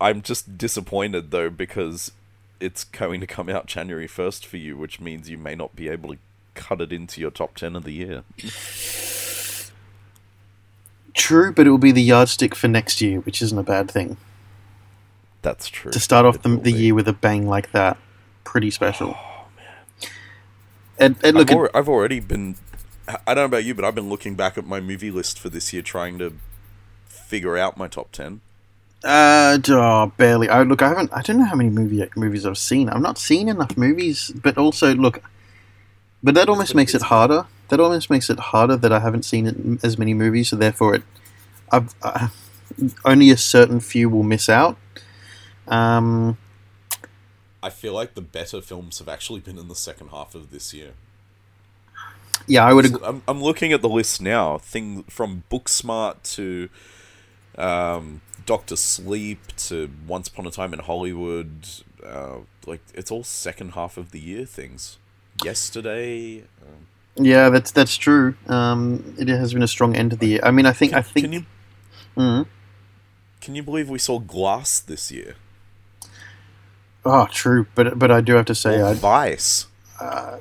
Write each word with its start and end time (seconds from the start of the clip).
I'm 0.00 0.22
just 0.22 0.56
disappointed 0.56 1.32
though 1.32 1.50
because 1.50 2.12
it's 2.60 2.84
going 2.84 3.20
to 3.20 3.26
come 3.26 3.48
out 3.48 3.66
January 3.66 4.06
1st 4.06 4.46
for 4.46 4.56
you, 4.56 4.76
which 4.76 5.00
means 5.00 5.28
you 5.28 5.36
may 5.36 5.56
not 5.56 5.74
be 5.74 5.88
able 5.88 6.10
to 6.10 6.18
cut 6.54 6.80
it 6.80 6.92
into 6.92 7.20
your 7.20 7.32
top 7.32 7.56
10 7.56 7.74
of 7.74 7.82
the 7.82 7.92
year. 7.92 8.22
True, 11.14 11.52
but 11.52 11.66
it 11.66 11.70
will 11.70 11.78
be 11.78 11.92
the 11.92 12.02
yardstick 12.02 12.54
for 12.54 12.68
next 12.68 13.00
year, 13.00 13.18
which 13.20 13.42
isn't 13.42 13.58
a 13.58 13.62
bad 13.64 13.90
thing. 13.90 14.16
That's 15.42 15.68
true. 15.68 15.92
To 15.92 16.00
start 16.00 16.26
off 16.26 16.42
the, 16.42 16.56
the 16.56 16.72
year 16.72 16.94
with 16.94 17.08
a 17.08 17.12
bang 17.12 17.48
like 17.48 17.72
that, 17.72 17.96
pretty 18.44 18.70
special. 18.70 19.16
And, 20.98 21.16
and 21.24 21.38
I've, 21.38 21.48
look, 21.48 21.70
at, 21.70 21.76
I've 21.76 21.88
already 21.88 22.20
been. 22.20 22.56
I 23.08 23.34
don't 23.34 23.36
know 23.36 23.44
about 23.46 23.64
you, 23.64 23.74
but 23.74 23.84
I've 23.84 23.94
been 23.94 24.08
looking 24.08 24.34
back 24.36 24.56
at 24.58 24.66
my 24.66 24.80
movie 24.80 25.10
list 25.10 25.38
for 25.38 25.48
this 25.48 25.72
year, 25.72 25.82
trying 25.82 26.18
to 26.18 26.34
figure 27.06 27.56
out 27.56 27.76
my 27.76 27.88
top 27.88 28.12
10. 28.12 28.40
uh, 29.02 29.58
oh, 29.68 30.12
barely. 30.16 30.48
I 30.48 30.62
look, 30.62 30.82
I 30.82 30.88
haven't. 30.88 31.10
I 31.12 31.22
don't 31.22 31.38
know 31.38 31.46
how 31.46 31.56
many 31.56 31.70
movie 31.70 32.06
movies 32.16 32.44
I've 32.44 32.58
seen. 32.58 32.88
I've 32.88 33.00
not 33.00 33.18
seen 33.18 33.48
enough 33.48 33.76
movies, 33.76 34.30
but 34.34 34.58
also 34.58 34.94
look, 34.94 35.22
but 36.22 36.34
that 36.34 36.48
almost 36.48 36.74
makes 36.74 36.94
it 36.94 37.02
harder. 37.02 37.46
That 37.68 37.80
almost 37.80 38.10
makes 38.10 38.28
it 38.28 38.38
harder 38.38 38.76
that 38.76 38.92
I 38.92 39.00
haven't 39.00 39.24
seen 39.24 39.78
as 39.82 39.96
many 39.96 40.12
movies, 40.12 40.50
so 40.50 40.56
therefore 40.56 40.96
it, 40.96 41.02
I've 41.72 41.94
uh, 42.02 42.28
only 43.04 43.30
a 43.30 43.36
certain 43.36 43.80
few 43.80 44.10
will 44.10 44.22
miss 44.22 44.48
out. 44.48 44.76
Um, 45.70 46.36
I 47.62 47.70
feel 47.70 47.92
like 47.94 48.14
the 48.14 48.20
better 48.20 48.60
films 48.60 48.98
have 48.98 49.08
actually 49.08 49.40
been 49.40 49.58
in 49.58 49.68
the 49.68 49.74
second 49.74 50.08
half 50.08 50.34
of 50.34 50.50
this 50.50 50.74
year. 50.74 50.92
yeah, 52.46 52.64
I 52.64 52.72
would. 52.72 52.86
Ag- 52.86 53.02
I'm, 53.04 53.22
I'm 53.28 53.42
looking 53.42 53.72
at 53.72 53.82
the 53.82 53.88
list 53.88 54.20
now. 54.20 54.58
Thing 54.58 55.04
from 55.04 55.44
Booksmart 55.50 56.22
to 56.34 56.68
um, 57.56 58.20
Doctor 58.46 58.76
Sleep 58.76 59.40
to 59.68 59.90
Once 60.06 60.28
Upon 60.28 60.46
a 60.46 60.50
Time 60.50 60.72
in 60.72 60.80
Hollywood. 60.80 61.50
Uh, 62.04 62.38
like 62.66 62.80
it's 62.94 63.10
all 63.10 63.22
second 63.24 63.72
half 63.72 63.96
of 63.96 64.10
the 64.10 64.18
year 64.20 64.44
things. 64.46 64.96
Yesterday. 65.44 66.40
Um, 66.40 67.24
yeah, 67.24 67.50
that's 67.50 67.70
that's 67.72 67.96
true. 67.96 68.34
Um, 68.46 69.14
it 69.18 69.28
has 69.28 69.52
been 69.52 69.62
a 69.62 69.68
strong 69.68 69.94
end 69.94 70.10
to 70.10 70.16
the 70.16 70.26
year. 70.28 70.40
I 70.42 70.50
mean, 70.50 70.66
I 70.66 70.72
think. 70.72 70.94
I 70.94 71.02
think. 71.02 71.24
Can 71.24 71.32
you 71.32 71.44
Mhm. 72.16 72.46
can 73.40 73.54
you 73.54 73.62
believe 73.62 73.88
we 73.90 73.98
saw 73.98 74.18
Glass 74.18 74.80
this 74.80 75.12
year? 75.12 75.34
Oh, 77.04 77.26
true. 77.30 77.66
But 77.74 77.98
but 77.98 78.10
I 78.10 78.20
do 78.20 78.34
have 78.34 78.46
to 78.46 78.54
say, 78.54 78.80
I, 78.80 78.94
Vice. 78.94 79.66
Uh, 80.00 80.38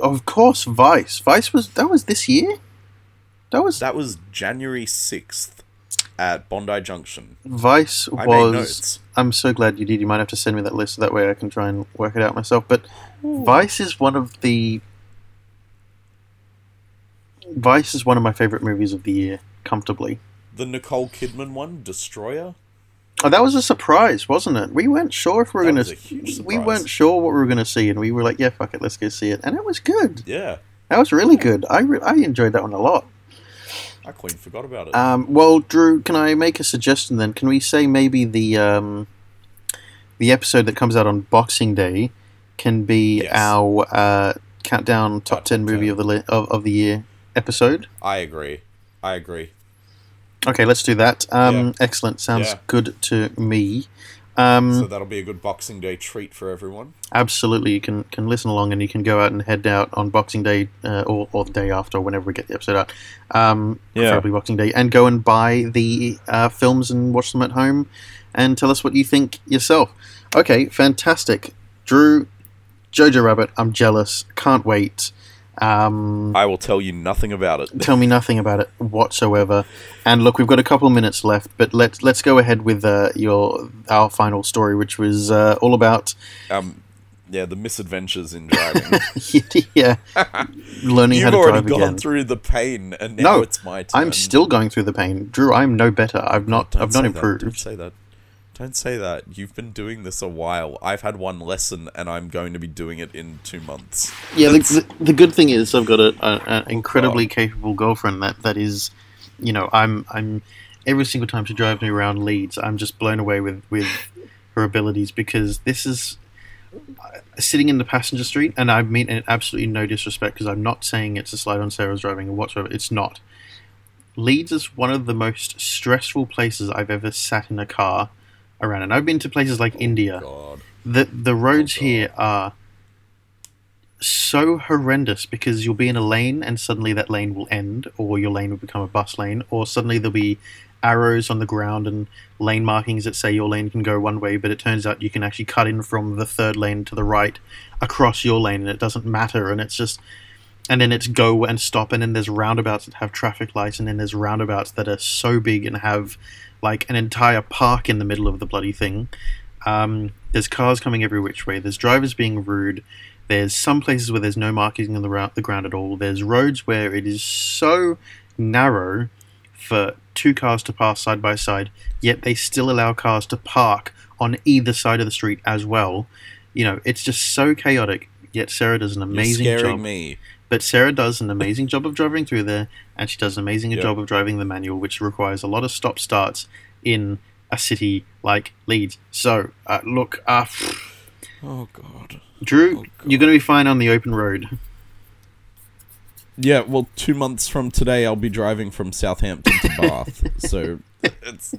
of 0.00 0.24
course, 0.24 0.64
Vice. 0.64 1.18
Vice 1.18 1.52
was 1.52 1.70
that 1.70 1.90
was 1.90 2.04
this 2.04 2.28
year. 2.28 2.58
That 3.50 3.62
was 3.62 3.80
That 3.80 3.94
was 3.94 4.18
January 4.30 4.86
sixth 4.86 5.62
at 6.18 6.48
Bondi 6.48 6.80
Junction. 6.80 7.36
Vice 7.44 8.08
I 8.16 8.26
was. 8.26 9.00
I'm 9.16 9.32
so 9.32 9.52
glad 9.52 9.78
you 9.78 9.84
did. 9.84 10.00
You 10.00 10.06
might 10.06 10.18
have 10.18 10.28
to 10.28 10.36
send 10.36 10.56
me 10.56 10.62
that 10.62 10.74
list 10.74 10.94
so 10.94 11.02
that 11.02 11.12
way 11.12 11.28
I 11.28 11.34
can 11.34 11.50
try 11.50 11.68
and 11.68 11.86
work 11.96 12.16
it 12.16 12.22
out 12.22 12.34
myself. 12.34 12.64
But 12.66 12.86
Vice 13.22 13.80
is 13.80 14.00
one 14.00 14.16
of 14.16 14.40
the. 14.40 14.80
Vice 17.54 17.94
is 17.94 18.06
one 18.06 18.16
of 18.16 18.22
my 18.22 18.32
favorite 18.32 18.62
movies 18.62 18.94
of 18.94 19.02
the 19.02 19.12
year, 19.12 19.40
comfortably. 19.64 20.18
The 20.54 20.64
Nicole 20.64 21.08
Kidman 21.08 21.52
one, 21.52 21.82
Destroyer. 21.82 22.54
Oh, 23.24 23.28
that 23.28 23.42
was 23.42 23.54
a 23.54 23.62
surprise, 23.62 24.28
wasn't 24.28 24.56
it? 24.56 24.70
We 24.72 24.88
weren't 24.88 25.12
sure 25.12 25.42
if 25.42 25.54
we 25.54 25.64
were 25.64 25.72
That 25.72 25.96
gonna. 26.10 26.42
We 26.44 26.58
weren't 26.58 26.88
sure 26.88 27.20
what 27.20 27.28
we 27.32 27.38
were 27.38 27.46
going 27.46 27.58
to 27.58 27.64
see, 27.64 27.88
and 27.88 28.00
we 28.00 28.10
were 28.10 28.22
like, 28.24 28.38
"Yeah, 28.40 28.50
fuck 28.50 28.74
it, 28.74 28.82
let's 28.82 28.96
go 28.96 29.08
see 29.10 29.30
it." 29.30 29.40
And 29.44 29.56
it 29.56 29.64
was 29.64 29.78
good. 29.78 30.22
Yeah, 30.26 30.56
That 30.88 30.98
was 30.98 31.12
really 31.12 31.36
good. 31.36 31.64
I 31.70 31.80
re- 31.80 32.00
I 32.02 32.14
enjoyed 32.14 32.52
that 32.54 32.62
one 32.62 32.72
a 32.72 32.78
lot. 32.80 33.04
I 34.04 34.10
clean 34.10 34.36
forgot 34.36 34.64
about 34.64 34.88
it. 34.88 34.94
Um, 34.96 35.32
well, 35.32 35.60
Drew, 35.60 36.02
can 36.02 36.16
I 36.16 36.34
make 36.34 36.58
a 36.58 36.64
suggestion 36.64 37.18
then? 37.18 37.32
Can 37.32 37.48
we 37.48 37.60
say 37.60 37.86
maybe 37.86 38.24
the 38.24 38.56
um, 38.58 39.06
the 40.18 40.32
episode 40.32 40.66
that 40.66 40.74
comes 40.74 40.96
out 40.96 41.06
on 41.06 41.20
Boxing 41.20 41.74
Day 41.76 42.10
can 42.56 42.82
be 42.84 43.22
Yes. 43.22 43.30
our 43.32 43.86
uh, 43.94 44.32
countdown 44.64 45.20
top 45.20 45.38
Top 45.38 45.44
ten 45.44 45.64
movie 45.64 45.86
10. 45.86 45.90
of 45.90 45.96
the 45.98 46.04
li- 46.04 46.22
of, 46.28 46.50
of 46.50 46.64
the 46.64 46.72
year 46.72 47.04
episode. 47.36 47.86
I 48.02 48.16
agree. 48.16 48.62
I 49.02 49.14
agree. 49.14 49.50
Okay, 50.46 50.64
let's 50.64 50.82
do 50.82 50.94
that. 50.96 51.26
Um, 51.30 51.54
Yeah. 51.68 51.72
Excellent. 51.80 52.20
Sounds 52.20 52.48
Yeah. 52.48 52.58
good 52.66 52.94
to 53.02 53.30
me. 53.38 53.86
Um, 54.36 54.72
So 54.72 54.86
that'll 54.86 55.06
be 55.06 55.18
a 55.18 55.22
good 55.22 55.42
Boxing 55.42 55.78
Day 55.78 55.94
treat 55.96 56.32
for 56.34 56.50
everyone. 56.50 56.94
absolutely, 57.14 57.72
you 57.72 57.80
can 57.82 58.04
can 58.04 58.26
listen 58.26 58.50
along, 58.50 58.72
and 58.72 58.80
you 58.80 58.88
can 58.88 59.02
go 59.02 59.20
out 59.20 59.30
and 59.30 59.42
head 59.42 59.66
out 59.66 59.90
on 59.92 60.08
Boxing 60.08 60.42
Day 60.42 60.68
uh, 60.82 61.02
or 61.06 61.28
or 61.32 61.44
the 61.44 61.52
day 61.52 61.70
after, 61.70 62.00
whenever 62.00 62.24
we 62.24 62.32
get 62.32 62.48
the 62.48 62.54
episode 62.54 62.76
out. 62.76 62.92
Um, 63.32 63.78
Yeah. 63.94 64.04
preferably 64.04 64.30
Boxing 64.30 64.56
Day, 64.56 64.72
and 64.72 64.90
go 64.90 65.06
and 65.06 65.22
buy 65.22 65.66
the 65.70 66.18
uh, 66.28 66.48
films 66.48 66.90
and 66.90 67.12
watch 67.12 67.32
them 67.32 67.42
at 67.42 67.52
home, 67.52 67.88
and 68.34 68.56
tell 68.56 68.70
us 68.70 68.82
what 68.82 68.94
you 68.94 69.04
think 69.04 69.38
yourself. 69.46 69.90
Okay, 70.34 70.64
fantastic, 70.66 71.52
Drew, 71.84 72.26
Jojo 72.90 73.22
Rabbit. 73.22 73.50
I'm 73.58 73.74
jealous. 73.74 74.24
Can't 74.34 74.64
wait. 74.64 75.12
Um, 75.62 76.34
I 76.34 76.44
will 76.46 76.58
tell 76.58 76.80
you 76.80 76.90
nothing 76.92 77.32
about 77.32 77.60
it. 77.60 77.70
tell 77.80 77.96
me 77.96 78.06
nothing 78.06 78.38
about 78.38 78.58
it 78.60 78.68
whatsoever. 78.78 79.64
And 80.04 80.24
look, 80.24 80.38
we've 80.38 80.46
got 80.48 80.58
a 80.58 80.64
couple 80.64 80.88
of 80.88 80.92
minutes 80.92 81.22
left, 81.22 81.48
but 81.56 81.72
let's 81.72 82.02
let's 82.02 82.20
go 82.20 82.38
ahead 82.38 82.62
with 82.62 82.84
uh, 82.84 83.10
your 83.14 83.70
our 83.88 84.10
final 84.10 84.42
story, 84.42 84.74
which 84.74 84.98
was 84.98 85.30
uh, 85.30 85.56
all 85.62 85.72
about 85.74 86.14
Um, 86.50 86.82
yeah, 87.30 87.46
the 87.46 87.54
misadventures 87.56 88.34
in 88.34 88.48
driving. 88.48 88.82
yeah, 89.74 89.96
learning 90.82 91.20
how 91.20 91.26
You've 91.26 91.32
to 91.32 91.36
already 91.38 91.60
drive 91.60 91.66
gone 91.68 91.82
again. 91.82 91.96
through 91.98 92.24
the 92.24 92.36
pain, 92.36 92.94
and 93.00 93.16
now 93.16 93.36
No, 93.36 93.42
it's 93.42 93.62
my 93.64 93.84
turn. 93.84 94.00
I'm 94.02 94.12
still 94.12 94.46
going 94.46 94.68
through 94.68 94.82
the 94.82 94.92
pain, 94.92 95.28
Drew. 95.30 95.54
I'm 95.54 95.76
no 95.76 95.90
better. 95.92 96.22
I've 96.26 96.48
not 96.48 96.72
Don't 96.72 96.82
I've 96.82 96.88
not 96.88 96.94
say 96.94 97.00
that, 97.02 97.06
improved. 97.14 97.40
Don't 97.42 97.58
say 97.58 97.76
that. 97.76 97.92
Don't 98.62 98.76
say 98.76 98.96
that. 98.96 99.24
You've 99.36 99.56
been 99.56 99.72
doing 99.72 100.04
this 100.04 100.22
a 100.22 100.28
while. 100.28 100.78
I've 100.80 101.00
had 101.00 101.16
one 101.16 101.40
lesson, 101.40 101.90
and 101.96 102.08
I'm 102.08 102.28
going 102.28 102.52
to 102.52 102.60
be 102.60 102.68
doing 102.68 103.00
it 103.00 103.12
in 103.12 103.40
two 103.42 103.58
months. 103.58 104.14
Yeah, 104.36 104.50
the, 104.50 104.86
the, 105.00 105.12
good 105.12 105.34
thing 105.34 105.48
is 105.48 105.74
I've 105.74 105.84
got 105.84 105.98
an 105.98 106.70
incredibly 106.70 107.26
capable 107.26 107.74
girlfriend 107.74 108.22
that, 108.22 108.40
that 108.44 108.56
is, 108.56 108.92
you 109.40 109.52
know, 109.52 109.68
I'm 109.72 110.06
I'm 110.10 110.42
every 110.86 111.04
single 111.04 111.26
time 111.26 111.44
she 111.44 111.54
drives 111.54 111.82
me 111.82 111.88
around 111.88 112.24
Leeds, 112.24 112.56
I'm 112.56 112.76
just 112.76 113.00
blown 113.00 113.18
away 113.18 113.40
with 113.40 113.64
with 113.68 113.88
her 114.54 114.62
abilities 114.62 115.10
because 115.10 115.58
this 115.64 115.84
is 115.84 116.18
uh, 116.72 117.18
sitting 117.40 117.68
in 117.68 117.78
the 117.78 117.84
passenger 117.84 118.22
street, 118.22 118.54
and 118.56 118.70
I 118.70 118.82
mean 118.82 119.08
it 119.08 119.24
absolutely 119.26 119.72
no 119.72 119.86
disrespect 119.86 120.34
because 120.34 120.46
I'm 120.46 120.62
not 120.62 120.84
saying 120.84 121.16
it's 121.16 121.32
a 121.32 121.36
slide 121.36 121.58
on 121.58 121.72
Sarah's 121.72 122.02
driving 122.02 122.28
or 122.28 122.34
whatsoever. 122.34 122.72
It's 122.72 122.92
not. 122.92 123.18
Leeds 124.14 124.52
is 124.52 124.76
one 124.76 124.92
of 124.92 125.06
the 125.06 125.14
most 125.14 125.60
stressful 125.60 126.26
places 126.26 126.70
I've 126.70 126.90
ever 126.90 127.10
sat 127.10 127.50
in 127.50 127.58
a 127.58 127.66
car 127.66 128.10
around, 128.62 128.82
and 128.82 128.94
I've 128.94 129.04
been 129.04 129.18
to 129.20 129.28
places 129.28 129.58
like 129.60 129.74
India 129.78 130.20
God. 130.22 130.60
the 130.84 131.04
the 131.04 131.34
roads 131.34 131.76
Oh, 131.78 131.80
here 131.80 132.10
are 132.16 132.52
so 134.00 134.58
horrendous 134.58 135.26
because 135.26 135.64
you'll 135.64 135.74
be 135.74 135.88
in 135.88 135.96
a 135.96 136.00
lane 136.00 136.42
and 136.42 136.58
suddenly 136.58 136.92
that 136.92 137.08
lane 137.08 137.34
will 137.34 137.46
end 137.50 137.88
or 137.96 138.18
your 138.18 138.30
lane 138.32 138.50
will 138.50 138.56
become 138.56 138.82
a 138.82 138.86
bus 138.88 139.16
lane 139.16 139.44
or 139.48 139.64
suddenly 139.66 139.96
there'll 139.98 140.10
be 140.10 140.38
arrows 140.82 141.30
on 141.30 141.38
the 141.38 141.46
ground 141.46 141.86
and 141.86 142.08
lane 142.40 142.64
markings 142.64 143.04
that 143.04 143.14
say 143.14 143.30
your 143.30 143.48
lane 143.48 143.70
can 143.70 143.84
go 143.84 144.00
one 144.00 144.18
way 144.18 144.36
but 144.36 144.50
it 144.50 144.58
turns 144.58 144.84
out 144.84 145.00
you 145.00 145.08
can 145.08 145.22
actually 145.22 145.44
cut 145.44 145.68
in 145.68 145.80
from 145.82 146.16
the 146.16 146.26
third 146.26 146.56
lane 146.56 146.84
to 146.84 146.96
the 146.96 147.04
right 147.04 147.38
across 147.80 148.24
your 148.24 148.40
lane 148.40 148.62
and 148.62 148.70
it 148.70 148.80
doesn't 148.80 149.04
matter 149.06 149.52
and 149.52 149.60
it's 149.60 149.76
just 149.76 150.00
and 150.68 150.80
then 150.80 150.90
it's 150.90 151.06
go 151.06 151.44
and 151.44 151.60
stop 151.60 151.92
and 151.92 152.02
then 152.02 152.12
there's 152.12 152.28
roundabouts 152.28 152.86
that 152.86 152.94
have 152.94 153.12
traffic 153.12 153.54
lights 153.54 153.78
and 153.78 153.86
then 153.86 153.98
there's 153.98 154.14
roundabouts 154.14 154.72
that 154.72 154.88
are 154.88 154.98
so 154.98 155.38
big 155.38 155.64
and 155.64 155.76
have 155.78 156.18
like 156.62 156.88
an 156.88 156.96
entire 156.96 157.42
park 157.42 157.88
in 157.88 157.98
the 157.98 158.04
middle 158.04 158.28
of 158.28 158.38
the 158.38 158.46
bloody 158.46 158.72
thing 158.72 159.08
um, 159.66 160.12
there's 160.32 160.48
cars 160.48 160.80
coming 160.80 161.04
every 161.04 161.20
which 161.20 161.46
way. 161.46 161.58
There's 161.58 161.76
drivers 161.76 162.14
being 162.14 162.44
rude. 162.44 162.82
There's 163.28 163.54
some 163.54 163.80
places 163.80 164.10
where 164.10 164.20
there's 164.20 164.36
no 164.36 164.52
marking 164.52 164.94
on 164.96 165.02
the, 165.02 165.08
rou- 165.10 165.30
the 165.34 165.42
ground 165.42 165.66
at 165.66 165.74
all. 165.74 165.96
There's 165.96 166.22
roads 166.22 166.66
where 166.66 166.94
it 166.94 167.06
is 167.06 167.22
so 167.22 167.98
narrow 168.36 169.08
for 169.52 169.94
two 170.14 170.34
cars 170.34 170.62
to 170.64 170.72
pass 170.72 171.00
side 171.00 171.22
by 171.22 171.36
side, 171.36 171.70
yet 172.00 172.22
they 172.22 172.34
still 172.34 172.70
allow 172.70 172.92
cars 172.92 173.26
to 173.26 173.36
park 173.36 173.94
on 174.18 174.36
either 174.44 174.72
side 174.72 175.00
of 175.00 175.06
the 175.06 175.12
street 175.12 175.40
as 175.46 175.64
well. 175.64 176.06
You 176.54 176.64
know, 176.64 176.80
it's 176.84 177.02
just 177.02 177.22
so 177.22 177.54
chaotic. 177.54 178.08
Yet 178.32 178.50
Sarah 178.50 178.78
does 178.78 178.96
an 178.96 179.02
amazing 179.02 179.44
You're 179.46 179.58
scaring 179.58 179.76
job. 179.76 179.84
me. 179.84 180.18
But 180.52 180.60
Sarah 180.60 180.92
does 180.92 181.22
an 181.22 181.30
amazing 181.30 181.68
job 181.68 181.86
of 181.86 181.94
driving 181.94 182.26
through 182.26 182.42
there, 182.42 182.68
and 182.94 183.08
she 183.08 183.16
does 183.16 183.38
an 183.38 183.42
amazing 183.42 183.70
Yeah. 183.70 183.80
job 183.80 183.98
of 183.98 184.06
driving 184.06 184.36
the 184.38 184.44
manual, 184.44 184.78
which 184.78 185.00
requires 185.00 185.42
a 185.42 185.46
lot 185.46 185.64
of 185.64 185.70
stop 185.70 185.98
starts 185.98 186.46
in 186.84 187.20
a 187.50 187.56
city 187.56 188.04
like 188.22 188.52
Leeds. 188.66 188.98
So, 189.10 189.52
uh, 189.66 189.80
look, 189.86 190.22
uh, 190.26 190.44
Oh 191.42 191.68
God. 191.72 192.20
Drew, 192.44 192.80
Oh, 192.80 192.84
you're 193.06 193.18
going 193.18 193.32
to 193.32 193.36
be 193.36 193.38
fine 193.38 193.66
on 193.66 193.78
the 193.78 193.88
open 193.88 194.14
road. 194.14 194.58
Yeah, 196.36 196.60
well, 196.60 196.86
two 196.96 197.14
months 197.14 197.48
from 197.48 197.70
today, 197.70 198.04
I'll 198.04 198.14
be 198.14 198.28
driving 198.28 198.70
from 198.70 198.92
Southampton 198.92 199.54
to 199.58 199.68
Bath. 199.80 200.22
so 200.50 200.80
it's. 201.02 201.54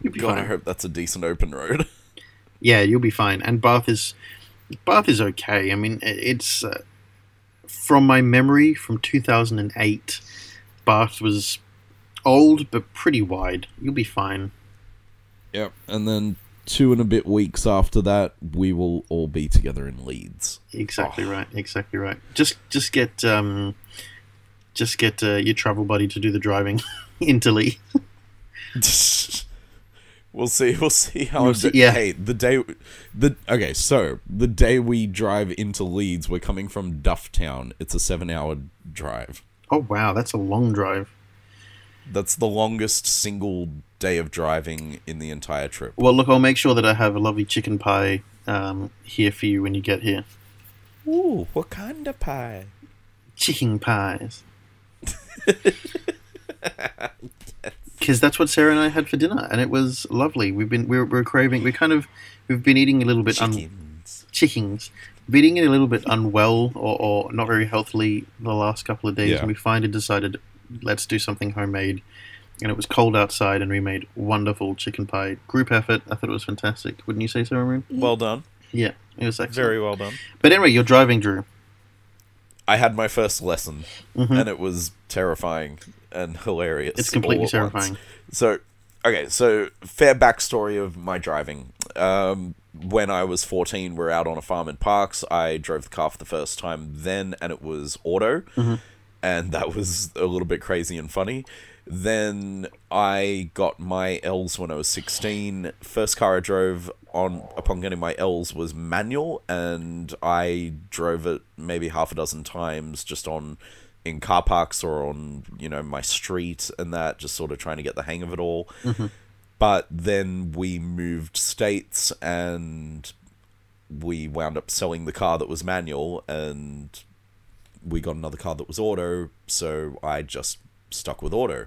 You'll 0.00 0.14
be 0.14 0.20
God, 0.20 0.38
I 0.38 0.44
hope 0.44 0.64
that's 0.64 0.86
a 0.86 0.88
decent 0.88 1.22
open 1.26 1.50
road. 1.50 1.86
Yeah, 2.60 2.80
you'll 2.80 2.98
be 3.00 3.10
fine. 3.10 3.42
And 3.42 3.60
Bath 3.60 3.90
is 3.90 4.14
Bath 4.86 5.06
is 5.06 5.20
okay. 5.20 5.70
I 5.70 5.74
mean, 5.74 5.98
it's 6.02 6.64
uh, 6.64 6.80
from 7.70 8.06
my 8.06 8.20
memory 8.20 8.74
from 8.74 8.98
2008. 8.98 10.20
Bath 10.84 11.20
was 11.20 11.58
old 12.24 12.70
but 12.70 12.92
pretty 12.94 13.22
wide. 13.22 13.66
You'll 13.80 13.94
be 13.94 14.04
fine. 14.04 14.50
Yep. 15.52 15.72
And 15.88 16.06
then 16.06 16.36
two 16.66 16.92
and 16.92 17.00
a 17.00 17.04
bit 17.04 17.26
weeks 17.26 17.66
after 17.66 18.00
that, 18.02 18.34
we 18.54 18.72
will 18.72 19.04
all 19.08 19.26
be 19.26 19.48
together 19.48 19.88
in 19.88 20.04
Leeds. 20.04 20.60
Exactly 20.72 21.24
Oh. 21.24 21.30
right. 21.30 21.46
Exactly 21.54 21.98
right. 21.98 22.18
Just 22.34 22.56
just 22.68 22.92
get 22.92 23.24
um, 23.24 23.74
just 24.74 24.98
get 24.98 25.22
uh, 25.22 25.36
your 25.36 25.54
travel 25.54 25.84
buddy 25.84 26.06
to 26.08 26.20
do 26.20 26.30
the 26.30 26.38
driving 26.38 26.80
into 27.20 27.50
Lee. 27.52 27.78
we'll 30.32 30.46
see. 30.48 30.76
We'll 30.80 30.90
see 30.90 31.24
how. 31.26 31.44
We'll 31.44 31.54
see- 31.54 31.70
yeah. 31.74 31.90
Hey, 31.92 32.12
the 32.12 32.34
day. 32.34 32.62
The 33.14 33.36
okay. 33.48 33.72
So 33.74 34.20
the 34.28 34.46
day 34.46 34.78
we 34.78 35.06
drive 35.06 35.52
into 35.58 35.84
Leeds, 35.84 36.28
we're 36.28 36.38
coming 36.40 36.68
from 36.68 37.00
Dufftown. 37.00 37.72
It's 37.78 37.94
a 37.94 38.00
seven-hour 38.00 38.58
drive. 38.92 39.42
Oh 39.70 39.86
wow, 39.88 40.12
that's 40.12 40.32
a 40.32 40.36
long 40.38 40.72
drive. 40.72 41.10
That's 42.10 42.34
the 42.34 42.46
longest 42.46 43.06
single 43.06 43.68
day 44.00 44.18
of 44.18 44.30
driving 44.30 45.00
in 45.06 45.18
the 45.20 45.30
entire 45.30 45.68
trip. 45.68 45.92
Well, 45.96 46.12
look, 46.12 46.28
I'll 46.28 46.38
make 46.40 46.56
sure 46.56 46.74
that 46.74 46.84
I 46.84 46.94
have 46.94 47.14
a 47.14 47.20
lovely 47.20 47.44
chicken 47.44 47.78
pie 47.78 48.22
um, 48.48 48.90
here 49.04 49.30
for 49.30 49.46
you 49.46 49.62
when 49.62 49.74
you 49.74 49.80
get 49.80 50.02
here. 50.02 50.24
Ooh, 51.06 51.46
what 51.52 51.70
kind 51.70 52.06
of 52.08 52.18
pie? 52.18 52.66
Chicken 53.36 53.78
pies. 53.78 54.42
Because 58.00 58.18
that's 58.18 58.38
what 58.38 58.48
Sarah 58.48 58.72
and 58.72 58.80
I 58.80 58.88
had 58.88 59.08
for 59.08 59.16
dinner, 59.16 59.46
and 59.50 59.60
it 59.60 59.70
was 59.70 60.06
lovely. 60.10 60.50
We've 60.50 60.68
been 60.68 60.88
we're, 60.88 61.04
we're 61.04 61.22
craving. 61.22 61.62
We 61.62 61.70
kind 61.70 61.92
of 61.92 62.08
we've 62.48 62.62
been 62.62 62.76
eating 62.78 63.02
a 63.02 63.06
little 63.06 63.22
bit 63.22 63.40
un, 63.40 63.52
Chickens. 63.52 64.26
chickens. 64.32 64.90
We've 65.28 65.34
been 65.34 65.44
eating 65.44 65.66
a 65.66 65.70
little 65.70 65.86
bit 65.86 66.02
unwell 66.06 66.72
or, 66.74 66.96
or 66.98 67.32
not 67.32 67.46
very 67.46 67.66
healthily 67.66 68.24
the 68.40 68.54
last 68.54 68.84
couple 68.84 69.08
of 69.08 69.14
days, 69.16 69.30
Yeah. 69.30 69.38
and 69.40 69.46
we 69.48 69.54
finally 69.54 69.90
decided 69.90 70.38
let's 70.82 71.06
do 71.06 71.18
something 71.18 71.50
homemade. 71.52 72.02
And 72.62 72.70
it 72.70 72.76
was 72.76 72.84
cold 72.86 73.16
outside, 73.16 73.62
and 73.62 73.70
we 73.70 73.80
made 73.80 74.06
wonderful 74.14 74.74
chicken 74.74 75.06
pie. 75.06 75.36
Group 75.46 75.70
effort. 75.72 76.02
I 76.10 76.14
thought 76.14 76.28
it 76.28 76.32
was 76.32 76.44
fantastic. 76.44 77.06
Wouldn't 77.06 77.22
you 77.22 77.28
say 77.28 77.42
so, 77.44 77.56
Arun? 77.56 77.84
Well 77.90 78.16
done. 78.16 78.42
Yeah, 78.72 78.92
it 79.16 79.24
was 79.26 79.40
excellent. 79.40 79.54
Very 79.54 79.80
well 79.80 79.96
done. 79.96 80.14
But 80.42 80.52
anyway, 80.52 80.70
you're 80.70 80.82
driving, 80.84 81.20
Drew. 81.20 81.44
I 82.68 82.76
had 82.76 82.94
my 82.94 83.08
first 83.08 83.42
lesson, 83.42 83.84
Mhm. 84.16 84.38
and 84.40 84.48
it 84.48 84.58
was 84.58 84.92
terrifying 85.08 85.78
and 86.12 86.36
hilarious. 86.38 86.94
It's 86.98 87.10
completely 87.10 87.40
once. 87.40 87.50
terrifying. 87.50 87.96
So, 88.30 88.58
okay, 89.04 89.28
so 89.28 89.68
fair 89.82 90.14
backstory 90.14 90.80
of 90.82 90.96
my 90.96 91.18
driving. 91.18 91.72
Um, 91.96 92.54
when 92.72 93.10
I 93.10 93.24
was 93.24 93.42
14, 93.44 93.96
we 93.96 94.04
are 94.04 94.10
out 94.10 94.26
on 94.28 94.38
a 94.38 94.42
farm 94.42 94.68
in 94.68 94.76
Parkes. 94.76 95.24
I 95.30 95.56
drove 95.56 95.84
the 95.84 95.88
car 95.88 96.10
for 96.10 96.18
the 96.18 96.24
first 96.24 96.58
time 96.60 96.92
then, 96.94 97.34
and 97.40 97.50
it 97.52 97.60
was 97.62 97.98
auto. 98.04 98.42
And 99.22 99.52
that 99.52 99.74
was 99.74 100.10
a 100.16 100.24
little 100.24 100.46
bit 100.46 100.60
crazy 100.62 100.96
and 100.96 101.10
funny. 101.10 101.44
Then 101.86 102.68
I 102.90 103.50
got 103.54 103.80
my 103.80 104.20
L's 104.22 104.58
when 104.58 104.70
I 104.70 104.74
was 104.76 104.86
16. 104.88 105.72
First 105.82 106.16
car 106.16 106.36
I 106.36 106.40
drove 106.40 106.90
on 107.12 107.46
upon 107.56 107.80
getting 107.80 107.98
my 107.98 108.14
L's 108.18 108.54
was 108.54 108.74
manual, 108.74 109.42
and 109.48 110.14
I 110.22 110.74
drove 110.90 111.26
it 111.26 111.42
maybe 111.56 111.88
half 111.88 112.12
a 112.12 112.14
dozen 112.14 112.44
times 112.44 113.04
just 113.04 113.28
on 113.28 113.58
in 114.04 114.18
car 114.18 114.42
parks 114.42 114.82
or 114.82 115.04
on 115.06 115.44
you 115.58 115.68
know 115.68 115.82
my 115.82 116.00
street 116.00 116.70
and 116.78 116.92
that, 116.94 117.18
just 117.18 117.34
sort 117.34 117.52
of 117.52 117.58
trying 117.58 117.76
to 117.76 117.82
get 117.82 117.94
the 117.96 118.04
hang 118.04 118.22
of 118.22 118.32
it 118.32 118.38
all. 118.38 118.68
Mm-hmm. 118.82 119.06
But 119.58 119.86
then 119.90 120.52
we 120.52 120.78
moved 120.78 121.36
states 121.36 122.12
and 122.22 123.12
we 123.90 124.26
wound 124.26 124.56
up 124.56 124.70
selling 124.70 125.04
the 125.04 125.12
car 125.12 125.36
that 125.36 125.48
was 125.48 125.62
manual 125.62 126.24
and 126.28 126.88
we 127.84 128.00
got 128.00 128.16
another 128.16 128.36
car 128.36 128.54
that 128.54 128.68
was 128.68 128.78
auto, 128.78 129.30
so 129.46 129.98
I 130.02 130.22
just 130.22 130.58
stuck 130.90 131.22
with 131.22 131.32
auto. 131.32 131.66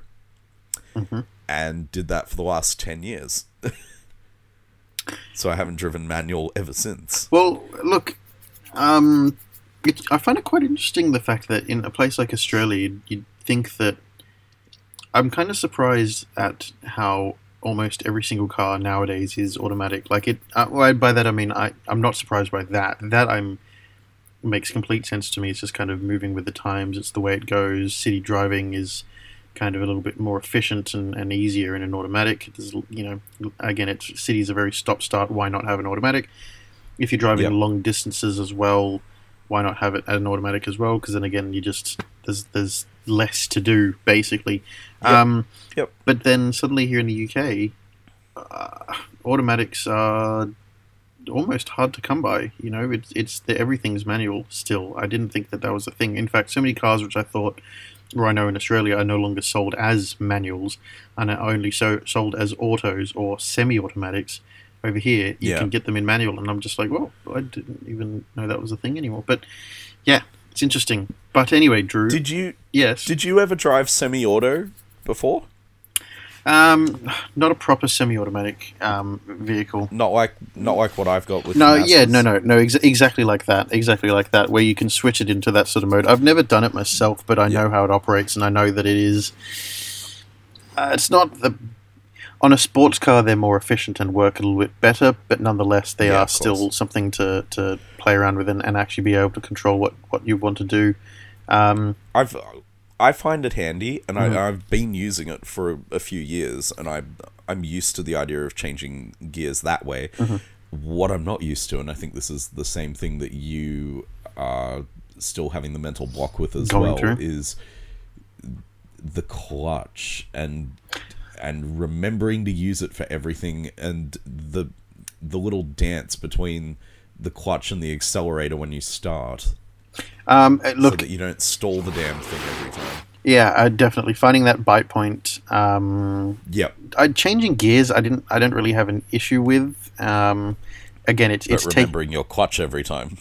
Mm-hmm. 0.95 1.21
And 1.47 1.91
did 1.91 2.07
that 2.07 2.29
for 2.29 2.35
the 2.35 2.43
last 2.43 2.79
10 2.79 3.03
years. 3.03 3.45
so 5.33 5.49
I 5.49 5.55
haven't 5.55 5.75
driven 5.75 6.07
manual 6.07 6.51
ever 6.55 6.73
since. 6.73 7.27
Well, 7.31 7.63
look, 7.83 8.17
um, 8.73 9.37
It, 9.85 10.01
I 10.11 10.17
find 10.17 10.37
it 10.37 10.43
quite 10.43 10.63
interesting 10.63 11.11
the 11.11 11.19
fact 11.19 11.47
that 11.49 11.67
in 11.67 11.83
a 11.83 11.89
place 11.89 12.17
like 12.17 12.33
Australia, 12.33 12.77
you'd, 12.79 13.01
you'd 13.07 13.25
think 13.41 13.77
that. 13.77 13.97
I'm 15.15 15.29
kind 15.29 15.51
of 15.51 15.57
surprised 15.57 16.25
at 16.35 16.71
how 16.83 17.35
almost 17.61 18.01
every 18.05 18.23
single 18.23 18.47
car 18.47 18.79
nowadays 18.79 19.37
is 19.37 19.57
automatic. 19.57 20.09
Like 20.09 20.27
it. 20.27 20.39
Uh, 20.55 20.93
by 20.93 21.11
that 21.11 21.27
I 21.27 21.31
mean 21.31 21.51
I. 21.51 21.73
I'm 21.87 22.01
not 22.01 22.15
surprised 22.15 22.51
by 22.51 22.63
that. 22.63 22.97
That 23.01 23.29
I'm 23.29 23.59
makes 24.41 24.71
complete 24.71 25.05
sense 25.05 25.29
to 25.31 25.39
me. 25.39 25.49
It's 25.51 25.59
just 25.59 25.73
kind 25.73 25.91
of 25.91 26.01
moving 26.01 26.33
with 26.33 26.45
the 26.45 26.51
times. 26.51 26.97
It's 26.97 27.11
the 27.11 27.21
way 27.21 27.35
it 27.35 27.45
goes. 27.45 27.93
City 27.93 28.19
driving 28.19 28.73
is 28.73 29.03
kind 29.55 29.75
of 29.75 29.81
a 29.81 29.85
little 29.85 30.01
bit 30.01 30.19
more 30.19 30.37
efficient 30.39 30.93
and, 30.93 31.13
and 31.15 31.31
easier 31.31 31.75
in 31.75 31.81
an 31.83 31.93
automatic. 31.93 32.49
There's, 32.57 32.73
you 32.89 33.03
know, 33.03 33.51
again, 33.59 33.89
it's 33.89 34.19
cities 34.21 34.49
are 34.49 34.53
very 34.53 34.71
stop 34.71 35.01
start. 35.03 35.29
Why 35.31 35.49
not 35.49 35.65
have 35.65 35.79
an 35.79 35.85
automatic? 35.85 36.29
If 36.97 37.11
you're 37.11 37.19
driving 37.19 37.43
Yep. 37.43 37.53
long 37.53 37.81
distances 37.81 38.39
as 38.39 38.53
well, 38.53 39.01
why 39.47 39.61
not 39.61 39.77
have 39.77 39.95
it 39.95 40.03
at 40.07 40.15
an 40.15 40.27
automatic 40.27 40.67
as 40.67 40.77
well? 40.77 40.99
Because 40.99 41.13
then 41.13 41.23
again, 41.23 41.53
you 41.53 41.61
just 41.61 42.01
there's 42.25 42.45
there's 42.53 42.85
less 43.05 43.47
to 43.47 43.59
do 43.59 43.95
basically. 44.05 44.63
Yep. 45.03 45.11
Um, 45.11 45.45
Yep. 45.75 45.91
But 46.05 46.23
then 46.23 46.53
suddenly 46.53 46.85
here 46.87 46.99
in 46.99 47.07
the 47.07 47.27
UK, 47.27 47.71
uh, 48.35 48.93
automatics 49.25 49.85
are 49.87 50.49
almost 51.31 51.69
hard 51.69 51.93
to 51.93 52.01
come 52.01 52.21
by. 52.21 52.51
You 52.61 52.69
know, 52.69 52.91
it's 52.91 53.11
it's 53.15 53.39
the, 53.39 53.57
everything's 53.57 54.05
manual 54.05 54.45
still. 54.49 54.93
I 54.97 55.07
didn't 55.07 55.29
think 55.29 55.49
that 55.51 55.61
that 55.61 55.73
was 55.73 55.87
a 55.87 55.91
thing. 55.91 56.15
In 56.17 56.27
fact, 56.27 56.51
so 56.51 56.61
many 56.61 56.73
cars 56.73 57.01
which 57.03 57.15
I 57.17 57.23
thought, 57.23 57.59
know 58.15 58.47
in 58.47 58.55
Australia, 58.55 58.95
are 58.97 59.03
no 59.03 59.17
longer 59.17 59.41
sold 59.41 59.73
as 59.75 60.15
manuals 60.19 60.77
and 61.17 61.29
are 61.31 61.39
only 61.39 61.71
so 61.71 62.01
sold 62.05 62.35
as 62.35 62.53
autos 62.59 63.13
or 63.15 63.39
semi-automatics. 63.39 64.41
Over 64.83 64.99
here, 64.99 65.37
you 65.39 65.51
Yeah. 65.51 65.59
can 65.59 65.69
get 65.69 65.85
them 65.85 65.95
in 65.95 66.05
manual, 66.05 66.37
and 66.39 66.49
I'm 66.49 66.59
just 66.59 66.77
like, 66.77 66.89
well, 66.91 67.13
I 67.33 67.39
didn't 67.41 67.85
even 67.87 68.25
know 68.35 68.47
that 68.47 68.61
was 68.61 68.71
a 68.71 68.77
thing 68.77 68.97
anymore. 68.97 69.23
But 69.25 69.45
yeah, 70.03 70.23
it's 70.51 70.61
interesting. 70.61 71.07
But 71.31 71.53
anyway, 71.53 71.81
Drew, 71.83 72.09
Did 72.09 72.27
you 72.29 72.53
yes, 72.73 73.05
did 73.05 73.23
you 73.23 73.39
ever 73.39 73.55
drive 73.55 73.89
semi-auto 73.89 74.69
before? 75.05 75.43
Um, 76.45 77.09
not 77.35 77.51
a 77.51 77.55
proper 77.55 77.87
semi-automatic 77.87 78.75
um, 78.81 79.21
vehicle. 79.27 79.87
Not 79.91 80.11
like 80.11 80.33
not 80.55 80.75
like 80.77 80.97
what 80.97 81.07
I've 81.07 81.25
got 81.25 81.47
with 81.47 81.55
No, 81.57 81.75
yeah, 81.75 82.05
no, 82.05 82.21
no, 82.21 82.39
no, 82.39 82.57
ex- 82.57 82.75
exactly 82.75 83.23
like 83.23 83.45
that, 83.45 83.71
exactly 83.71 84.11
like 84.11 84.31
that, 84.31 84.49
where 84.49 84.63
you 84.63 84.75
can 84.75 84.89
switch 84.89 85.21
it 85.21 85.29
into 85.29 85.51
that 85.51 85.67
sort 85.67 85.83
of 85.83 85.89
mode. 85.89 86.05
I've 86.05 86.21
never 86.21 86.43
done 86.43 86.63
it 86.63 86.73
myself, 86.73 87.25
but 87.25 87.39
I 87.39 87.47
know 87.47 87.69
how 87.69 87.85
it 87.85 87.91
operates, 87.91 88.35
and 88.35 88.43
I 88.43 88.49
know 88.49 88.71
that 88.71 88.85
it 88.85 88.97
is. 88.97 89.31
Uh, 90.75 90.91
it's 90.93 91.09
not 91.09 91.39
the 91.41 91.55
on 92.41 92.51
a 92.51 92.57
sports 92.57 92.99
car; 92.99 93.23
they're 93.23 93.37
more 93.37 93.55
efficient 93.55 94.01
and 94.01 94.13
work 94.13 94.39
a 94.39 94.43
little 94.43 94.59
bit 94.59 94.81
better, 94.81 95.15
but 95.29 95.39
nonetheless, 95.39 95.93
they 95.93 96.07
Yeah, 96.07 96.21
are 96.23 96.27
still 96.27 96.71
something 96.71 97.09
to, 97.11 97.45
to 97.51 97.79
play 97.97 98.15
around 98.15 98.37
with 98.37 98.49
and, 98.49 98.63
and 98.65 98.75
actually 98.75 99.05
be 99.05 99.15
able 99.15 99.29
to 99.29 99.39
control 99.39 99.79
what, 99.79 99.93
what 100.09 100.27
you 100.27 100.35
want 100.35 100.57
to 100.57 100.65
do. 100.65 100.95
Um, 101.47 101.95
I've 102.13 102.35
I 102.99 103.11
find 103.11 103.45
it 103.45 103.53
handy, 103.53 104.01
and 104.07 104.17
Mhm. 104.17 104.35
I, 104.37 104.47
I've 104.47 104.69
been 104.69 104.93
using 104.93 105.27
it 105.27 105.45
for 105.45 105.79
a 105.91 105.99
few 105.99 106.19
years, 106.21 106.71
and 106.77 106.87
I 106.87 107.03
I'm 107.47 107.63
used 107.65 107.95
to 107.97 108.03
the 108.03 108.15
idea 108.15 108.41
of 108.45 108.55
changing 108.55 109.15
gears 109.31 109.61
that 109.61 109.85
way. 109.85 110.09
Mm-hmm. 110.17 110.37
What 110.81 111.11
I'm 111.11 111.25
not 111.25 111.41
used 111.41 111.69
to, 111.71 111.79
and 111.79 111.91
I 111.91 111.93
think 111.93 112.13
this 112.13 112.29
is 112.29 112.49
the 112.49 112.63
same 112.65 112.93
thing 112.93 113.17
that 113.19 113.33
you 113.33 114.07
are 114.37 114.85
still 115.19 115.49
having 115.49 115.73
the 115.73 115.79
mental 115.79 116.07
block 116.07 116.39
with 116.39 116.55
as 116.55 116.69
Going 116.69 116.83
well, 116.83 116.97
through. 116.97 117.17
is 117.19 117.55
the 119.03 119.21
clutch 119.21 120.27
and 120.33 120.71
and 121.41 121.77
remembering 121.79 122.45
to 122.45 122.51
use 122.51 122.81
it 122.81 122.93
for 122.93 123.05
everything, 123.09 123.71
and 123.77 124.17
the 124.25 124.67
the 125.21 125.37
little 125.39 125.63
dance 125.63 126.15
between 126.15 126.77
the 127.19 127.29
clutch 127.31 127.71
and 127.71 127.81
the 127.83 127.91
accelerator 127.93 128.55
when 128.55 128.71
you 128.71 128.81
start, 128.81 129.53
um, 130.27 130.61
uh, 130.63 130.71
so 130.71 130.75
look, 130.77 130.97
that 130.99 131.09
you 131.09 131.17
don't 131.17 131.41
stall 131.41 131.81
the 131.81 131.91
damn 131.91 132.19
thing 132.19 132.39
every 132.57 132.71
time. 132.71 133.03
yeah, 133.23 133.53
uh, 133.55 133.69
definitely 133.69 134.13
finding 134.13 134.43
that 134.45 134.63
bite 134.65 134.89
point. 134.89 135.39
Um, 135.49 136.39
Yep. 136.51 136.75
I, 136.97 137.07
changing 137.09 137.55
gears, 137.55 137.91
I 137.91 138.01
didn't, 138.01 138.25
I 138.29 138.39
don't 138.39 138.53
really 138.53 138.73
have 138.73 138.89
an 138.89 139.01
issue 139.11 139.41
with. 139.41 139.75
Um, 139.99 140.57
again, 141.07 141.31
it's 141.31 141.47
But 141.47 141.53
it's 141.55 141.65
take, 141.67 141.75
remembering 141.77 142.11
your 142.11 142.23
clutch 142.23 142.59
every 142.59 142.83
time. 142.83 143.17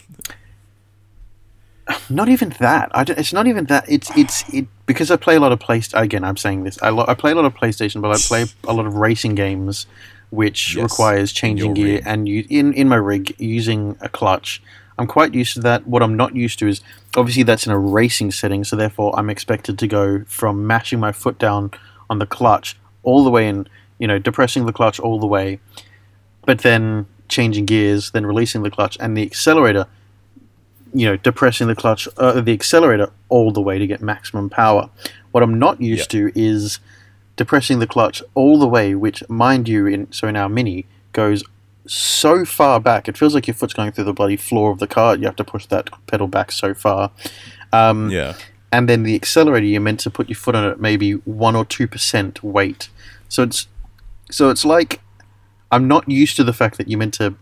not 2.09 2.29
even 2.29 2.49
that. 2.59 2.89
I 2.93 3.03
don't- 3.03 3.19
it's 3.19 3.33
not 3.33 3.47
even 3.47 3.65
that. 3.65 3.85
It's 3.87 4.09
it's 4.17 4.43
it 4.53 4.67
because 4.85 5.11
I 5.11 5.15
play 5.17 5.35
a 5.35 5.39
lot 5.39 5.51
of 5.51 5.59
play. 5.59 5.81
Again, 5.93 6.23
I'm 6.23 6.37
saying 6.37 6.63
this. 6.63 6.77
I, 6.81 6.89
lo- 6.89 7.05
I 7.07 7.13
play 7.13 7.31
a 7.31 7.35
lot 7.35 7.45
of 7.45 7.53
PlayStation, 7.53 8.01
but 8.01 8.11
I 8.11 8.17
play 8.27 8.45
a 8.67 8.73
lot 8.73 8.85
of 8.85 8.95
racing 8.95 9.35
games, 9.35 9.85
which 10.29 10.75
Yes, 10.75 10.83
requires 10.83 11.31
changing 11.31 11.73
gear 11.73 11.95
rig. 11.95 12.03
and 12.05 12.27
you, 12.29 12.45
in 12.49 12.73
in 12.73 12.87
my 12.89 12.95
rig 12.95 13.35
using 13.39 13.97
a 14.01 14.09
clutch. 14.09 14.61
I'm 14.97 15.07
quite 15.07 15.33
used 15.33 15.53
to 15.55 15.59
that. 15.61 15.87
What 15.87 16.03
I'm 16.03 16.15
not 16.15 16.35
used 16.35 16.59
to 16.59 16.67
is 16.67 16.81
obviously 17.15 17.43
that's 17.43 17.65
in 17.65 17.71
a 17.71 17.79
racing 17.79 18.31
setting, 18.31 18.63
so 18.63 18.75
therefore 18.75 19.17
I'm 19.17 19.29
expected 19.29 19.79
to 19.79 19.87
go 19.87 20.23
from 20.25 20.67
mashing 20.67 20.99
my 20.99 21.11
foot 21.11 21.39
down 21.39 21.71
on 22.09 22.19
the 22.19 22.25
clutch 22.25 22.77
all 23.01 23.23
the 23.23 23.29
way 23.29 23.47
in, 23.47 23.67
you 23.97 24.07
know, 24.07 24.19
depressing 24.19 24.65
the 24.65 24.73
clutch 24.73 24.99
all 24.99 25.19
the 25.19 25.27
way, 25.27 25.59
but 26.45 26.59
then 26.59 27.05
changing 27.27 27.65
gears, 27.65 28.11
then 28.11 28.25
releasing 28.25 28.63
the 28.63 28.69
clutch 28.69 28.97
and 28.99 29.17
the 29.17 29.23
accelerator 29.23 29.87
you 30.93 31.07
know, 31.07 31.17
depressing 31.17 31.67
the 31.67 31.75
clutch, 31.75 32.07
uh, 32.17 32.39
the 32.39 32.53
accelerator 32.53 33.09
all 33.29 33.51
the 33.51 33.61
way 33.61 33.79
to 33.79 33.87
get 33.87 34.01
maximum 34.01 34.49
power. 34.49 34.89
What 35.31 35.41
I'm 35.41 35.57
not 35.57 35.81
used 35.81 36.11
to 36.11 36.31
is 36.35 36.79
depressing 37.35 37.79
the 37.79 37.87
clutch 37.87 38.21
all 38.35 38.59
the 38.59 38.67
way, 38.67 38.93
which, 38.93 39.27
mind 39.27 39.67
you, 39.67 39.87
in 39.87 40.11
so 40.11 40.27
in 40.27 40.35
our 40.35 40.47
Mini 40.47 40.85
goes 41.11 41.43
so 41.85 42.45
far 42.45 42.79
back. 42.79 43.07
It 43.07 43.17
feels 43.17 43.33
like 43.35 43.47
your 43.47 43.53
foot's 43.55 43.73
going 43.73 43.91
through 43.91 44.05
the 44.05 44.13
bloody 44.13 44.37
floor 44.37 44.71
of 44.71 44.79
the 44.79 44.87
car. 44.87 45.15
You 45.15 45.25
have 45.25 45.35
to 45.37 45.43
push 45.43 45.65
that 45.67 45.89
pedal 46.07 46.27
back 46.27 46.51
so 46.51 46.73
far. 46.73 47.11
Um, 47.71 48.09
Yeah. 48.09 48.35
and 48.71 48.87
then 48.87 49.03
the 49.03 49.15
accelerator, 49.15 49.65
you're 49.65 49.81
meant 49.81 49.99
to 50.01 50.09
put 50.09 50.29
your 50.29 50.35
foot 50.35 50.55
on 50.55 50.63
it 50.65 50.79
maybe 50.79 51.13
one 51.13 51.55
or 51.55 51.65
two 51.65 51.87
percent 51.87 52.43
weight. 52.43 52.89
So 53.29 53.43
it's 53.43 53.67
so 54.31 54.49
it's 54.49 54.63
like 54.65 55.01
I'm 55.71 55.87
not 55.87 56.07
used 56.09 56.35
to 56.37 56.43
the 56.43 56.53
fact 56.53 56.77
that 56.77 56.87
you're 56.87 56.99
meant 56.99 57.15
to 57.15 57.35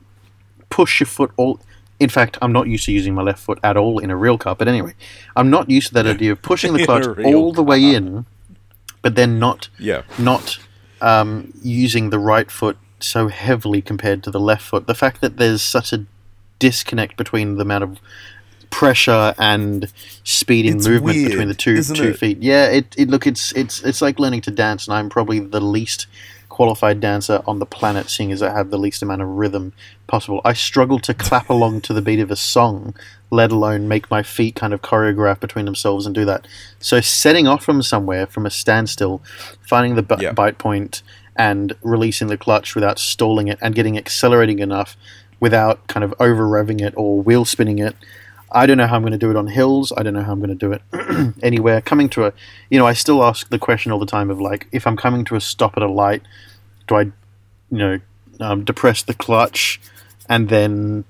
push 0.69 0.99
your 0.99 1.07
foot 1.07 1.31
all. 1.37 1.59
In 1.99 2.09
fact, 2.09 2.37
I'm 2.41 2.51
not 2.51 2.67
used 2.67 2.85
to 2.85 2.91
using 2.91 3.13
my 3.13 3.21
left 3.21 3.39
foot 3.39 3.59
at 3.63 3.77
all 3.77 3.99
in 3.99 4.09
a 4.09 4.15
real 4.15 4.37
car. 4.37 4.55
But 4.55 4.67
anyway, 4.67 4.95
I'm 5.35 5.49
not 5.51 5.69
used 5.69 5.89
to 5.89 5.93
that 5.95 6.07
idea 6.07 6.31
of 6.31 6.41
pushing 6.41 6.73
the 6.77 6.83
clutch 6.85 7.05
all 7.23 7.51
the 7.53 7.61
way 7.61 7.93
in, 7.93 8.25
but 9.03 9.13
then 9.15 9.37
not 9.37 9.69
Yeah. 9.77 10.01
not 10.17 10.57
um, 11.01 11.53
using 11.61 12.09
the 12.09 12.19
right 12.19 12.49
foot 12.49 12.77
so 13.03 13.27
heavily 13.27 13.81
compared 13.81 14.23
to 14.23 14.31
the 14.31 14.39
left 14.39 14.63
foot. 14.63 14.87
The 14.87 14.95
fact 14.95 15.21
that 15.21 15.37
there's 15.37 15.61
such 15.61 15.93
a 15.93 16.05
disconnect 16.59 17.17
between 17.17 17.55
the 17.55 17.61
amount 17.63 17.83
of 17.83 17.99
pressure 18.69 19.33
and 19.37 19.91
speed 20.23 20.65
in 20.65 20.77
It's 20.77 20.87
movement 20.87 21.15
weird, 21.17 21.31
between 21.31 21.47
the 21.47 21.53
two 21.53 21.81
two 21.83 22.09
it? 22.09 22.17
feet. 22.17 22.37
Yeah, 22.41 22.67
it, 22.67 22.95
it 22.97 23.09
look 23.09 23.27
it's 23.27 23.51
it's 23.53 23.81
it's 23.83 24.01
like 24.01 24.19
learning 24.19 24.41
to 24.41 24.51
dance, 24.51 24.87
and 24.87 24.93
I'm 24.95 25.09
probably 25.09 25.39
the 25.39 25.61
least 25.61 26.07
qualified 26.49 26.99
dancer 26.99 27.41
on 27.47 27.59
the 27.59 27.65
planet, 27.65 28.09
seeing 28.09 28.31
as 28.31 28.41
I 28.41 28.51
have 28.51 28.69
the 28.69 28.77
least 28.77 29.01
amount 29.01 29.21
of 29.21 29.27
rhythm 29.29 29.73
possible. 30.07 30.41
I 30.43 30.53
struggle 30.53 30.99
to 30.99 31.13
clap 31.13 31.49
along 31.49 31.81
to 31.81 31.93
the 31.93 32.01
beat 32.01 32.19
of 32.19 32.29
a 32.29 32.35
song, 32.35 32.93
let 33.29 33.51
alone 33.51 33.87
make 33.87 34.11
my 34.11 34.21
feet 34.21 34.55
kind 34.55 34.73
of 34.73 34.81
choreograph 34.81 35.39
between 35.39 35.65
themselves 35.65 36.05
and 36.05 36.13
do 36.13 36.25
that. 36.25 36.45
So 36.79 36.99
setting 37.01 37.47
off 37.47 37.63
from 37.63 37.81
somewhere, 37.81 38.27
from 38.27 38.45
a 38.45 38.49
standstill, 38.49 39.21
finding 39.65 39.95
the 39.95 40.03
b- 40.03 40.15
Yeah. 40.19 40.33
bite 40.33 40.57
point 40.57 41.01
and 41.41 41.73
releasing 41.81 42.27
the 42.27 42.37
clutch 42.37 42.75
without 42.75 42.99
stalling 42.99 43.47
it 43.47 43.57
and 43.63 43.73
getting 43.73 43.97
accelerating 43.97 44.59
enough 44.59 44.95
without 45.39 45.87
kind 45.87 46.03
of 46.03 46.13
over 46.19 46.45
revving 46.45 46.79
it 46.79 46.93
or 46.95 47.19
wheel 47.19 47.45
spinning 47.45 47.79
it. 47.79 47.95
I 48.51 48.67
don't 48.67 48.77
know 48.77 48.85
how 48.85 48.95
I'm 48.95 49.01
going 49.01 49.11
to 49.13 49.17
do 49.17 49.31
it 49.31 49.35
on 49.35 49.47
hills. 49.47 49.91
I 49.97 50.03
don't 50.03 50.13
know 50.13 50.21
how 50.21 50.33
I'm 50.33 50.39
going 50.39 50.55
to 50.55 50.67
do 50.67 50.71
it 50.71 51.33
anywhere. 51.41 51.81
Coming 51.81 52.09
to 52.09 52.27
a, 52.27 52.33
you 52.69 52.77
know, 52.77 52.85
I 52.85 52.93
still 52.93 53.23
ask 53.23 53.49
the 53.49 53.57
question 53.57 53.91
all 53.91 53.97
the 53.97 54.05
time 54.05 54.29
of 54.29 54.39
like, 54.39 54.67
if 54.71 54.85
I'm 54.85 54.95
coming 54.95 55.25
to 55.25 55.35
a 55.35 55.41
stop 55.41 55.73
at 55.77 55.81
a 55.81 55.89
light, 55.89 56.21
do 56.87 56.95
I, 56.95 57.01
you 57.01 57.13
know, 57.71 57.99
um, 58.39 58.63
depress 58.63 59.01
the 59.01 59.15
clutch 59.15 59.81
and 60.29 60.47
then 60.47 61.05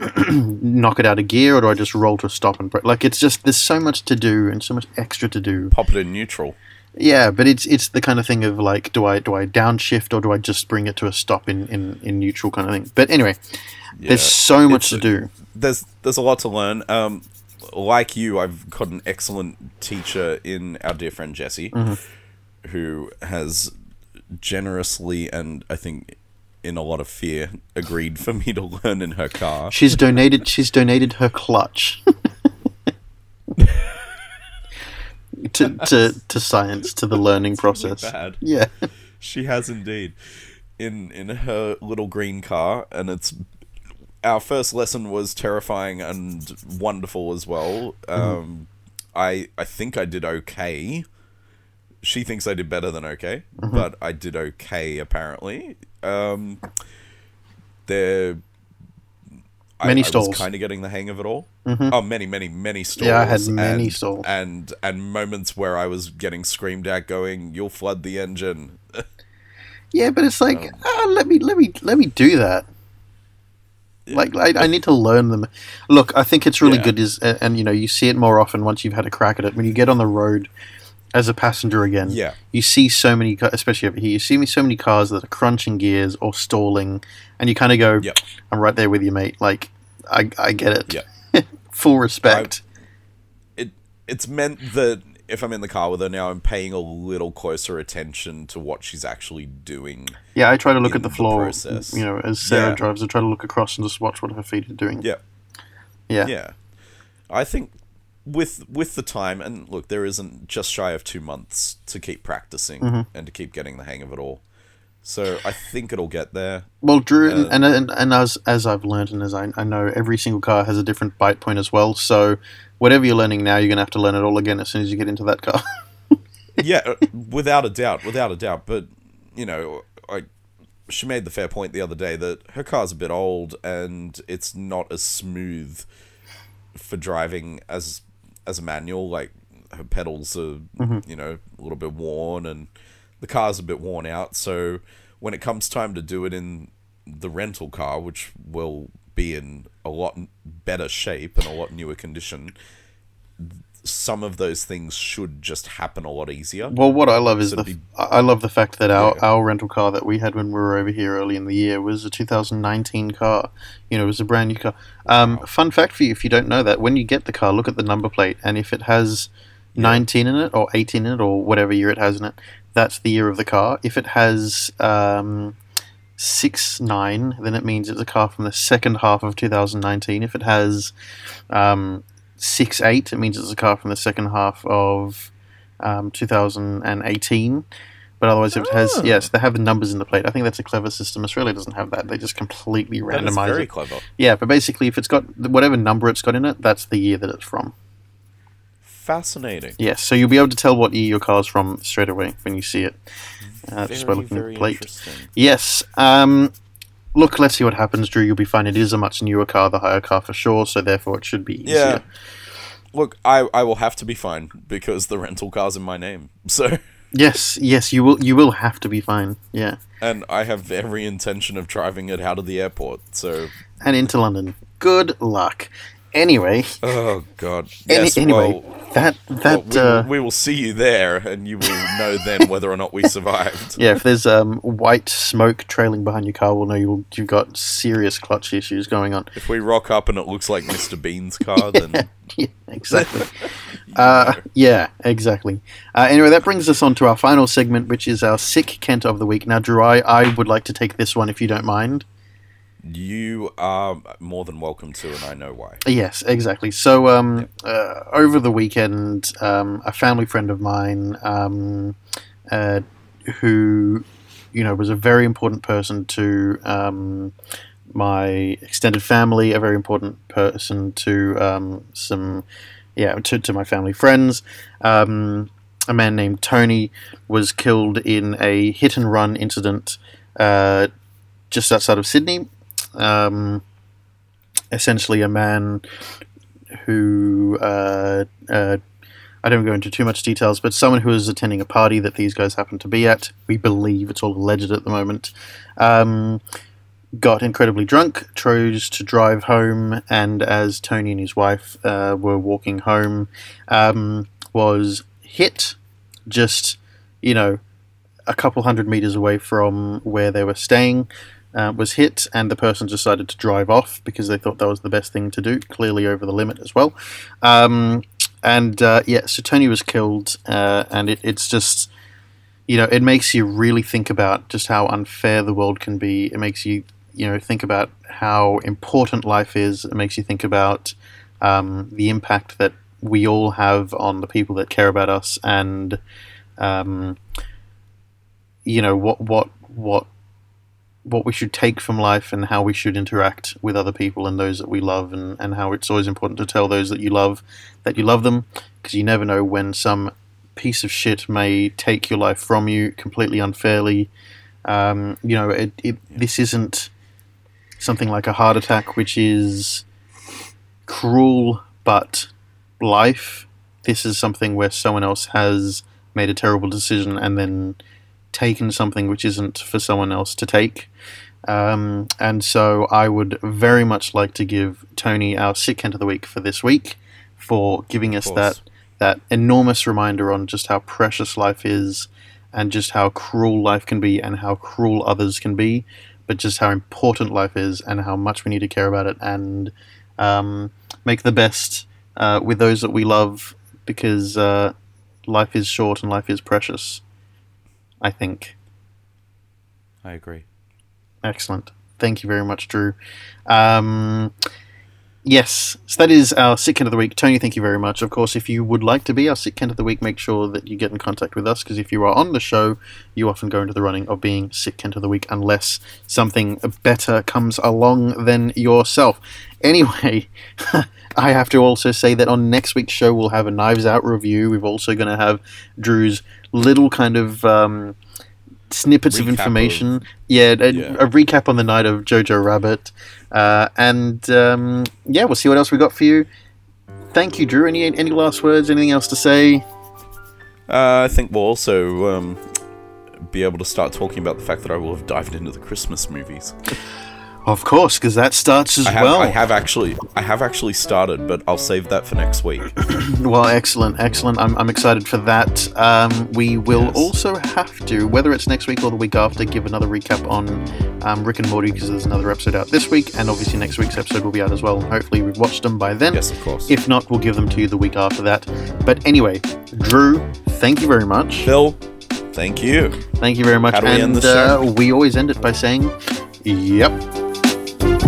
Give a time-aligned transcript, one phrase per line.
[0.28, 2.84] knock it out of gear, or do I just roll to a stop and brake?
[2.84, 5.70] like it's just there's so much to do and so much extra to do.
[5.70, 6.56] Pop it in neutral.
[7.00, 10.12] Yeah, but it's it's the kind of thing of like, do I do I downshift
[10.12, 12.74] or do I just bring it to a stop in in, in neutral kind of
[12.74, 12.90] thing?
[12.94, 13.36] But anyway,
[14.00, 14.08] Yeah.
[14.08, 15.30] there's so much to do.
[15.54, 16.82] There's there's a lot to learn.
[16.88, 17.22] Um,
[17.72, 22.68] like you, I've got an excellent teacher in our dear friend Jesse, Mm-hmm.
[22.70, 23.70] who has
[24.40, 26.16] generously and I think
[26.64, 29.70] in a lot of fear agreed for me to learn in her car.
[29.70, 30.48] She's donated.
[30.48, 32.02] She's donated her clutch
[35.54, 38.02] to, to to science to the learning process.
[38.02, 38.36] Bad.
[38.40, 38.66] Yeah,
[39.18, 40.12] She has indeed.
[40.78, 43.34] In in her little green car, and it's
[44.22, 47.94] our first lesson was terrifying and wonderful as well.
[48.06, 48.68] Um,
[49.14, 51.04] I I think I did okay.
[52.00, 55.76] She thinks I did better than okay, but I did okay apparently.
[56.02, 56.60] Um,
[57.86, 58.38] there.
[59.84, 60.28] Many I, I stalls.
[60.28, 61.46] was kind of getting the hang of it all.
[61.66, 63.06] Oh, many, many, many stalls.
[63.06, 64.24] Yeah, I had many and, stalls.
[64.26, 68.78] and and moments where I was getting screamed at, going, "You'll flood the engine."
[69.90, 72.66] Yeah, but it's like, Um, ah, let me let me let me do that.
[74.06, 75.46] Like I, I need to learn them.
[75.88, 76.84] Look, I think it's really Yeah.
[76.84, 79.10] good is, and, and you know, you see it more often once you've had a
[79.10, 79.54] crack at it.
[79.54, 80.48] When you get on the road
[81.14, 82.34] as a passenger again, Yeah.
[82.52, 85.28] you see so many, especially over here, you see me so many cars that are
[85.28, 87.02] crunching gears or stalling,
[87.38, 88.18] and you kind of go, Yep.
[88.52, 89.70] "I'm right there with you, mate." Like,
[90.10, 90.94] I I get it.
[91.32, 91.40] Yeah.
[91.72, 92.62] Full respect.
[93.56, 93.70] it
[94.06, 97.30] it's meant that if I'm in the car with her now, I'm paying a little
[97.32, 100.08] closer attention to what she's actually doing.
[100.34, 101.42] yeah, I try to look at the the floor.
[101.44, 101.92] process.
[101.94, 102.74] You know, as Sarah Yeah.
[102.76, 105.02] drives, I try to look across and just watch what her feet are doing.
[105.02, 105.16] Yeah,
[106.08, 106.26] yeah.
[106.26, 106.50] yeah.
[107.30, 107.70] I think
[108.32, 112.22] with with the time and look, there isn't just shy of two months to keep
[112.22, 113.00] practicing Mm-hmm.
[113.16, 114.40] and to keep getting the hang of it all.
[115.02, 116.64] So I think it'll get there.
[116.82, 119.64] Well, Drew, and, Uh, and, and and as as I've learned and as I, I
[119.64, 121.94] know, every single car has a different bite point as well.
[121.94, 122.36] So
[122.78, 124.90] whatever you're learning now, you're gonna have to learn it all again as soon as
[124.90, 125.62] you get into that car.
[126.62, 126.94] yeah, uh,
[127.30, 128.66] without a doubt, without a doubt.
[128.66, 128.86] But
[129.34, 130.24] you know, I
[130.90, 134.20] she made the fair point the other day that her car's a bit old and
[134.28, 135.84] it's not as smooth
[136.76, 138.02] for driving as
[138.48, 139.08] as a manual.
[139.08, 139.32] Like
[139.72, 141.08] her pedals are, mm-hmm.
[141.08, 142.68] you know, a little bit worn and
[143.20, 144.34] the car's a bit worn out.
[144.34, 144.80] So
[145.18, 146.70] when it comes time to do it in
[147.06, 151.94] the rental car, which will be in a lot better shape and a lot newer
[151.94, 152.54] condition,
[153.84, 156.68] some of those things should just happen a lot easier.
[156.68, 159.26] well, what I love is So the be- I love the fact that our, Yeah.
[159.30, 161.80] our rental car that we had when we were over here early in the year
[161.80, 163.50] was a 2019 car.
[163.90, 164.74] You know, it was a brand new car.
[165.06, 167.52] Um, Fun fact for you, if you don't know that, when you get the car,
[167.52, 169.28] look at the number plate, and if it has
[169.74, 172.34] 19 in it or 18 in it or whatever year it has in it,
[172.74, 173.78] that's the year of the car.
[173.82, 175.56] If it has um,
[176.16, 180.22] six nine, then it means it's a car from the second half of 2019.
[180.22, 180.92] If it has
[181.48, 182.04] um,
[182.38, 185.30] six eight, it means it's a car from the second half of
[185.80, 187.64] um, 2018.
[188.20, 189.04] But otherwise, if it has Oh.
[189.04, 190.26] yes, they have the numbers in the plate.
[190.26, 191.22] I think that's a clever system.
[191.22, 192.08] Australia doesn't have that.
[192.08, 193.66] They just completely randomize very it.
[193.68, 194.00] clever.
[194.16, 197.16] Yeah, but basically, if it's got whatever number it's got in it, that's the year
[197.18, 197.74] that it's from.
[198.80, 199.74] Fascinating.
[199.78, 202.54] Yes, so you'll be able to tell what year your car's from straight away when
[202.56, 202.94] you see it.
[203.70, 205.02] Uh, just by very, looking at the plate.
[205.34, 205.82] Yes.
[205.96, 206.52] Um,
[207.18, 208.22] look, let's see what happens, Drew.
[208.22, 208.66] You'll be fine.
[208.66, 211.44] It is a much newer car, the hire car for sure, so therefore it should
[211.44, 211.74] be easier.
[211.74, 211.98] Yeah.
[212.94, 216.30] Look, I, I will have to be fine because the rental car's in my name.
[216.46, 216.78] So,
[217.10, 218.22] Yes, yes, you will.
[218.22, 219.36] You will have to be fine.
[219.52, 223.00] Yeah, and I have every intention of driving it out of the airport.
[223.16, 223.48] So,
[223.82, 224.54] and into London.
[224.78, 225.70] Good luck.
[226.14, 227.68] Anyway, oh god.
[227.88, 228.16] any, Yes.
[228.16, 231.58] anyway, well, that well, that we, uh, will, we will see you there, and you
[231.58, 233.76] will know then whether or not we survived.
[233.78, 237.56] yeah, if there's um, white smoke trailing behind your car, we'll know you you've got
[237.56, 239.26] serious clutch issues going on.
[239.34, 241.00] If we rock up and it looks like Mr.
[241.00, 243.26] Bean's car, then yeah, exactly.
[243.96, 245.60] Uh, yeah, exactly.
[245.94, 249.04] Uh, anyway, that brings us on to our final segment, which is our sick Kent
[249.06, 249.46] of the week.
[249.46, 252.04] Now, Drew, I, I would like to take this one if you don't mind.
[252.82, 255.78] You are more than welcome to, and I know why.
[255.86, 256.70] Yes, exactly.
[256.70, 261.96] So, um, uh, over the weekend, um, a family friend of mine, um,
[262.50, 262.80] uh,
[263.40, 264.04] who,
[264.52, 267.32] you know, was a very important person to um,
[267.92, 268.26] my
[268.62, 272.44] extended family, a very important person to um, some,
[272.96, 274.42] yeah, to, to my family friends.
[274.80, 275.50] Um,
[275.88, 276.92] a man named Tony
[277.28, 279.98] was killed in a hit and run incident
[280.38, 280.88] uh,
[281.50, 282.46] just outside of Sydney.
[282.98, 283.62] Um,
[284.70, 285.80] essentially, a man
[286.84, 288.76] who uh, uh,
[289.42, 292.16] I don't go into too much details, but someone who was attending a party that
[292.16, 293.30] these guys happened to be at.
[293.46, 295.32] We believe it's all alleged at the moment.
[295.76, 296.40] Um,
[297.18, 302.38] got incredibly drunk, chose to drive home, and as Tony and his wife uh, were
[302.38, 303.28] walking home,
[303.68, 305.76] um, was hit
[306.26, 306.76] just,
[307.22, 307.58] you know,
[308.26, 311.08] a couple hundred meters away from where they were staying.
[311.54, 314.80] Uh, was hit, and the person decided to drive off because they thought that was
[314.80, 316.92] the best thing to do, clearly over the limit as well.
[317.40, 318.02] Um,
[318.42, 321.90] and uh, yeah, so Tony was killed, uh, and it, it's just,
[322.66, 326.26] you know, it makes you really think about just how unfair the world can be.
[326.26, 326.84] It makes you,
[327.14, 329.86] you know, think about how important life is.
[329.86, 330.94] It makes you think about
[331.40, 335.98] um, the impact that we all have on the people that care about us, and
[336.58, 337.16] um,
[338.64, 340.06] you know what what what
[341.10, 344.38] what we should take from life and how we should interact with other people and
[344.38, 347.10] those that we love and, and how it's always important to tell those that you
[347.10, 347.42] love
[347.84, 348.44] that you love them
[348.76, 350.10] because you never know when some
[350.54, 354.10] piece of shit may take your life from you completely unfairly.
[354.64, 356.90] Um, you know it, it, this isn't
[357.78, 359.84] something like a heart attack which is
[360.86, 362.28] cruel but
[362.80, 363.46] life.
[363.84, 365.82] This is something where someone else has
[366.14, 367.76] made a terrible decision and then
[368.32, 370.88] taken something which isn't for someone else to take.
[371.46, 376.00] Um, and so I would very much like to give Tony our sick Kent of
[376.00, 376.96] the week for this week
[377.36, 378.60] for giving us that
[378.98, 382.08] that enormous reminder on just how precious life is
[382.52, 385.84] and just how cruel life can be and how cruel others can be,
[386.26, 389.16] but just how important life is and how much we need to care about it
[389.20, 389.70] and
[390.18, 390.72] um,
[391.04, 393.54] make the best uh, with those that we love
[393.86, 394.72] because uh,
[395.26, 397.00] life is short and life is precious.
[398.00, 398.56] I think.
[400.04, 400.44] I agree.
[401.22, 401.70] Excellent.
[401.98, 402.94] Thank you very much, Drew.
[403.46, 404.32] Um,
[405.24, 407.16] yes, so that is our sick Kent of the week.
[407.16, 408.02] Tony, thank you very much.
[408.02, 410.18] Of course, if you would like to be our sick Kent of the week, make
[410.18, 412.78] sure that you get in contact with us because if you are on the show,
[413.14, 416.60] you often go into the running of being sick Kent of the week unless something
[416.84, 419.20] better comes along than yourself.
[419.60, 420.28] Anyway,
[421.16, 424.04] I have to also say that on next week's show, we'll have a Knives Out
[424.04, 424.50] review.
[424.50, 425.40] We're also going to have
[425.80, 426.22] Drew's
[426.52, 427.94] little kind of um,
[428.70, 429.94] snippets Recap of information.
[429.96, 430.86] of- yeah, a, Yeah.
[430.98, 432.92] a recap on the night of Jojo Rabbit.
[433.32, 436.26] Uh, and um, yeah, we'll see what else we got for you.
[437.12, 437.66] Thank you, Drew.
[437.66, 438.70] Any any last words?
[438.70, 439.64] Anything else to say?
[440.68, 442.36] Uh, I think we'll also um,
[443.32, 445.58] be able to start talking about the fact that I will have dived into the
[445.58, 446.52] Christmas movies.
[447.48, 449.20] Of course, because that starts as I have, well.
[449.22, 452.60] I have actually, I have actually started, but I'll save that for next week.
[453.20, 454.38] Well, excellent, excellent.
[454.38, 455.76] I'm, I'm excited for that.
[455.76, 456.96] Um, we will Yes.
[456.96, 460.46] also have to, whether it's next week or the week after, give another recap on
[461.04, 463.96] um, Rick and Morty because there's another episode out this week, and obviously next week's
[463.98, 464.80] episode will be out as well.
[464.82, 466.14] Hopefully, we've watched them by then.
[466.14, 466.70] Yes, of course.
[466.70, 468.46] If not, we'll give them to you the week after that.
[468.84, 469.40] But anyway,
[469.78, 470.20] Drew,
[470.60, 471.44] thank you very much.
[471.44, 471.72] Phil,
[472.32, 472.90] thank you.
[473.16, 473.74] Thank you very much.
[473.74, 474.62] How do we and end the show?
[474.68, 475.90] Uh, we always end it by saying,
[476.44, 477.27] "Yep."
[477.78, 478.07] Thank you.